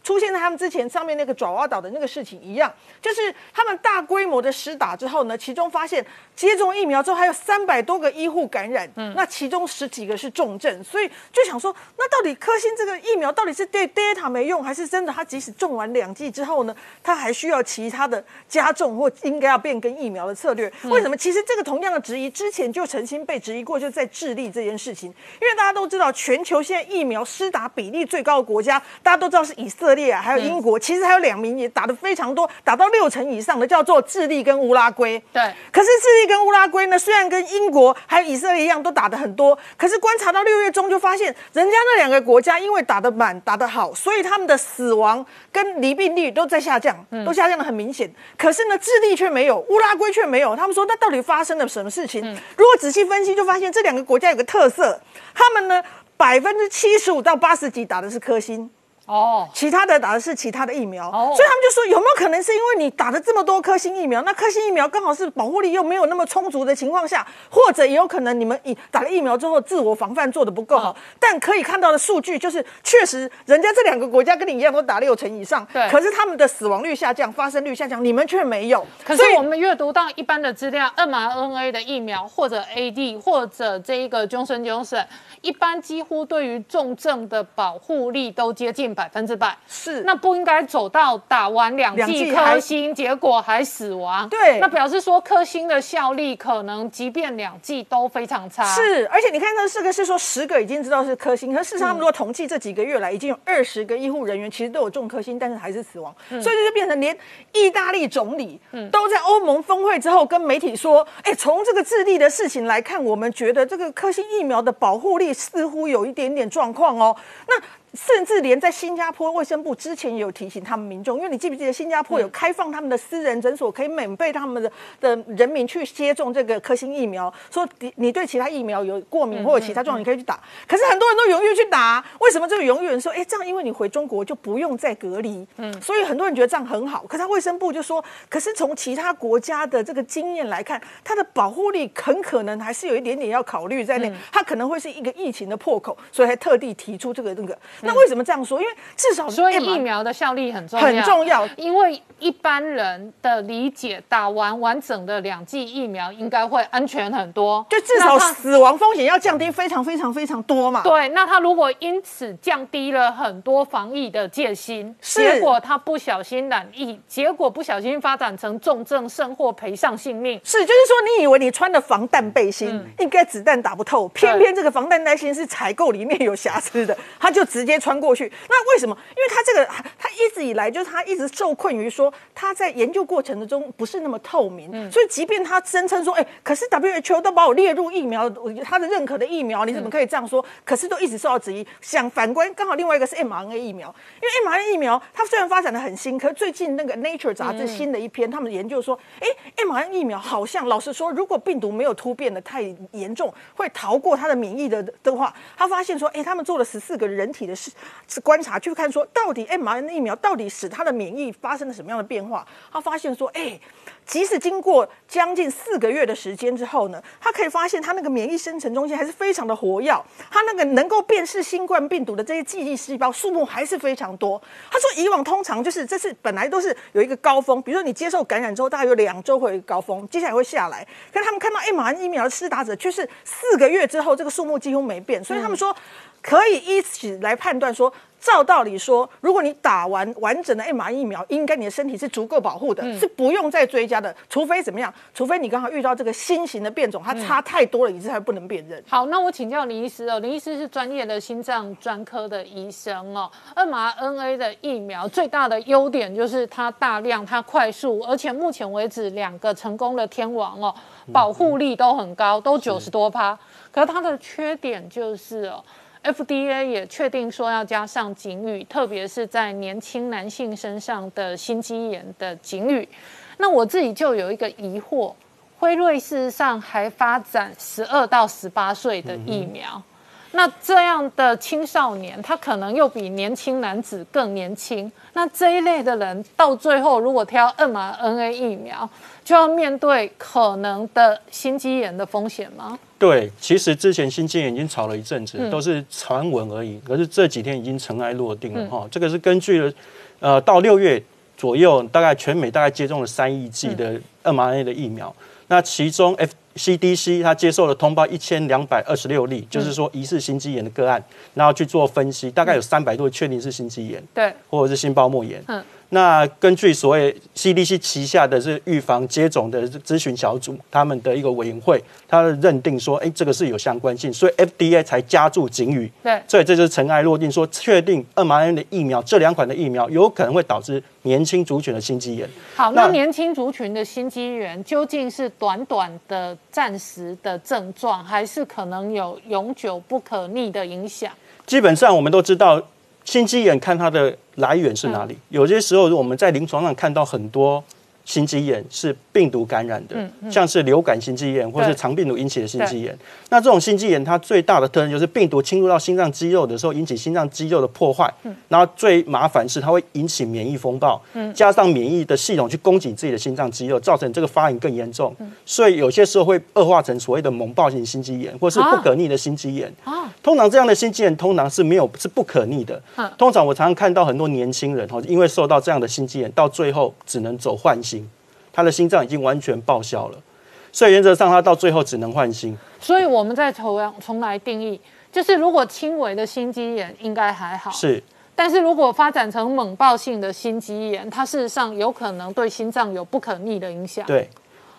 [0.04, 2.70] 出现在他们之前上面那个爪哇岛的那个事情一样，
[3.02, 6.06] 就是他们大规模的施打之后呢，其中发现
[6.36, 11.74] 接种疫苗之后还有三百多个医护感染，嗯，那其中十几个是重症，所以就想说。
[11.98, 15.14] 那到底科兴这个疫苗到底是对 Delta 没用，还是真的？
[15.14, 20.72] 它即使种完两剂之后呢，它还需要其他的加重或应该要变更疫苗的策略？
[20.86, 21.16] 为什么？
[21.16, 25.10] 其实这个同样的质疑之前就曾经被质疑过，就在智利这件事情。
[25.42, 30.78] 因为大家都知道，全球现在疫苗施打比例最高的国家，大家都知道是以色列啊，还有英国。
[30.78, 35.22] 其实还有两名也打的非常多，打到六成以上的，叫做智利跟乌拉圭。
[35.32, 35.42] 对。
[35.72, 41.78] 可是智利跟乌拉圭呢，虽然跟英国还有以色列一样都打得很多，可是观察到六月中就发现人家。
[41.84, 46.96] 那两个国家因为打得满、打得好，所以他们的死亡跟离病率都在下降，
[47.26, 48.10] 都下降的很明显。
[48.38, 50.56] 可是呢，智利却没有，乌拉圭却没有。
[50.56, 52.22] 他们说，那到底发生了什么事情？
[52.56, 54.98] 如果仔细分析，就发现这两个国家有个特色，
[55.34, 55.84] 他们呢
[56.16, 58.72] 百分之七十五到八十几打的是科兴。
[59.06, 61.34] 哦，其他的打的是其他的疫苗，哦。
[61.36, 71.02] 所以他们就说有没有可能是因为你打了这么多颗星疫苗，那颗星疫苗刚好是保护力又没有那么充足的情况下，或者也有可能你们以打了疫苗之后自我防范做的不够好，嗯。
[71.20, 75.90] 但可以看到的数据就是确实人家这两个国家跟你一样都打六成以上，对。
[75.90, 85.06] 可是他们的死亡率下降、发生率下降，你们却没有，所以可是我们阅读到一般的资料，mRNA 的疫苗或者 AD 或者这一个 Johnson Johnson，
[85.42, 89.58] 一般几乎对于重症的保护力都接近百分之百。
[89.68, 94.28] 是那不应该走到打完两两剂科兴，结果还死亡。
[94.30, 98.64] 对那表示说科兴的效力可能即便两剂都非常差。
[98.64, 107.18] 是，而且你看到这个是说十个已经知道是科兴，可是事实上他们如果统计这几个月来，已经有二十个医护人员其实都有中科兴，但是还是死亡，所以这就变成连
[107.54, 108.60] 意大利总理
[108.92, 117.16] 都在欧盟峰会之后跟媒体说，哎，从这个智利的事情来看，我们觉得这个科兴疫苗的保护力似乎有一点点状况哦。
[117.48, 117.56] 那
[117.94, 130.40] 甚至连在新加坡卫生部之前也有提醒他们民众，因为你记不记得新加坡有开放他们的私人诊所，可以免费他们的的人民去接种这个科兴疫苗，说你你对其他疫苗有过敏或者其他状况，你可以去打。
[130.68, 137.06] 可是很多人都踊跃去打，为什么这个犹豫人说，哎，这样因为你回中国就不用再隔离，嗯，所以很多人觉得这样很好。
[137.08, 147.56] 可是他卫生部就说，可是从其他国家的这个经验来看，它的保护力很可能还是有一点点要考虑在内，它可能会是一个疫情的破口，所以还特地提出这个那个。
[147.84, 148.60] 那为什么这样说？
[148.60, 151.48] 因为至少所以疫苗的效力很重要，很重要。
[151.58, 160.82] 因为一般人的理解，打完完整的两剂疫苗应该会安全很多，就至少死亡风险要降低非常非常非常多嘛。
[160.84, 165.24] 对，那他如果因此降低了很多防疫的戒心，是。
[165.24, 170.40] 结果他不小心染疫，结果不小心发展成重症，甚或赔上性命。
[170.44, 178.32] 是，就是说，你以为你穿的防弹背心、应该子弹打不透，偏偏这个防弹背心是采购里面有瑕疵的，他就直接穿过去。
[178.50, 178.98] 那为什么？
[179.10, 179.66] 因为他这个
[179.98, 188.30] 他一直以来就是他一直受困于说他在研究过程之中不是那么透明，嗯所以即便他声称说，哎、可是 WHO 都把我列入疫苗，
[188.64, 190.44] 他的认可的疫苗，你怎么可以这样说？
[190.64, 191.66] 可是都一直受到质疑。
[191.82, 199.28] 想反观，刚好另外一个是 mRNA 疫苗，因为 mRNA 疫苗它虽然发展的很新，可是最近那个 Nature 杂志新的一篇，他们研究说，哎、
[199.58, 207.56] m r n a 疫苗好像老实说，如果病毒没有突变的太严重，会逃过它的免疫的的话，他发现说，哎、他们做了十四个人体的
[208.24, 212.46] 观察，去看说到底 mRNA 疫苗到底使他的免疫发生了什么样的变化？
[212.72, 213.60] 他发现说，哎、
[214.06, 219.92] 即使经过将近四个月的时间之后呢，他可以发现他那个免疫生成中心还是非常的活跃，
[220.30, 224.42] 他那个能够辨识新冠病毒的这些记忆细胞数目还是非常多。
[224.70, 230.88] 他说以往通常就是这是本来都是有一个高峰，比如说你接受感染之后大概有两周会有一个高峰，接下来会下来。
[231.12, 235.76] 可是他们看到 mRNA 疫苗的施打者却是四个月之后这个数目几乎没变，所以他们说
[236.24, 237.94] 可以一起来判断说。
[238.26, 244.94] 照道理说，如果你打完完整的 mRNA 疫苗，应该你的身体是足够保护的，是不用再追加的，除非怎么样？
[245.14, 248.82] 除非你刚好遇到这个新型的变种，它差太多了，以致它不能辨认。
[248.88, 253.30] 好，那我请教林医师哦，林医师是专业的心脏专科的医生哦。
[253.58, 260.74] mRNA 的疫苗最大的优点就是它大量、它快速，而且目前为止两个成功的天王哦，
[261.12, 263.38] 保护力都很高，都九十多趴。
[263.70, 265.62] 可是它的缺点就是哦。
[266.04, 272.88] FDA 也确定说要加上警语，特别是在年轻男性身上的心肌炎的警语。
[273.38, 275.14] 那我自己就有一个疑惑，
[275.60, 279.82] 辉瑞事实上还发展十二到十八岁的疫苗，
[280.32, 284.92] 那这样的青少年，他可能又比年轻男子更年轻。
[285.14, 288.88] 那这一类的人，到最后如果挑 mRNA 疫苗，
[289.24, 292.78] 就要面对可能的心肌炎的风险吗？
[293.04, 296.80] 对，其实之前新建已经炒了一阵子，都是传闻而已。
[296.86, 299.74] 可是这几天已经尘埃落定了哈、这个是根据了，
[300.22, 301.04] 呃，到六月
[301.36, 305.14] 左右，大概全美大概接种了三亿剂的 mRNA 的疫苗。
[305.48, 306.16] 那其中
[306.56, 311.04] FCDC 它接受了通报一千两百二十六例，就是说疑似心肌炎的个案，
[311.34, 315.44] 然后去做分析，大概有三百多确定是心肌炎对，或者是心包膜炎。
[315.48, 315.62] 嗯
[315.94, 325.92] 那根据所谓 CDC 旗下的是预防接种的咨询小组，他们的一个委员会，他认定说，哎，这个是有相关性，所以 FDA 才加注警语。
[326.02, 332.28] 对所以这就是尘埃落定，说确定 mRNA 的疫苗这两款的疫苗有可能会导致年轻族群的心肌炎。
[332.56, 341.12] 好，那那年轻族群的心肌炎究竟是短短的、暂时的症状，还是可能有永久不可逆的影响？
[341.46, 342.60] 基本上我们都知道，
[343.06, 345.18] 心肌炎看它的来源是哪里。
[345.30, 347.64] 有些时候我们在临床上看到很多
[348.06, 349.96] 心肌炎是病毒感染的，
[350.30, 352.98] 像是流感心肌炎或是对肠病毒引起的心肌炎。
[353.30, 358.14] 那这种心肌炎它最大的特征就是病毒侵入到心脏肌肉的时候，引起心脏肌肉的破坏。
[358.50, 361.02] 然后最麻烦是它会引起免疫风暴，
[361.34, 365.16] 加上免疫的系统去攻击自己的心脏肌肉，造成这个发炎更严重。
[365.46, 369.74] 所以有些时候会恶化成所谓的猛暴性心肌炎，或是不可逆的心肌炎。
[370.22, 372.82] 通常这样的心肌炎通常是没有是不可逆的。
[373.18, 378.03] 通常我常常看到很多年轻人哈，因为受到这样的心肌炎，到最后只能走换心，
[378.54, 380.18] 他的心脏已经完全报销了。
[380.72, 382.58] 所以原则上，他到最后只能换心。
[382.80, 384.80] 所以我们再重重来定义，
[385.12, 388.02] 就是如果轻微的心肌炎应该还好，是
[388.36, 394.04] 但是如果发展成猛暴性的心肌炎，它事实上有可能对心脏有不可逆的影响。
[394.08, 394.28] 对，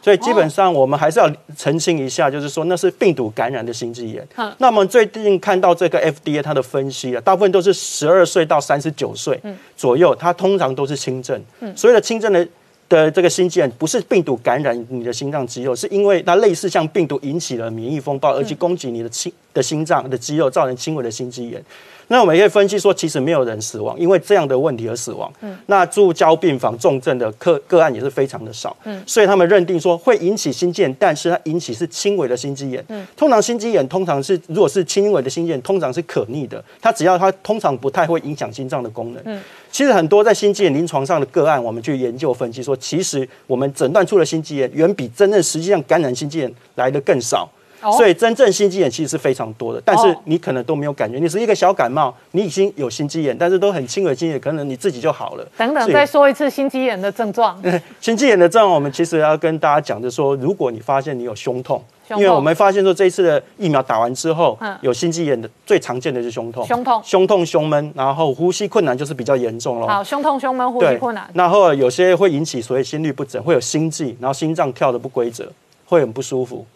[0.02, 4.26] 所以基本上我们还是要澄清一下，就是说那是病毒感染的心肌炎。
[4.34, 9.40] 嗯那么最近看到这个 FDA 它的分析啊，大部分都是十二岁到三十九岁
[9.76, 11.40] 左右，它通常都是轻症。
[11.76, 12.44] 所谓的轻症的。
[12.94, 21.62] 的这个心肌炎不是病毒感染你的心脏肌肉，是因为它类似像病毒引起了免疫风暴，而去攻击你的心的心脏的肌肉，造成轻微的心肌炎。
[22.08, 25.32] 那我们也可以分析说，其实没有人死亡，因为这样的问题而死亡。
[25.66, 28.76] 那住交病房重症的个个案也是非常的少。
[29.06, 32.84] 所以他们认定说会引起心肌炎，但是它引起是轻微的心肌炎。
[33.16, 39.40] 通常心肌炎通常是如果是轻微的心肌炎，通常是可逆的，它只要它通常不太会影响心脏的功能。
[39.70, 47.50] 其实很多在心肌炎临床上的个案，我们去研究分析说，其实我们诊断出的心肌炎远比真正实际上感染心肌炎来的更少。
[47.92, 55.46] 所以真正心肌炎其实是非常多的，但是你可能都没有感觉，你是一个小感冒，你已经有心肌炎，但是都很轻微的心肌炎，可能你自己就好了。
[55.56, 57.60] 等等，再说一次心肌炎的症状。
[58.00, 69.88] 心肌炎的症状，我们其实要跟大家讲，就是说，如果你发现你有胸痛，因为我们发现说这一次的疫苗打完之后嗯，有心肌炎的最常见的是胸痛，胸痛胸痛、胸闷，然后呼吸困难就是比较严重了。
[69.88, 71.28] 好，胸痛、胸闷、呼吸困难。
[71.32, 75.50] 然后有些会引起所谓心律不整，会有心悸，然后心脏跳的不规则，
[75.86, 76.66] 会很不舒服。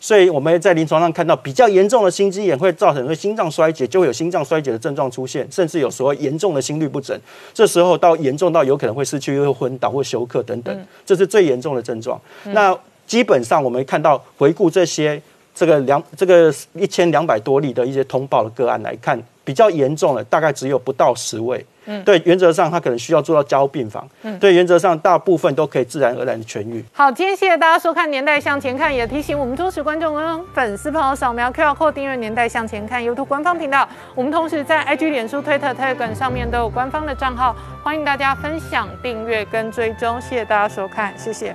[0.00, 7.18] 所以我们在临床上看到比较严重的心肌炎会造成会心脏衰竭，就会有心脏衰竭的症状出现，甚至有所谓严重的心律不整。
[7.52, 12.20] 这时候到严重到有可能会失去会昏倒或休克等等，这是最严重的症状。
[12.44, 12.76] 那
[13.06, 15.20] 基本上我们看到回顾这些
[15.54, 21.64] 这个两这个一千两百多例的一些通报的个案来看，比较严重的大概只有不到十位。
[22.04, 24.06] 对，原则上他可能需要做到交病房。
[24.22, 26.84] 嗯对，原则上大部分都可以自然而然的痊愈。
[26.92, 33.88] 好，今天谢谢大家收看《年代向前看》，也提醒我们忠实观众跟粉丝朋友扫描 QR code 订阅《年代向前看》YouTube 官方频道。
[34.14, 40.20] 我们同时在 IG、脸书、Twitter、Telegram 上面都有官方的账号，欢迎大家分享、订阅跟追踪。
[40.20, 41.54] 谢谢大家收看，谢谢。